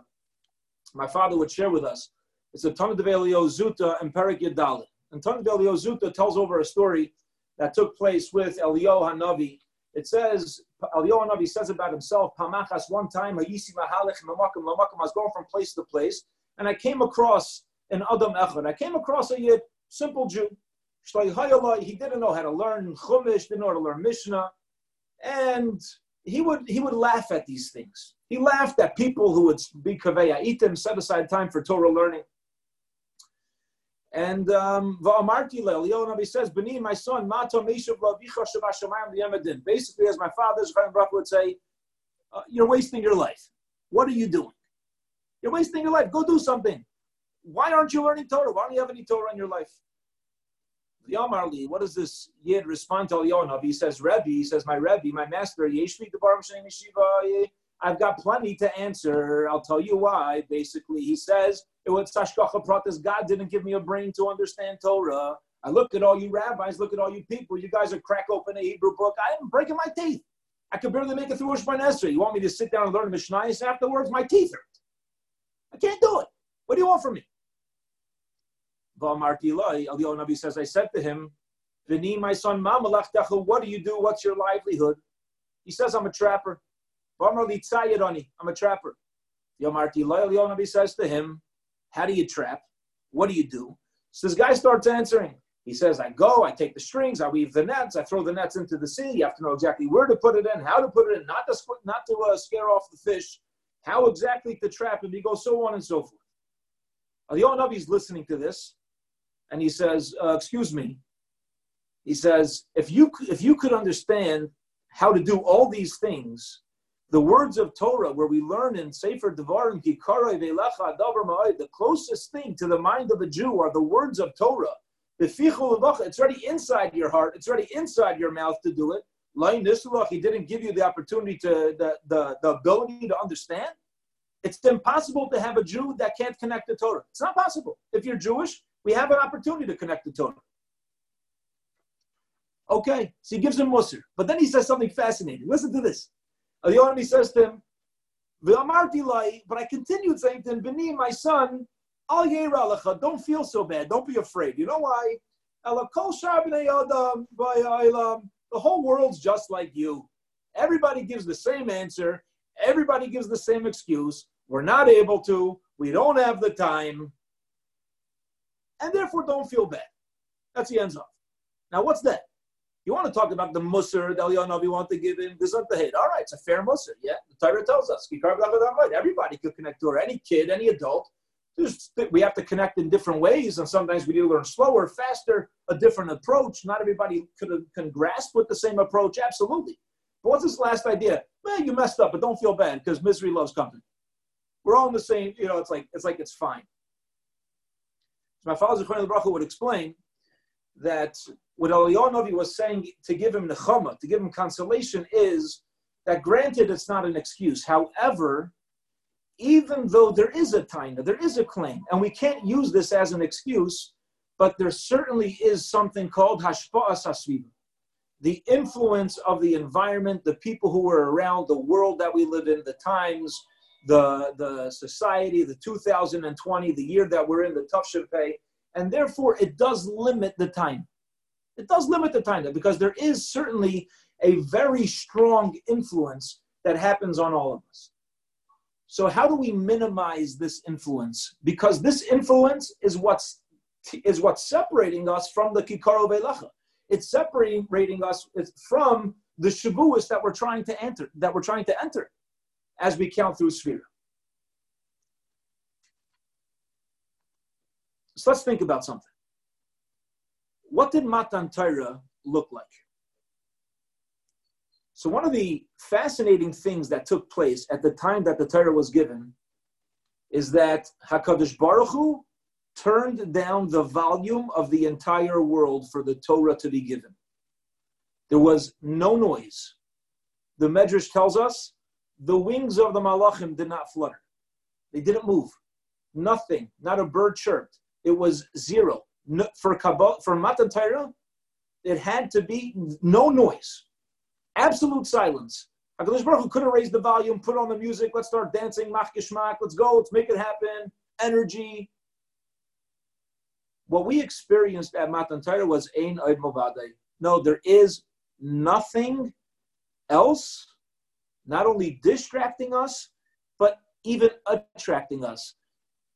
my 0.94 1.06
father 1.06 1.38
would 1.38 1.50
share 1.50 1.70
with 1.70 1.84
us 1.84 2.10
It's 2.52 2.64
a 2.64 2.70
Tanakh 2.70 3.06
Elio 3.06 3.46
Zuta 3.46 4.00
and 4.00 4.12
Perik 4.12 4.40
Yadalit. 4.40 4.84
And 5.12 5.22
Tanakh 5.22 5.48
Elio 5.48 5.74
Zuta 5.74 6.12
tells 6.12 6.36
over 6.36 6.60
a 6.60 6.64
story 6.64 7.14
that 7.58 7.72
took 7.72 7.96
place 7.96 8.30
with 8.32 8.58
Eliyahu 8.58 9.10
Hanavi. 9.10 9.58
It 9.94 10.06
says, 10.06 10.60
Eliyahu 10.94 11.28
Hanavi 11.28 11.48
says 11.48 11.70
about 11.70 11.92
himself, 11.92 12.32
Pamachas, 12.38 12.90
one 12.90 13.08
time, 13.08 13.38
Hayisi 13.38 13.72
Mahalich, 13.74 14.22
Mamakim, 14.28 14.64
Mamakim, 14.64 14.98
I 14.98 15.02
was 15.02 15.12
going 15.14 15.30
from 15.34 15.46
place 15.50 15.72
to 15.74 15.84
place, 15.84 16.24
and 16.58 16.68
I 16.68 16.74
came 16.74 17.00
across 17.02 17.64
an 17.90 18.02
Adam 18.10 18.34
Echad. 18.34 18.66
I 18.66 18.72
came 18.72 18.94
across 18.94 19.30
a 19.30 19.40
Yid, 19.40 19.60
simple 19.88 20.26
Jew. 20.26 20.48
He 21.04 21.94
didn't 21.94 22.20
know 22.20 22.32
how 22.32 22.42
to 22.42 22.50
learn 22.50 22.94
Chumash, 22.94 23.48
didn't 23.48 23.60
know 23.60 23.68
how 23.68 23.72
to 23.72 23.80
learn 23.80 24.02
Mishnah, 24.02 24.50
and 25.24 25.80
he 26.24 26.40
would 26.40 26.68
he 26.68 26.80
would 26.80 26.92
laugh 26.92 27.32
at 27.32 27.46
these 27.46 27.70
things. 27.72 28.14
He 28.28 28.38
laughed 28.38 28.78
at 28.80 28.96
people 28.96 29.32
who 29.32 29.46
would 29.46 29.60
be 29.82 29.96
kaveya 29.96 30.44
itim, 30.44 30.76
set 30.76 30.98
aside 30.98 31.28
time 31.28 31.50
for 31.50 31.62
Torah 31.62 31.90
learning. 31.90 32.22
And 34.12 34.50
um, 34.50 34.98
Nabi 35.02 36.26
says, 36.26 36.50
Bani, 36.50 36.80
my 36.80 36.94
son, 36.94 37.28
Mato. 37.28 37.62
Basically, 37.62 38.08
as 40.08 40.18
my 40.18 40.30
father 40.36 40.62
Chaim 40.76 40.92
Baruch 40.92 41.12
would 41.12 41.28
say, 41.28 41.56
uh, 42.32 42.42
you're 42.48 42.66
wasting 42.66 43.02
your 43.02 43.14
life. 43.14 43.48
What 43.90 44.08
are 44.08 44.12
you 44.12 44.26
doing? 44.28 44.52
You're 45.42 45.52
wasting 45.52 45.82
your 45.82 45.92
life. 45.92 46.10
Go 46.10 46.24
do 46.24 46.38
something. 46.38 46.84
Why 47.42 47.72
aren't 47.72 47.92
you 47.92 48.04
learning 48.04 48.28
Torah? 48.28 48.52
Why 48.52 48.64
don't 48.64 48.74
you 48.74 48.80
have 48.80 48.90
any 48.90 49.04
Torah 49.04 49.32
in 49.32 49.38
your 49.38 49.48
life? 49.48 49.70
Yamarli, 51.10 51.68
what 51.68 51.80
does 51.80 51.94
this 51.94 52.30
Yid 52.42 52.66
respond 52.66 53.08
to 53.08 53.16
Yonav? 53.16 53.62
He 53.62 53.72
says, 53.72 54.00
Rebbe, 54.00 54.22
he 54.26 54.44
says, 54.44 54.66
my 54.66 54.74
Rebbe, 54.74 55.08
my 55.12 55.26
master, 55.26 55.64
Yeshvi 55.64 56.10
Debarim 56.10 56.44
Shem 56.44 56.64
Yeshiva, 56.64 57.46
I've 57.82 57.98
got 57.98 58.18
plenty 58.18 58.54
to 58.56 58.78
answer. 58.78 59.48
I'll 59.48 59.62
tell 59.62 59.80
you 59.80 59.96
why. 59.96 60.44
Basically, 60.50 61.00
he 61.00 61.16
says, 61.16 61.64
it 61.86 61.90
was 61.90 62.12
Tashkacha 62.12 62.64
Pratas. 62.64 63.02
God 63.02 63.24
didn't 63.26 63.50
give 63.50 63.64
me 63.64 63.72
a 63.72 63.80
brain 63.80 64.12
to 64.16 64.28
understand 64.28 64.78
Torah. 64.82 65.34
I 65.64 65.70
look 65.70 65.94
at 65.94 66.02
all 66.02 66.20
you 66.20 66.30
rabbis, 66.30 66.78
look 66.78 66.92
at 66.92 66.98
all 66.98 67.14
you 67.14 67.24
people. 67.24 67.58
You 67.58 67.68
guys 67.70 67.92
are 67.92 68.00
crack 68.00 68.26
open 68.30 68.56
a 68.56 68.60
Hebrew 68.60 68.94
book. 68.96 69.14
I 69.18 69.34
am 69.40 69.48
breaking 69.48 69.76
my 69.76 69.92
teeth. 69.96 70.22
I 70.72 70.78
could 70.78 70.92
barely 70.92 71.14
make 71.14 71.30
it 71.30 71.38
through 71.38 71.52
Ushman 71.52 71.80
Esra. 71.80 72.12
You 72.12 72.20
want 72.20 72.34
me 72.34 72.40
to 72.40 72.48
sit 72.48 72.70
down 72.70 72.84
and 72.84 72.94
learn 72.94 73.10
Mishnayos 73.10 73.62
afterwards? 73.62 74.10
My 74.10 74.22
teeth 74.22 74.52
hurt. 74.52 74.60
I 75.74 75.78
can't 75.78 76.00
do 76.00 76.20
it. 76.20 76.26
What 76.66 76.76
do 76.76 76.82
you 76.82 76.86
want 76.86 77.02
from 77.02 77.14
me? 77.14 77.26
Nabi 79.00 80.36
says, 80.36 80.58
I 80.58 80.64
said 80.64 80.88
to 80.94 81.02
him, 81.02 81.30
Vini, 81.88 82.16
my 82.16 82.32
son, 82.32 82.62
what 82.62 83.62
do 83.62 83.68
you 83.68 83.82
do? 83.82 84.00
What's 84.00 84.24
your 84.24 84.36
livelihood? 84.36 84.96
He 85.64 85.72
says, 85.72 85.94
I'm 85.94 86.06
a 86.06 86.12
trapper. 86.12 86.60
I'm 87.20 87.38
a 87.38 88.54
trapper. 88.54 88.96
Nabi 89.62 90.68
says 90.68 90.94
to 90.94 91.08
him, 91.08 91.42
How 91.90 92.06
do 92.06 92.12
you 92.12 92.26
trap? 92.26 92.62
What 93.10 93.28
do 93.28 93.34
you 93.34 93.48
do? 93.48 93.76
So 94.12 94.26
this 94.26 94.36
guy 94.36 94.54
starts 94.54 94.86
answering. 94.86 95.34
He 95.64 95.74
says, 95.74 96.00
I 96.00 96.10
go, 96.10 96.42
I 96.42 96.52
take 96.52 96.74
the 96.74 96.80
strings, 96.80 97.20
I 97.20 97.28
weave 97.28 97.52
the 97.52 97.64
nets, 97.64 97.94
I 97.94 98.02
throw 98.02 98.22
the 98.22 98.32
nets 98.32 98.56
into 98.56 98.78
the 98.78 98.88
sea. 98.88 99.12
You 99.12 99.24
have 99.24 99.36
to 99.36 99.42
know 99.42 99.52
exactly 99.52 99.86
where 99.86 100.06
to 100.06 100.16
put 100.16 100.36
it 100.36 100.46
in, 100.52 100.64
how 100.64 100.80
to 100.80 100.88
put 100.88 101.12
it 101.12 101.20
in, 101.20 101.26
not 101.26 101.44
to, 101.48 101.56
not 101.84 102.06
to 102.08 102.16
uh, 102.28 102.36
scare 102.36 102.70
off 102.70 102.90
the 102.90 102.96
fish, 102.96 103.40
how 103.82 104.06
exactly 104.06 104.56
to 104.62 104.68
trap 104.68 105.04
him. 105.04 105.12
He 105.12 105.20
goes 105.20 105.44
so 105.44 105.66
on 105.66 105.74
and 105.74 105.84
so 105.84 106.02
forth. 106.02 106.14
Eliyahu 107.30 107.58
Nabi 107.58 107.76
is 107.76 107.88
listening 107.88 108.24
to 108.26 108.36
this, 108.36 108.76
and 109.50 109.60
he 109.60 109.68
says, 109.68 110.14
uh, 110.22 110.34
"Excuse 110.34 110.74
me." 110.74 110.98
He 112.04 112.14
says, 112.14 112.64
"If 112.74 112.90
you 112.90 113.10
if 113.28 113.42
you 113.42 113.54
could 113.56 113.72
understand 113.72 114.50
how 114.88 115.12
to 115.12 115.22
do 115.22 115.38
all 115.38 115.68
these 115.68 115.98
things, 115.98 116.62
the 117.10 117.20
words 117.20 117.58
of 117.58 117.74
Torah, 117.76 118.12
where 118.12 118.28
we 118.28 118.40
learn 118.40 118.76
in 118.76 118.92
Sefer 118.92 119.32
Devarim, 119.34 119.82
the 119.82 121.68
closest 121.72 122.32
thing 122.32 122.54
to 122.56 122.66
the 122.66 122.78
mind 122.78 123.10
of 123.10 123.20
a 123.20 123.26
Jew 123.26 123.60
are 123.60 123.72
the 123.72 123.82
words 123.82 124.20
of 124.20 124.32
Torah. 124.36 124.76
It's 125.18 126.20
already 126.20 126.46
inside 126.46 126.94
your 126.94 127.10
heart. 127.10 127.34
It's 127.36 127.48
already 127.48 127.68
inside 127.74 128.18
your 128.18 128.30
mouth 128.30 128.56
to 128.64 128.72
do 128.72 128.92
it. 128.92 129.02
He 130.10 130.20
didn't 130.20 130.48
give 130.48 130.62
you 130.62 130.72
the 130.72 130.82
opportunity 130.82 131.36
to 131.38 131.74
the, 131.78 131.98
the, 132.08 132.36
the 132.42 132.50
ability 132.50 133.08
to 133.08 133.20
understand. 133.20 133.70
It's 134.42 134.58
impossible 134.64 135.28
to 135.32 135.40
have 135.40 135.56
a 135.58 135.64
Jew 135.64 135.94
that 135.98 136.12
can't 136.18 136.38
connect 136.38 136.68
to 136.68 136.76
Torah. 136.76 137.02
It's 137.10 137.20
not 137.20 137.34
possible. 137.34 137.76
If 137.92 138.06
you're 138.06 138.16
Jewish, 138.16 138.62
we 138.84 138.92
have 138.92 139.10
an 139.10 139.18
opportunity 139.18 139.66
to 139.66 139.76
connect 139.76 140.04
the 140.04 140.12
Torah. 140.12 140.34
Okay, 142.70 143.12
so 143.20 143.36
he 143.36 143.42
gives 143.42 143.58
him 143.58 143.70
Musr. 143.70 144.00
But 144.16 144.26
then 144.26 144.38
he 144.38 144.46
says 144.46 144.66
something 144.66 144.90
fascinating. 144.90 145.48
Listen 145.48 145.72
to 145.72 145.80
this. 145.80 146.10
The 146.62 146.70
Eliyahu 146.70 147.04
says 147.04 147.32
to 147.32 147.44
him, 147.44 147.62
but 148.42 149.58
I 149.58 149.66
continued 149.68 150.18
saying 150.18 150.44
to 150.44 150.52
him, 150.52 150.60
Bini, 150.60 150.94
my 150.94 151.10
son, 151.10 151.66
al 152.10 152.26
don't 153.00 153.18
feel 153.18 153.44
so 153.44 153.64
bad. 153.64 153.88
Don't 153.88 154.06
be 154.08 154.16
afraid. 154.16 154.56
You 154.56 154.66
know 154.66 154.78
why? 154.78 155.16
The 155.64 155.86
whole 158.54 158.82
world's 158.82 159.18
just 159.18 159.50
like 159.50 159.72
you. 159.74 160.08
Everybody 160.56 161.02
gives 161.02 161.26
the 161.26 161.34
same 161.34 161.68
answer. 161.68 162.24
Everybody 162.62 163.08
gives 163.08 163.28
the 163.28 163.36
same 163.36 163.66
excuse. 163.66 164.26
We're 164.48 164.62
not 164.62 164.88
able 164.88 165.20
to. 165.20 165.60
We 165.78 165.92
don't 165.92 166.18
have 166.18 166.40
the 166.40 166.50
time 166.50 167.12
and 168.80 168.92
therefore 168.92 169.26
don't 169.26 169.48
feel 169.48 169.66
bad. 169.66 169.82
That's 170.54 170.70
the 170.70 170.80
ends 170.80 170.96
off. 170.96 171.06
Now, 171.72 171.82
what's 171.82 172.02
that? 172.02 172.22
You 172.86 172.94
want 172.94 173.06
to 173.06 173.12
talk 173.12 173.30
about 173.30 173.52
the 173.52 173.60
musr 173.60 174.16
that 174.16 174.18
Eliyahu 174.18 174.70
want 174.70 174.88
to 174.90 174.98
give 174.98 175.18
him? 175.18 175.36
This 175.38 175.52
is 175.52 175.64
the 175.68 175.76
hit. 175.76 175.94
All 175.94 176.08
right, 176.08 176.22
it's 176.22 176.32
a 176.32 176.38
fair 176.38 176.64
musr. 176.64 176.90
Yeah, 177.02 177.14
the 177.28 177.46
Torah 177.46 177.64
tells 177.64 177.90
us. 177.90 178.08
Everybody 178.94 179.36
could 179.36 179.54
connect 179.54 179.80
to 179.80 179.90
her. 179.90 179.98
Any 180.00 180.20
kid, 180.26 180.50
any 180.50 180.68
adult. 180.68 181.08
Just, 181.58 181.92
we 182.10 182.22
have 182.22 182.32
to 182.34 182.42
connect 182.42 182.78
in 182.78 182.88
different 182.88 183.20
ways, 183.20 183.58
and 183.58 183.68
sometimes 183.68 184.06
we 184.06 184.14
need 184.14 184.20
to 184.20 184.28
learn 184.28 184.44
slower, 184.44 184.88
faster, 184.88 185.50
a 185.68 185.76
different 185.76 186.10
approach. 186.10 186.64
Not 186.64 186.80
everybody 186.80 187.26
could, 187.38 187.50
can 187.74 187.90
grasp 187.90 188.30
with 188.34 188.48
the 188.48 188.56
same 188.56 188.78
approach. 188.78 189.18
Absolutely. 189.18 189.78
But 190.22 190.30
what's 190.30 190.44
this 190.44 190.58
last 190.58 190.86
idea? 190.86 191.22
Well, 191.44 191.60
you 191.60 191.72
messed 191.74 192.00
up, 192.00 192.12
but 192.12 192.22
don't 192.22 192.38
feel 192.38 192.54
bad 192.54 192.82
because 192.82 193.02
misery 193.02 193.30
loves 193.30 193.52
company. 193.52 193.82
We're 194.64 194.76
all 194.76 194.88
in 194.88 194.94
the 194.94 195.00
same. 195.00 195.34
You 195.38 195.48
know, 195.48 195.58
it's 195.58 195.70
like 195.70 195.86
it's 195.92 196.04
like 196.04 196.18
it's 196.18 196.34
fine. 196.34 196.62
So 198.40 198.50
my 198.50 198.56
father 198.56 198.84
Zechron 198.84 199.06
Bracha 199.06 199.30
would 199.30 199.42
explain 199.42 199.94
that 200.76 201.14
what 201.56 201.70
Eliyahu 201.70 202.32
was 202.32 202.56
saying 202.56 202.86
to 203.04 203.14
give 203.14 203.34
him 203.34 203.48
nechama, 203.48 203.98
to 203.98 204.06
give 204.06 204.20
him 204.20 204.32
consolation, 204.32 205.06
is 205.12 205.62
that 206.06 206.22
granted 206.22 206.70
it's 206.70 206.88
not 206.88 207.04
an 207.04 207.16
excuse. 207.16 207.64
However, 207.64 208.52
even 209.38 209.88
though 209.88 210.10
there 210.10 210.30
is 210.30 210.54
a 210.54 210.62
taina, 210.62 211.04
there 211.04 211.22
is 211.22 211.36
a 211.36 211.44
claim, 211.44 211.82
and 211.90 212.00
we 212.00 212.10
can't 212.10 212.46
use 212.46 212.72
this 212.72 212.92
as 212.92 213.12
an 213.12 213.20
excuse, 213.20 213.92
but 214.38 214.56
there 214.58 214.70
certainly 214.70 215.32
is 215.44 215.68
something 215.68 216.08
called 216.08 216.42
hashpa'as 216.42 217.06
hasviva, 217.06 217.44
the 218.22 218.42
influence 218.48 219.18
of 219.18 219.40
the 219.42 219.54
environment, 219.54 220.24
the 220.24 220.36
people 220.36 220.70
who 220.70 220.82
were 220.82 221.10
around, 221.10 221.46
the 221.46 221.58
world 221.58 221.98
that 221.98 222.14
we 222.14 222.24
live 222.24 222.48
in, 222.48 222.62
the 222.64 222.76
times, 222.82 223.38
the, 223.86 224.34
the 224.36 224.70
society, 224.70 225.44
the 225.44 225.54
2020, 225.56 226.72
the 226.72 226.82
year 226.82 227.08
that 227.08 227.26
we're 227.26 227.44
in, 227.44 227.54
the 227.54 227.68
Tufshin 227.72 228.04
pay, 228.12 228.38
and 228.74 228.90
therefore 228.90 229.36
it 229.40 229.56
does 229.56 229.86
limit 229.86 230.34
the 230.38 230.48
time. 230.48 230.86
It 231.56 231.68
does 231.68 231.88
limit 231.88 232.12
the 232.12 232.22
time 232.22 232.50
because 232.52 232.78
there 232.78 232.94
is 232.98 233.28
certainly 233.28 233.88
a 234.22 234.36
very 234.42 234.86
strong 234.86 235.58
influence 235.68 236.40
that 236.64 236.76
happens 236.76 237.18
on 237.18 237.34
all 237.34 237.54
of 237.54 237.62
us. 237.70 237.90
So 238.86 239.08
how 239.08 239.28
do 239.28 239.34
we 239.34 239.52
minimize 239.52 240.36
this 240.36 240.62
influence? 240.66 241.36
Because 241.44 241.80
this 241.80 242.02
influence 242.02 242.74
is 242.82 242.96
what's 242.96 243.42
is 244.04 244.20
what's 244.20 244.48
separating 244.48 245.08
us 245.08 245.30
from 245.30 245.54
the 245.54 245.62
kikaro 245.62 246.06
belacha. 246.06 246.48
It's 246.90 247.10
separating 247.10 248.02
us 248.04 248.28
from 248.68 249.14
the 249.38 249.48
shavuos 249.48 250.06
that 250.08 250.22
we're 250.22 250.34
trying 250.34 250.64
to 250.64 250.82
enter. 250.82 251.10
That 251.14 251.32
we're 251.32 251.40
trying 251.40 251.64
to 251.66 251.82
enter 251.82 252.10
as 252.80 252.96
we 252.96 253.10
count 253.10 253.36
through 253.36 253.50
Sphira. 253.50 253.80
So 258.16 258.30
let's 258.30 258.42
think 258.42 258.60
about 258.60 258.84
something. 258.84 259.04
What 260.64 260.90
did 260.90 261.04
Matan 261.04 261.50
Torah 261.50 262.00
look 262.24 262.48
like? 262.52 262.64
So 264.94 265.08
one 265.08 265.24
of 265.24 265.32
the 265.32 265.64
fascinating 265.78 266.52
things 266.52 266.88
that 266.90 267.06
took 267.06 267.30
place 267.30 267.66
at 267.72 267.80
the 267.80 267.92
time 267.92 268.22
that 268.24 268.36
the 268.36 268.46
Torah 268.46 268.72
was 268.72 268.90
given 268.90 269.32
is 270.30 270.52
that 270.52 270.88
Hakadosh 271.08 271.56
Baruch 271.56 271.88
Hu 271.88 272.22
turned 272.76 273.32
down 273.32 273.70
the 273.70 273.82
volume 273.82 274.50
of 274.54 274.70
the 274.70 274.84
entire 274.86 275.42
world 275.42 275.90
for 275.90 276.02
the 276.02 276.14
Torah 276.16 276.56
to 276.56 276.68
be 276.68 276.82
given. 276.82 277.14
There 278.28 278.38
was 278.38 278.74
no 278.82 279.16
noise. 279.16 279.74
The 280.58 280.68
Medrash 280.68 281.10
tells 281.10 281.36
us 281.36 281.72
the 282.20 282.36
wings 282.36 282.78
of 282.78 282.92
the 282.92 283.00
malachim 283.00 283.56
did 283.56 283.68
not 283.68 283.92
flutter. 283.92 284.20
They 284.92 285.00
didn't 285.00 285.26
move. 285.26 285.50
Nothing. 286.14 286.70
Not 286.80 286.98
a 286.98 287.04
bird 287.04 287.36
chirped. 287.36 287.78
It 288.04 288.10
was 288.10 288.46
zero. 288.56 289.02
No, 289.26 289.46
for 289.60 289.74
Kabbalah, 289.74 290.20
for 290.24 290.34
Matan 290.36 290.68
Torah, 290.68 291.10
it 291.84 291.98
had 291.98 292.30
to 292.32 292.42
be 292.42 292.74
no 293.02 293.28
noise. 293.28 293.84
Absolute 294.56 295.06
silence. 295.06 295.68
HaKadosh 296.00 296.24
Baruch 296.24 296.42
Hu 296.42 296.48
could 296.48 296.62
have 296.62 296.72
raised 296.72 296.92
the 296.92 297.00
volume, 297.00 297.40
put 297.40 297.58
on 297.58 297.68
the 297.68 297.76
music, 297.76 298.12
let's 298.14 298.28
start 298.28 298.52
dancing, 298.52 298.90
mach 298.90 299.12
let's 299.14 299.74
go, 299.74 299.96
let's 299.96 300.12
make 300.12 300.30
it 300.30 300.36
happen, 300.36 300.90
energy. 301.20 301.90
what 303.86 304.06
we 304.06 304.20
experienced 304.20 304.94
at 304.94 305.10
Matan 305.10 305.42
Torah 305.42 305.66
was 305.66 305.90
Ein 305.98 306.18
Oid 306.26 306.38
Movadei. 306.38 306.92
No, 307.20 307.42
there 307.42 307.60
is 307.64 308.02
nothing 308.40 309.32
else, 310.08 310.69
not 311.50 311.66
only 311.66 311.98
distracting 312.02 312.72
us, 312.72 313.10
but 313.58 313.80
even 314.04 314.30
attracting 314.46 315.24
us. 315.24 315.56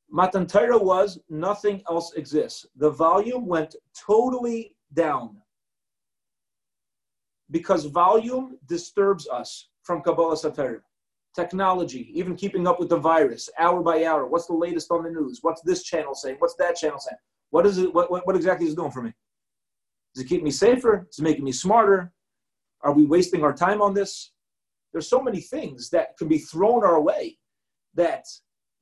Matan 0.08 0.46
Torah 0.46 0.78
was 0.78 1.18
nothing 1.28 1.82
else 1.90 2.12
exists. 2.14 2.64
The 2.76 2.90
volume 2.90 3.46
went 3.46 3.74
totally 4.06 4.76
down 4.94 5.36
because 7.50 7.84
volume 7.86 8.58
disturbs 8.68 9.26
us 9.28 9.68
from 9.82 10.02
Kabbalah 10.02 10.36
Satara. 10.36 10.80
Technology, 11.34 12.12
even 12.14 12.36
keeping 12.36 12.68
up 12.68 12.78
with 12.78 12.88
the 12.88 12.96
virus, 12.96 13.50
hour 13.58 13.82
by 13.82 14.04
hour. 14.04 14.28
What's 14.28 14.46
the 14.46 14.54
latest 14.54 14.92
on 14.92 15.02
the 15.02 15.10
news? 15.10 15.40
What's 15.42 15.62
this 15.62 15.82
channel 15.82 16.14
saying? 16.14 16.36
What's 16.38 16.54
that 16.60 16.76
channel 16.76 17.00
saying? 17.00 17.18
What 17.50 17.66
is 17.66 17.78
it? 17.78 17.92
What, 17.92 18.08
what, 18.08 18.24
what 18.24 18.36
exactly 18.36 18.68
is 18.68 18.74
it 18.74 18.76
doing 18.76 18.92
for 18.92 19.02
me? 19.02 19.12
Does 20.14 20.24
it 20.24 20.28
keep 20.28 20.44
me 20.44 20.52
safer? 20.52 21.08
Is 21.10 21.18
it 21.18 21.22
making 21.22 21.44
me 21.44 21.50
smarter? 21.50 22.12
Are 22.82 22.92
we 22.92 23.04
wasting 23.04 23.42
our 23.42 23.52
time 23.52 23.82
on 23.82 23.94
this? 23.94 24.30
There's 24.94 25.08
so 25.08 25.20
many 25.20 25.40
things 25.40 25.90
that 25.90 26.16
can 26.16 26.28
be 26.28 26.38
thrown 26.38 26.84
our 26.84 27.00
way 27.00 27.36
that 27.94 28.24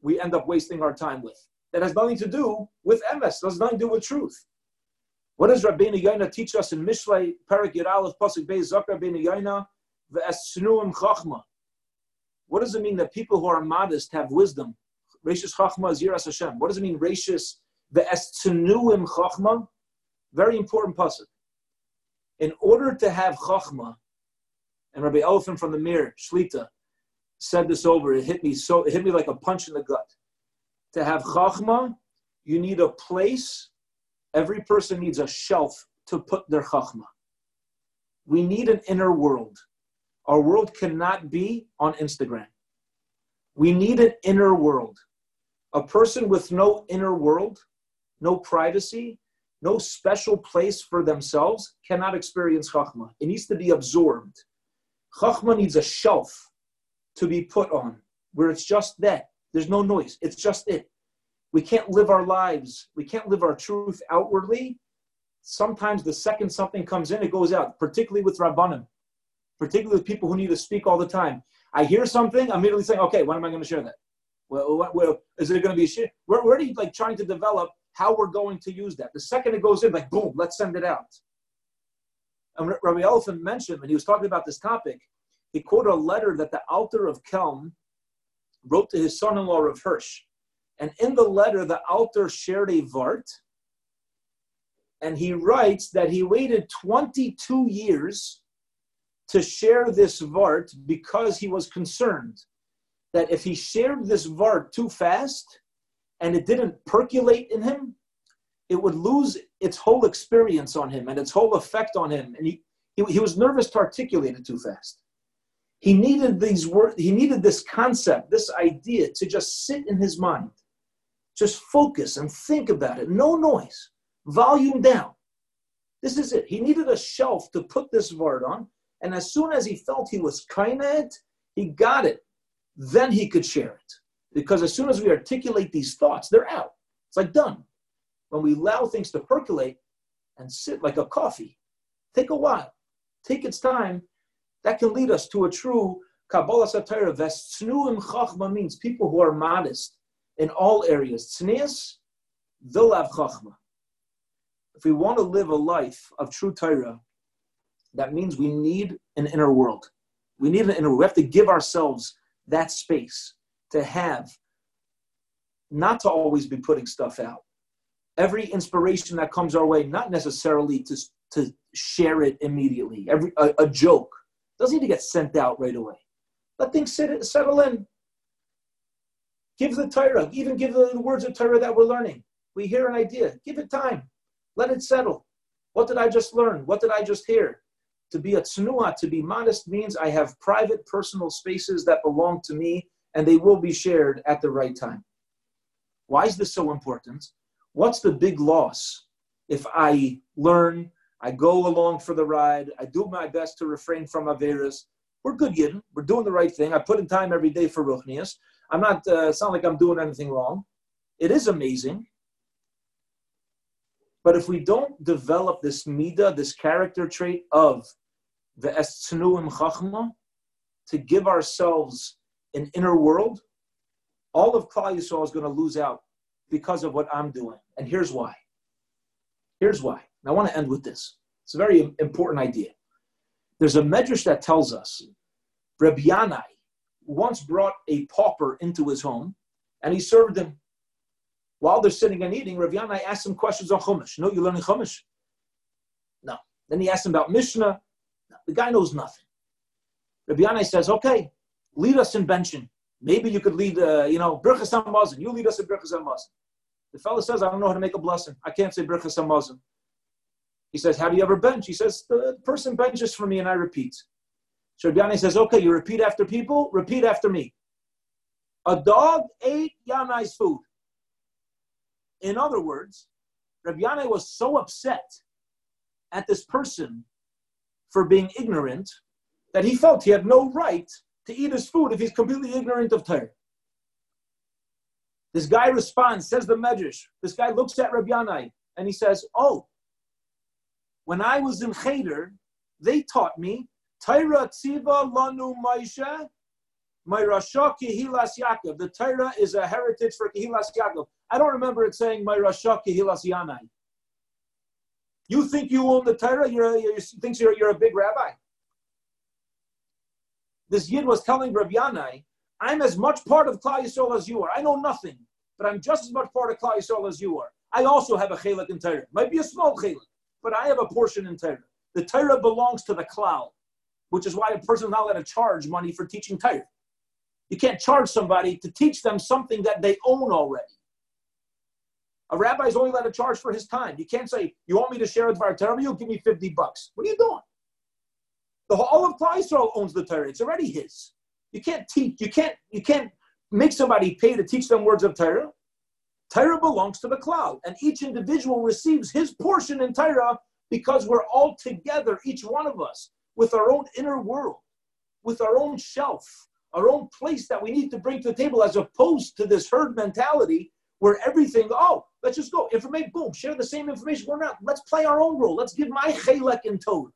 we 0.03 0.21
end 0.21 0.35
up 0.35 0.47
wasting 0.47 0.83
our 0.83 0.93
time 0.93 1.23
with. 1.23 1.39
That 1.73 1.83
has 1.83 1.95
nothing 1.95 2.19
to 2.19 2.29
do 2.29 2.69
with 2.85 3.03
emes. 3.11 3.43
Has 3.43 3.59
nothing 3.59 3.79
to 3.79 3.87
do 3.87 3.91
with 3.91 4.05
truth. 4.05 4.37
What 5.37 5.47
does 5.47 5.65
Rabbeinu 5.65 6.01
Yonah 6.01 6.31
teach 6.31 6.55
us 6.55 6.75
in 6.75 6.85
Mishlei 6.85 7.33
Parak 7.51 7.73
Yiralef 7.73 8.13
Pasuk 8.21 8.47
Beis 8.47 8.71
Zakar 8.71 9.01
Rabbeinu 9.01 9.25
Yonah 9.25 9.67
Ve'esnuim 10.15 10.93
Chachma? 10.93 11.41
What 12.47 12.61
does 12.61 12.75
it 12.75 12.83
mean 12.83 12.97
that 12.99 13.15
people 13.15 13.41
who 13.41 13.47
are 13.47 13.63
modest 13.65 14.13
have 14.13 14.31
wisdom? 14.31 14.77
Rashis 15.27 15.55
Chachma 15.55 15.93
Ziras 15.99 16.27
Hashem. 16.27 16.59
What 16.59 16.69
does 16.69 16.77
it 16.77 16.83
mean? 16.83 16.99
Rashis 16.99 17.55
Ve'esnuim 17.95 19.07
Chachma. 19.09 19.67
Very 20.35 20.59
important 20.59 20.95
pasuk. 20.95 21.25
In 22.39 22.53
order 22.61 22.95
to 22.95 23.09
have 23.09 23.37
Chachma, 23.37 23.97
and 24.95 25.05
Rabbi 25.05 25.21
Elephant 25.21 25.59
from 25.59 25.73
the 25.73 25.79
Mir 25.79 26.15
Shlita 26.19 26.67
said 27.39 27.69
this 27.69 27.87
over. 27.87 28.15
It 28.15 28.25
hit 28.25 28.43
me 28.45 28.55
so. 28.55 28.85
It 28.85 28.93
hit 28.93 29.05
me 29.05 29.11
like 29.11 29.29
a 29.29 29.35
punch 29.35 29.69
in 29.69 29.75
the 29.75 29.83
gut. 29.83 30.09
To 30.95 31.05
have 31.05 31.23
Chachma, 31.23 31.95
you 32.45 32.61
need 32.61 32.81
a 32.81 32.91
place 32.91 33.71
Every 34.35 34.61
person 34.63 35.01
needs 35.01 35.19
a 35.19 35.27
shelf 35.27 35.87
to 36.07 36.19
put 36.19 36.49
their 36.49 36.63
chachma. 36.63 37.05
We 38.25 38.43
need 38.43 38.69
an 38.69 38.81
inner 38.89 39.13
world. 39.13 39.59
Our 40.27 40.41
world 40.41 40.75
cannot 40.75 41.31
be 41.31 41.67
on 41.79 41.95
Instagram. 41.95 42.47
We 43.55 43.73
need 43.73 44.01
an 44.01 44.13
inner 44.23 44.55
world. 44.55 44.99
A 45.75 45.83
person 45.83 46.29
with 46.29 46.51
no 46.51 46.87
inner 46.89 47.15
world, 47.15 47.59
no 48.21 48.37
privacy, 48.39 49.19
no 49.61 49.79
special 49.79 50.37
place 50.37 50.81
for 50.81 51.05
themselves 51.05 51.77
cannot 51.87 52.15
experience 52.15 52.71
chachma. 52.71 53.11
It 53.21 53.27
needs 53.27 53.47
to 53.47 53.55
be 53.55 53.71
absorbed. 53.71 54.45
Chachma 55.19 55.57
needs 55.57 55.77
a 55.77 55.83
shelf 55.83 56.51
to 57.17 57.27
be 57.27 57.43
put 57.43 57.71
on 57.71 57.99
where 58.35 58.51
it's 58.51 58.65
just 58.65 59.01
that. 59.01 59.27
There's 59.53 59.69
no 59.69 59.83
noise. 59.83 60.17
It's 60.23 60.37
just 60.37 60.67
it 60.69 60.89
we 61.53 61.61
can't 61.61 61.89
live 61.91 62.11
our 62.11 62.27
lives, 62.27 62.89
we 62.97 63.05
can't 63.05 63.29
live 63.29 63.43
our 63.43 63.55
truth 63.55 64.01
outwardly. 64.11 64.79
Sometimes 65.43 66.03
the 66.03 66.13
second 66.13 66.51
something 66.51 66.85
comes 66.85 67.11
in, 67.11 67.23
it 67.23 67.31
goes 67.31 67.53
out, 67.53 67.79
particularly 67.79 68.23
with 68.23 68.39
Rabbanim, 68.39 68.87
particularly 69.59 69.99
with 69.99 70.07
people 70.07 70.29
who 70.29 70.37
need 70.37 70.49
to 70.49 70.57
speak 70.57 70.87
all 70.87 70.99
the 70.99 71.07
time. 71.07 71.43
I 71.75 71.85
hear 71.85 72.07
something, 72.07 72.51
I'm 72.51 72.59
immediately 72.59 72.85
saying, 72.85 73.01
okay, 73.01 73.23
when 73.23 73.37
am 73.37 73.45
I 73.45 73.51
going 73.51 73.63
to 73.63 73.69
share 73.69 73.83
that? 73.83 73.97
Well, 74.49 74.79
what, 74.79 74.95
well 74.95 75.19
is 75.39 75.51
it 75.51 75.63
going 75.63 75.75
to 75.75 75.79
be 75.79 75.85
a 75.85 75.89
share? 75.89 76.11
We're, 76.27 76.43
already 76.43 76.73
like 76.75 76.95
trying 76.95 77.17
to 77.17 77.25
develop 77.25 77.71
how 77.95 78.15
we're 78.17 78.27
going 78.27 78.59
to 78.61 78.73
use 78.73 78.97
that. 78.97 79.11
The 79.13 79.21
second 79.21 79.55
it 79.55 79.63
goes 79.63 79.85
in, 79.85 79.93
like 79.93 80.11
boom, 80.11 80.33
let's 80.37 80.57
send 80.57 80.77
it 80.77 80.85
out. 80.85 81.07
And 82.59 82.75
Rabbi 82.83 83.01
Elephant 83.01 83.43
mentioned 83.43 83.81
when 83.81 83.89
he 83.89 83.95
was 83.95 84.05
talking 84.05 84.27
about 84.27 84.45
this 84.45 84.59
topic, 84.59 85.01
he 85.53 85.61
quoted 85.61 85.91
a 85.91 85.95
letter 85.95 86.37
that 86.37 86.51
the 86.51 86.63
Alter 86.69 87.07
of 87.07 87.23
Kelm 87.25 87.73
wrote 88.69 88.91
to 88.91 88.99
his 88.99 89.19
son-in-law 89.19 89.63
of 89.63 89.81
Hirsch. 89.83 90.23
And 90.79 90.91
in 91.01 91.15
the 91.15 91.23
letter, 91.23 91.65
the 91.65 91.81
Alter 91.89 92.29
shared 92.29 92.71
a 92.71 92.83
Vart, 92.83 93.31
and 95.01 95.19
he 95.19 95.33
writes 95.33 95.91
that 95.91 96.11
he 96.11 96.23
waited 96.23 96.71
22 96.81 97.67
years 97.69 98.43
to 99.29 99.43
share 99.43 99.91
this 99.91 100.21
Vart 100.21 100.73
because 100.87 101.39
he 101.39 101.49
was 101.49 101.67
concerned 101.69 102.39
that 103.13 103.31
if 103.31 103.45
he 103.45 103.55
shared 103.55 104.07
this 104.07 104.27
Vart 104.27 104.73
too 104.73 104.89
fast 104.89 105.61
and 106.21 106.35
it 106.35 106.47
didn't 106.47 106.75
percolate 106.87 107.51
in 107.51 107.63
him, 107.63 107.95
it 108.73 108.83
would 108.83 108.95
lose 108.95 109.37
its 109.61 109.77
whole 109.77 110.05
experience 110.07 110.77
on 110.77 110.89
him 110.91 111.09
and 111.09 111.19
its 111.19 111.31
whole 111.31 111.55
effect 111.55 111.95
on 111.97 112.11
him. 112.11 112.35
And 112.37 112.47
he, 112.47 112.63
he, 112.97 113.05
he 113.05 113.21
was 113.21 113.37
nervous 113.37 113.69
to 113.71 113.79
articulate 113.79 114.35
it 114.35 114.47
too 114.47 114.59
fast. 114.59 115.03
He 115.81 115.93
needed 115.93 116.41
these 116.41 116.67
words, 116.67 116.95
he 116.97 117.11
needed 117.11 117.43
this 117.43 117.63
concept, 117.63 118.31
this 118.31 118.51
idea 118.53 119.13
to 119.13 119.27
just 119.27 119.67
sit 119.67 119.85
in 119.89 119.99
his 119.99 120.19
mind. 120.19 120.51
Just 121.37 121.61
focus 121.63 122.17
and 122.17 122.31
think 122.31 122.71
about 122.71 122.99
it. 122.99 123.11
No 123.11 123.37
noise. 123.37 123.91
Volume 124.27 124.81
down. 124.81 125.11
This 126.03 126.19
is 126.19 126.33
it. 126.33 126.47
He 126.47 126.61
needed 126.61 126.89
a 126.89 126.97
shelf 126.97 127.51
to 127.53 127.65
put 127.65 127.91
this 127.91 128.13
word 128.13 128.43
on. 128.45 128.69
And 129.03 129.15
as 129.15 129.33
soon 129.33 129.53
as 129.53 129.67
he 129.67 129.77
felt 129.77 130.09
he 130.11 130.21
was 130.21 130.45
kind 130.45 130.81
of 130.81 130.95
it, 130.95 131.15
he 131.57 131.67
got 131.67 132.07
it. 132.07 132.21
Then 132.77 133.11
he 133.11 133.29
could 133.29 133.45
share 133.45 133.75
it. 133.75 133.93
Because 134.35 134.63
as 134.63 134.73
soon 134.73 134.89
as 134.89 135.01
we 135.01 135.11
articulate 135.11 135.73
these 135.73 135.97
thoughts, 135.97 136.29
they're 136.29 136.49
out. 136.49 136.73
It's 137.09 137.17
like 137.17 137.33
done. 137.33 137.65
When 138.33 138.41
we 138.41 138.55
allow 138.55 138.87
things 138.87 139.11
to 139.11 139.21
percolate 139.21 139.77
and 140.39 140.51
sit 140.51 140.83
like 140.83 140.97
a 140.97 141.05
coffee, 141.05 141.59
take 142.15 142.31
a 142.31 142.35
while, 142.35 142.73
take 143.27 143.45
its 143.45 143.61
time, 143.61 144.01
that 144.65 144.79
can 144.79 144.95
lead 144.95 145.11
us 145.11 145.29
to 145.29 145.45
a 145.45 145.51
true 145.51 146.01
Kabbalah 146.31 146.67
Satira. 146.67 147.15
Vestsnuim 147.15 148.03
Chachma 148.03 148.51
means 148.51 148.77
people 148.77 149.11
who 149.11 149.21
are 149.21 149.33
modest, 149.33 149.99
in 150.39 150.49
all 150.49 150.83
areas. 150.89 151.37
They'll 151.41 152.95
have 152.95 153.11
chachma. 153.11 153.55
If 154.75 154.87
we 154.87 154.93
want 154.93 155.19
to 155.19 155.23
live 155.23 155.51
a 155.51 155.55
life 155.55 156.11
of 156.19 156.31
true 156.31 156.55
Torah, 156.55 156.99
that 157.93 158.15
means 158.15 158.39
we 158.39 158.49
need 158.49 158.97
an 159.17 159.27
inner 159.27 159.53
world. 159.53 159.91
We 160.39 160.49
need 160.49 160.63
an 160.63 160.71
inner 160.71 160.89
world. 160.89 161.01
We 161.01 161.05
have 161.05 161.15
to 161.15 161.23
give 161.23 161.51
ourselves 161.51 162.15
that 162.47 162.71
space 162.71 163.35
to 163.73 163.85
have, 163.85 164.31
not 165.71 166.01
to 166.01 166.09
always 166.09 166.47
be 166.47 166.57
putting 166.57 166.87
stuff 166.87 167.21
out. 167.21 167.43
Every 168.19 168.45
inspiration 168.45 169.17
that 169.17 169.33
comes 169.33 169.55
our 169.55 169.67
way, 169.67 169.85
not 169.85 170.11
necessarily 170.11 170.83
to, 170.85 170.97
to 171.33 171.53
share 171.75 172.23
it 172.23 172.37
immediately. 172.41 173.07
Every 173.09 173.33
a, 173.39 173.55
a 173.59 173.67
joke 173.67 174.15
doesn't 174.59 174.77
need 174.77 174.87
to 174.87 174.93
get 174.93 175.03
sent 175.03 175.37
out 175.37 175.59
right 175.59 175.75
away. 175.75 175.97
Let 176.59 176.73
things 176.73 176.93
sit, 176.95 177.25
settle 177.25 177.61
in. 177.61 177.87
Give 179.59 179.75
the 179.75 179.89
Torah, 179.89 180.29
even 180.33 180.57
give 180.57 180.75
the 180.75 181.01
words 181.01 181.25
of 181.25 181.35
Torah 181.35 181.59
that 181.59 181.75
we're 181.75 181.85
learning. 181.85 182.23
We 182.55 182.67
hear 182.67 182.87
an 182.87 182.95
idea, 182.95 183.37
give 183.45 183.59
it 183.59 183.71
time, 183.71 184.03
let 184.57 184.71
it 184.71 184.83
settle. 184.83 185.27
What 185.73 185.89
did 185.89 185.97
I 185.97 186.09
just 186.09 186.35
learn? 186.35 186.67
What 186.67 186.81
did 186.81 186.91
I 186.91 187.03
just 187.03 187.27
hear? 187.27 187.63
To 188.11 188.19
be 188.19 188.35
a 188.35 188.43
tsunua, 188.43 188.95
to 188.97 189.07
be 189.07 189.23
modest, 189.23 189.69
means 189.69 189.97
I 189.97 190.11
have 190.11 190.39
private, 190.41 190.85
personal 190.85 191.31
spaces 191.31 191.85
that 191.87 192.03
belong 192.05 192.43
to 192.45 192.55
me, 192.55 192.89
and 193.15 193.27
they 193.27 193.37
will 193.37 193.57
be 193.57 193.73
shared 193.73 194.21
at 194.27 194.43
the 194.43 194.51
right 194.51 194.77
time. 194.79 195.03
Why 196.09 196.25
is 196.27 196.37
this 196.37 196.53
so 196.53 196.73
important? 196.73 197.25
What's 197.75 198.01
the 198.01 198.13
big 198.13 198.39
loss 198.39 199.07
if 199.49 199.67
I 199.75 200.21
learn, 200.37 200.91
I 201.21 201.31
go 201.31 201.67
along 201.67 202.01
for 202.01 202.15
the 202.15 202.25
ride, 202.25 202.71
I 202.79 202.85
do 202.85 203.09
my 203.11 203.27
best 203.27 203.59
to 203.59 203.67
refrain 203.67 204.07
from 204.07 204.27
Averas? 204.27 204.85
We're 205.25 205.37
good, 205.37 205.55
Yidden. 205.55 205.83
We're 205.95 206.03
doing 206.03 206.25
the 206.25 206.33
right 206.33 206.53
thing. 206.53 206.75
I 206.75 206.79
put 206.79 206.99
in 206.99 207.07
time 207.07 207.33
every 207.33 207.51
day 207.51 207.69
for 207.69 207.85
Ruchnias. 207.85 208.37
I'm 208.71 208.81
not, 208.81 209.03
uh, 209.07 209.29
it's 209.29 209.41
not 209.41 209.53
like 209.53 209.65
I'm 209.65 209.77
doing 209.77 209.99
anything 209.99 210.31
wrong. 210.31 210.65
It 211.19 211.31
is 211.31 211.47
amazing. 211.47 212.07
But 214.25 214.37
if 214.37 214.49
we 214.49 214.61
don't 214.61 215.03
develop 215.05 215.63
this 215.63 215.85
midah, 215.85 216.37
this 216.37 216.53
character 216.53 217.09
trait 217.09 217.45
of 217.53 217.87
the 218.57 218.71
estnuim 218.71 219.51
chachma, 219.51 220.11
to 220.89 220.99
give 220.99 221.27
ourselves 221.27 222.19
an 222.55 222.71
inner 222.75 222.97
world, 222.97 223.41
all 224.35 224.57
of 224.57 224.69
Klal 224.69 224.97
Yisrael 224.97 225.25
is 225.25 225.31
going 225.31 225.45
to 225.45 225.49
lose 225.49 225.77
out 225.77 226.03
because 226.53 226.85
of 226.85 226.93
what 226.93 227.09
I'm 227.13 227.33
doing. 227.33 227.59
And 227.79 227.89
here's 227.89 228.13
why. 228.13 228.33
Here's 229.59 229.83
why. 229.83 229.95
And 229.95 230.27
I 230.27 230.31
want 230.31 230.49
to 230.49 230.57
end 230.57 230.69
with 230.69 230.85
this. 230.85 231.17
It's 231.45 231.55
a 231.55 231.59
very 231.59 231.93
important 231.99 232.39
idea. 232.39 232.71
There's 233.59 233.77
a 233.77 233.83
medrash 233.83 234.23
that 234.25 234.43
tells 234.43 234.73
us 234.73 235.03
Yanai, 235.81 236.43
once 237.07 237.41
brought 237.41 237.73
a 237.89 238.07
pauper 238.07 238.57
into 238.61 238.89
his 238.89 239.03
home 239.03 239.35
and 239.83 239.93
he 239.93 239.99
served 239.99 240.37
him. 240.37 240.57
While 241.59 241.81
they're 241.81 241.91
sitting 241.91 242.23
and 242.23 242.35
eating, 242.35 242.57
Yanai 242.57 243.03
asked 243.05 243.27
him 243.27 243.35
questions 243.35 243.71
on 243.73 243.81
Chumash. 243.81 244.19
No, 244.19 244.31
you're 244.31 244.45
learning 244.45 244.63
Chumash? 244.63 245.01
No. 246.23 246.37
Then 246.69 246.81
he 246.81 246.91
asked 246.91 247.07
him 247.07 247.15
about 247.15 247.33
Mishnah. 247.33 247.81
No, 248.31 248.37
the 248.47 248.53
guy 248.53 248.71
knows 248.71 248.95
nothing. 248.95 249.25
Yanai 250.29 250.65
says, 250.65 250.89
okay, 250.89 251.31
lead 251.75 251.97
us 251.97 252.15
in 252.15 252.27
benching. 252.27 252.69
Maybe 253.01 253.31
you 253.31 253.41
could 253.41 253.55
lead, 253.55 253.79
uh, 253.79 254.05
you 254.05 254.19
know, 254.19 254.41
Birchas 254.45 254.73
HaMazon. 254.73 255.19
You 255.19 255.33
lead 255.33 255.47
us 255.47 255.59
in 255.59 255.67
Birchas 255.67 255.93
HaMazon. 255.93 256.31
The 256.93 256.99
fellow 256.99 257.21
says, 257.21 257.43
I 257.43 257.51
don't 257.51 257.61
know 257.61 257.69
how 257.69 257.75
to 257.75 257.81
make 257.81 257.97
a 257.97 258.01
blessing. 258.01 258.37
I 258.45 258.51
can't 258.51 258.75
say 258.75 258.85
Birchas 258.85 259.17
Hamazon. 259.19 259.59
He 260.73 260.79
says, 260.79 260.97
Have 260.99 261.15
you 261.15 261.23
ever 261.23 261.37
bench? 261.37 261.67
He 261.67 261.73
says, 261.73 262.05
The 262.09 262.39
person 262.45 262.77
benches 262.77 263.15
for 263.15 263.27
me 263.27 263.39
and 263.39 263.49
I 263.49 263.53
repeat. 263.53 263.95
So 264.77 264.93
says, 265.17 265.37
Okay, 265.37 265.61
you 265.61 265.71
repeat 265.71 266.01
after 266.01 266.25
people, 266.25 266.71
repeat 266.73 267.05
after 267.05 267.29
me. 267.29 267.55
A 268.67 268.77
dog 268.77 269.23
ate 269.43 269.73
Yanai's 269.89 270.35
food. 270.35 270.61
In 272.21 272.39
other 272.39 272.61
words, 272.61 273.09
Rabbi 273.65 274.05
was 274.05 274.31
so 274.31 274.57
upset 274.57 275.11
at 276.13 276.27
this 276.27 276.45
person 276.45 277.05
for 277.91 278.05
being 278.05 278.31
ignorant 278.39 278.89
that 279.55 279.65
he 279.65 279.75
felt 279.75 280.05
he 280.05 280.11
had 280.11 280.27
no 280.27 280.51
right 280.53 280.91
to 281.27 281.35
eat 281.35 281.53
his 281.53 281.69
food 281.69 281.93
if 281.93 282.01
he's 282.01 282.13
completely 282.13 282.55
ignorant 282.55 282.93
of 282.93 283.05
Torah. 283.05 283.29
This 285.35 285.47
guy 285.47 285.69
responds, 285.69 286.29
says 286.29 286.47
the 286.47 286.57
Medrash. 286.57 287.01
This 287.23 287.33
guy 287.33 287.51
looks 287.51 287.79
at 287.79 287.93
Rabbi 287.93 288.11
Yanai 288.11 288.51
and 288.77 288.87
he 288.87 288.93
says, 288.93 289.25
Oh, 289.35 289.67
when 291.05 291.21
I 291.21 291.41
was 291.41 291.63
in 291.63 291.73
Cheder, 291.73 292.33
they 292.81 293.03
taught 293.03 293.39
me, 293.39 293.69
tziva 294.07 295.13
lanu 295.13 295.55
maisha, 295.65 296.29
Mayrasha 297.09 297.75
Kehilas 297.83 298.31
Yaakov. 298.39 298.79
The 298.79 298.89
Torah 298.89 299.33
is 299.39 299.55
a 299.55 299.67
heritage 299.67 300.15
for 300.17 300.31
Kehilas 300.31 300.71
Yaakov. 300.79 301.07
I 301.31 301.39
don't 301.39 301.53
remember 301.53 301.85
it 301.85 301.95
saying 301.95 302.25
Mayrasha 302.25 302.81
Kehilas 302.87 303.25
Yanai. 303.25 303.59
You 305.29 305.49
think 305.49 305.71
you 305.71 305.89
own 305.89 306.05
the 306.05 306.15
Torah? 306.15 306.49
You're, 306.49 306.77
you 306.77 306.97
thinks 307.21 307.41
you're, 307.41 307.57
you're 307.57 307.71
a 307.71 307.79
big 307.79 307.97
rabbi. 307.97 308.33
This 310.69 310.91
Yid 310.91 311.05
was 311.05 311.23
telling 311.23 311.53
Rabbi 311.53 311.75
Yanai, 311.75 312.25
I'm 312.63 312.81
as 312.81 312.97
much 312.97 313.25
part 313.25 313.49
of 313.49 313.61
Klal 313.61 313.81
Yisrael 313.81 314.17
as 314.17 314.29
you 314.29 314.41
are. 314.45 314.51
I 314.55 314.63
know 314.63 314.77
nothing, 314.77 315.19
but 315.59 315.67
I'm 315.67 315.81
just 315.81 316.05
as 316.05 316.13
much 316.13 316.33
part 316.33 316.53
of 316.53 316.59
Klal 316.59 316.77
Yisrael 316.79 317.09
as 317.09 317.21
you 317.21 317.41
are. 317.41 317.49
I 317.73 317.83
also 317.83 318.17
have 318.17 318.31
a 318.31 318.37
chelik 318.37 318.71
in 318.71 318.79
Torah. 318.79 319.03
Might 319.13 319.33
be 319.33 319.39
a 319.39 319.43
small 319.43 319.77
chelik, 319.77 319.97
but 320.45 320.55
I 320.57 320.69
have 320.69 320.79
a 320.81 320.87
portion 320.87 321.27
in 321.27 321.37
Torah. 321.37 321.59
The 321.97 322.05
Torah 322.05 322.41
belongs 322.41 322.85
to 322.85 322.95
the 322.95 323.05
Klal, 323.05 323.49
which 324.11 324.27
is 324.27 324.37
why 324.37 324.51
a 324.51 324.61
person 324.61 324.87
is 324.87 324.91
not 324.93 325.01
allowed 325.01 325.15
to 325.15 325.25
charge 325.25 325.67
money 325.67 325.91
for 325.91 326.07
teaching 326.07 326.39
Torah. 326.39 326.63
You 327.51 327.57
can't 327.57 327.81
charge 327.81 328.09
somebody 328.09 328.57
to 328.59 328.71
teach 328.71 329.03
them 329.03 329.19
something 329.19 329.63
that 329.65 329.83
they 329.83 329.97
own 330.07 330.31
already. 330.31 330.65
A 332.31 332.39
rabbi 332.39 332.67
is 332.67 332.77
only 332.77 332.91
allowed 332.91 333.03
to 333.03 333.13
charge 333.13 333.41
for 333.41 333.53
his 333.53 333.67
time. 333.67 333.97
You 333.99 334.07
can't 334.07 334.31
say, 334.31 334.55
"You 334.69 334.77
want 334.77 334.93
me 334.93 334.99
to 334.99 335.07
share 335.07 335.27
with 335.27 335.39
Torah? 335.59 335.83
You 335.83 335.95
give 335.97 336.09
me 336.09 336.19
fifty 336.19 336.51
bucks." 336.51 336.93
What 336.95 337.09
are 337.09 337.11
you 337.11 337.17
doing? 337.17 337.43
The 338.69 338.77
whole 338.77 339.05
of 339.05 339.19
Klal 339.19 339.39
Yisrael 339.39 339.73
owns 339.75 339.93
the 339.93 340.05
Torah. 340.05 340.29
It's 340.29 340.41
already 340.41 340.71
his. 340.71 341.13
You 341.53 341.61
can't 341.61 341.87
teach. 341.89 342.21
You 342.21 342.31
can't. 342.31 342.55
You 342.71 342.83
can't 342.83 343.11
make 343.51 343.73
somebody 343.73 344.15
pay 344.15 344.35
to 344.37 344.45
teach 344.45 344.69
them 344.69 344.85
words 344.85 345.05
of 345.05 345.15
Torah. 345.15 345.49
Torah 346.33 346.59
belongs 346.59 346.99
to 347.01 347.09
the 347.09 347.19
Klal, 347.19 347.59
and 347.67 347.77
each 347.83 348.03
individual 348.03 348.63
receives 348.63 349.11
his 349.11 349.33
portion 349.35 349.83
in 349.83 349.93
Torah 349.93 350.39
because 350.71 351.07
we're 351.07 351.27
all 351.27 351.55
together, 351.63 352.19
each 352.25 352.43
one 352.43 352.67
of 352.67 352.81
us, 352.81 353.11
with 353.37 353.53
our 353.53 353.71
own 353.71 353.85
inner 353.99 354.23
world, 354.23 354.57
with 355.23 355.43
our 355.43 355.59
own 355.59 355.77
shelf, 355.77 356.25
our 356.73 356.89
own 356.89 357.09
place 357.19 357.47
that 357.49 357.63
we 357.63 357.71
need 357.71 357.91
to 357.91 357.99
bring 357.99 358.23
to 358.23 358.29
the 358.29 358.35
table, 358.35 358.65
as 358.65 358.77
opposed 358.77 359.37
to 359.37 359.47
this 359.47 359.69
herd 359.71 359.95
mentality 359.95 360.73
where 361.01 361.19
everything, 361.27 361.69
oh, 361.73 362.05
let's 362.23 362.37
just 362.37 362.53
go, 362.53 362.69
information, 362.73 363.11
boom, 363.13 363.33
share 363.35 363.55
the 363.55 363.65
same 363.65 363.91
information. 363.91 364.25
We're 364.29 364.39
not, 364.39 364.57
let's 364.63 364.81
play 364.83 365.05
our 365.05 365.21
own 365.21 365.39
role. 365.39 365.57
Let's 365.57 365.75
give 365.75 365.89
my 365.91 366.13
chelek 366.13 366.61
in 366.65 366.79
Torah. 366.79 367.11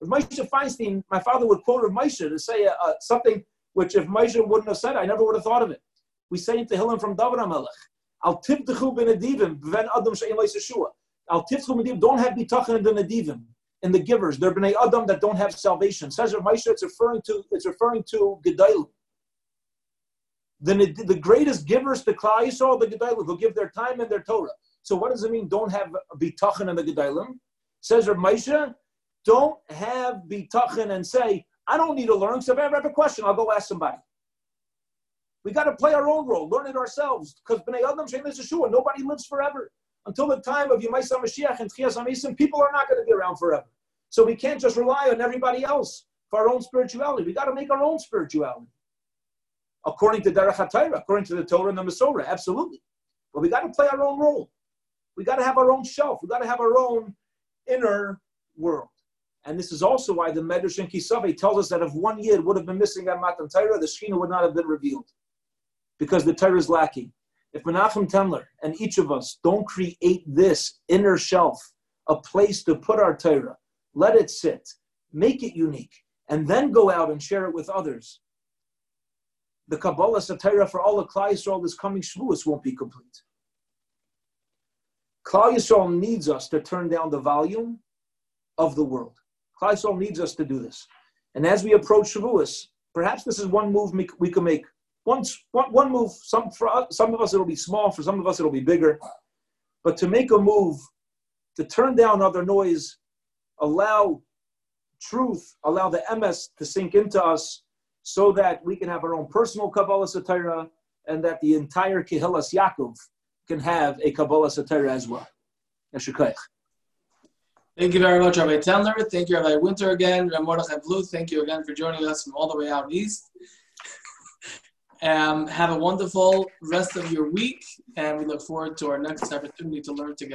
If 0.00 0.08
Moshe 0.08 0.48
Feinstein, 0.48 1.02
my 1.10 1.20
father 1.20 1.46
would 1.46 1.62
quote 1.62 1.84
of 1.84 1.90
Moshe 1.90 2.18
to 2.18 2.38
say 2.38 2.66
uh, 2.66 2.72
uh, 2.82 2.92
something 3.00 3.42
which 3.72 3.94
if 3.94 4.06
Moshe 4.06 4.46
wouldn't 4.46 4.68
have 4.68 4.76
said, 4.78 4.96
I 4.96 5.06
never 5.06 5.24
would 5.24 5.34
have 5.36 5.44
thought 5.44 5.62
of 5.62 5.70
it. 5.70 5.80
We 6.30 6.38
say 6.38 6.58
in 6.58 6.66
Tehillim 6.66 7.00
from 7.00 7.16
David 7.16 7.38
HaMelech, 7.38 7.66
Al 8.24 8.40
tivtechu 8.42 8.96
benedivim, 8.96 9.58
ben 9.70 9.88
adam 9.94 10.14
she'en 10.14 10.36
Yeshua. 10.36 10.88
Al 11.30 11.44
tivtechu 11.50 11.68
benedivim, 11.68 12.00
don't 12.00 12.18
have 12.18 12.32
bitachon 12.32 12.78
in 12.78 12.82
the 12.82 12.92
nedivim, 12.92 13.42
in 13.82 13.92
the 13.92 13.98
givers. 13.98 14.38
They're 14.38 14.54
bnei 14.54 14.74
adam 14.82 15.06
that 15.06 15.20
don't 15.20 15.36
have 15.36 15.52
salvation. 15.52 16.10
Says 16.10 16.34
Rav 16.34 16.42
Moshe, 16.42 16.66
it's 16.66 16.82
referring 16.82 17.22
to, 17.26 17.42
it's 17.52 17.66
referring 17.66 18.04
to 18.10 18.40
Gedalim. 18.44 18.88
The, 20.62 20.86
the 21.06 21.18
greatest 21.18 21.66
givers 21.66 22.02
to 22.04 22.14
Klal 22.14 22.46
Yisrael, 22.46 22.80
the 22.80 22.86
Gedalim, 22.86 23.26
who 23.26 23.38
give 23.38 23.54
their 23.54 23.68
time 23.70 24.00
and 24.00 24.10
their 24.10 24.22
Torah. 24.22 24.48
So 24.82 24.96
what 24.96 25.10
does 25.10 25.22
it 25.22 25.30
mean, 25.30 25.48
don't 25.48 25.70
have 25.70 25.88
bitachon 26.18 26.70
in 26.70 26.76
the 26.76 26.82
Gedalim? 26.82 27.38
Says 27.82 28.08
Rav 28.08 28.16
Moshe, 28.16 28.74
don't 29.26 29.58
have 29.70 30.22
bitachon 30.28 30.90
and 30.90 31.06
say, 31.06 31.44
I 31.66 31.76
don't 31.76 31.96
need 31.96 32.06
to 32.06 32.14
learn. 32.14 32.40
So 32.40 32.52
if 32.52 32.58
I 32.58 32.64
ever 32.64 32.76
have 32.76 32.86
a 32.86 32.90
question, 32.90 33.24
I'll 33.24 33.34
go 33.34 33.52
ask 33.52 33.68
somebody. 33.68 33.98
We 35.44 35.52
got 35.52 35.64
to 35.64 35.76
play 35.76 35.94
our 35.94 36.08
own 36.08 36.26
role, 36.26 36.48
learn 36.48 36.66
it 36.66 36.76
ourselves. 36.76 37.40
Because 37.46 37.62
Bnei 37.64 37.82
Adam 37.88 38.06
Shein 38.06 38.24
Yeshua, 38.24 38.70
nobody 38.70 39.02
lives 39.02 39.26
forever. 39.26 39.70
Until 40.06 40.28
the 40.28 40.40
time 40.40 40.70
of 40.70 40.80
Yemaisa 40.80 41.22
Mashiach 41.22 41.60
and 41.60 41.72
Tchias 41.72 41.96
Amisim, 41.96 42.36
people 42.36 42.60
are 42.60 42.70
not 42.72 42.88
going 42.88 43.00
to 43.00 43.04
be 43.04 43.12
around 43.12 43.36
forever. 43.36 43.66
So 44.08 44.24
we 44.24 44.36
can't 44.36 44.60
just 44.60 44.76
rely 44.76 45.10
on 45.10 45.20
everybody 45.20 45.64
else 45.64 46.06
for 46.30 46.40
our 46.40 46.48
own 46.48 46.62
spirituality. 46.62 47.24
We 47.24 47.32
got 47.32 47.44
to 47.46 47.54
make 47.54 47.70
our 47.70 47.82
own 47.82 47.98
spirituality. 47.98 48.66
According 49.84 50.22
to 50.22 50.32
Derech 50.32 50.54
HaTorah, 50.54 50.98
according 50.98 51.26
to 51.26 51.36
the 51.36 51.44
Torah 51.44 51.68
and 51.68 51.78
the 51.78 51.82
Masorah, 51.82 52.26
absolutely. 52.26 52.82
But 53.32 53.40
we 53.40 53.48
got 53.48 53.60
to 53.60 53.68
play 53.68 53.88
our 53.88 54.02
own 54.02 54.18
role. 54.18 54.50
We 55.16 55.24
got 55.24 55.36
to 55.36 55.44
have 55.44 55.58
our 55.58 55.70
own 55.70 55.84
shelf. 55.84 56.20
We 56.22 56.28
got 56.28 56.38
to 56.38 56.48
have 56.48 56.60
our 56.60 56.76
own 56.78 57.14
inner 57.68 58.20
world. 58.56 58.88
And 59.46 59.56
this 59.56 59.70
is 59.70 59.80
also 59.80 60.12
why 60.12 60.32
the 60.32 60.40
Medrash 60.40 60.80
in 60.80 60.88
Kisave 60.88 61.36
tells 61.36 61.58
us 61.58 61.68
that 61.68 61.80
if 61.80 61.92
one 61.94 62.18
year 62.18 62.40
would 62.42 62.56
have 62.56 62.66
been 62.66 62.78
missing 62.78 63.06
at 63.06 63.20
Matan 63.20 63.48
Torah, 63.48 63.78
the 63.78 63.86
Shekhinah 63.86 64.18
would 64.18 64.28
not 64.28 64.42
have 64.42 64.56
been 64.56 64.66
revealed. 64.66 65.08
Because 66.00 66.24
the 66.24 66.34
Torah 66.34 66.58
is 66.58 66.68
lacking. 66.68 67.12
If 67.52 67.62
Menachem 67.62 68.10
Tendler 68.10 68.44
and 68.64 68.78
each 68.80 68.98
of 68.98 69.12
us 69.12 69.38
don't 69.44 69.66
create 69.66 70.24
this 70.26 70.80
inner 70.88 71.16
shelf, 71.16 71.58
a 72.08 72.16
place 72.16 72.64
to 72.64 72.74
put 72.74 72.98
our 72.98 73.16
Torah, 73.16 73.56
let 73.94 74.16
it 74.16 74.30
sit, 74.30 74.68
make 75.12 75.44
it 75.44 75.56
unique, 75.56 75.94
and 76.28 76.46
then 76.46 76.72
go 76.72 76.90
out 76.90 77.10
and 77.10 77.22
share 77.22 77.46
it 77.46 77.54
with 77.54 77.70
others, 77.70 78.20
the 79.68 79.78
Kabbalah 79.78 80.18
Satira 80.18 80.68
for 80.68 80.80
all 80.80 80.98
of 80.98 81.08
Klal 81.08 81.30
Yisrael 81.30 81.62
this 81.62 81.74
coming 81.74 82.02
Shavuos 82.02 82.46
won't 82.46 82.62
be 82.62 82.74
complete. 82.74 83.22
Klal 85.24 85.54
Yisrael 85.54 85.96
needs 85.96 86.28
us 86.28 86.48
to 86.48 86.60
turn 86.60 86.88
down 86.88 87.10
the 87.10 87.20
volume 87.20 87.78
of 88.58 88.74
the 88.74 88.84
world. 88.84 89.18
Yisrael 89.62 89.98
needs 89.98 90.20
us 90.20 90.34
to 90.34 90.44
do 90.44 90.58
this. 90.58 90.86
And 91.34 91.46
as 91.46 91.64
we 91.64 91.72
approach 91.72 92.14
Shavuos, 92.14 92.68
perhaps 92.94 93.24
this 93.24 93.38
is 93.38 93.46
one 93.46 93.72
move 93.72 93.92
we 94.18 94.30
can 94.30 94.44
make. 94.44 94.64
One, 95.04 95.22
one, 95.52 95.72
one 95.72 95.92
move, 95.92 96.10
some, 96.12 96.50
for 96.50 96.68
us, 96.68 96.96
some 96.96 97.14
of 97.14 97.20
us 97.20 97.32
it'll 97.32 97.46
be 97.46 97.56
small, 97.56 97.90
for 97.90 98.02
some 98.02 98.18
of 98.18 98.26
us 98.26 98.40
it'll 98.40 98.50
be 98.50 98.60
bigger. 98.60 98.98
But 99.84 99.96
to 99.98 100.08
make 100.08 100.32
a 100.32 100.38
move, 100.38 100.78
to 101.56 101.64
turn 101.64 101.94
down 101.94 102.22
other 102.22 102.44
noise, 102.44 102.98
allow 103.60 104.22
truth, 105.00 105.56
allow 105.64 105.88
the 105.88 106.02
emes 106.10 106.48
to 106.58 106.64
sink 106.64 106.94
into 106.94 107.22
us 107.22 107.62
so 108.02 108.32
that 108.32 108.64
we 108.64 108.76
can 108.76 108.88
have 108.88 109.04
our 109.04 109.14
own 109.14 109.26
personal 109.28 109.68
Kabbalah 109.70 110.06
Satira 110.06 110.68
and 111.06 111.24
that 111.24 111.40
the 111.40 111.54
entire 111.54 112.02
Kehillas 112.02 112.52
Yaakov 112.52 112.96
can 113.46 113.60
have 113.60 114.00
a 114.02 114.10
Kabbalah 114.10 114.48
Satira 114.48 114.90
as 114.90 115.06
well. 115.06 115.26
Yeshukayach. 115.94 116.34
Thank 117.78 117.92
you 117.92 118.00
very 118.00 118.18
much, 118.18 118.38
Rabbi 118.38 118.56
Tendler. 118.56 118.94
Thank 119.10 119.28
you, 119.28 119.36
Rabbi 119.36 119.56
Winter 119.56 119.90
again. 119.90 120.28
Rabbi 120.28 120.42
Mordechai 120.42 120.76
Bluth, 120.76 121.10
thank 121.10 121.30
you 121.30 121.42
again 121.42 121.62
for 121.62 121.74
joining 121.74 122.06
us 122.06 122.24
from 122.24 122.34
all 122.34 122.48
the 122.48 122.56
way 122.56 122.70
out 122.70 122.90
east. 122.90 123.30
Um, 125.02 125.46
have 125.46 125.68
a 125.68 125.76
wonderful 125.76 126.50
rest 126.62 126.96
of 126.96 127.12
your 127.12 127.30
week, 127.30 127.62
and 127.98 128.18
we 128.18 128.24
look 128.24 128.40
forward 128.40 128.78
to 128.78 128.88
our 128.88 128.98
next 128.98 129.30
opportunity 129.30 129.82
to 129.82 129.92
learn 129.92 130.16
together. 130.16 130.32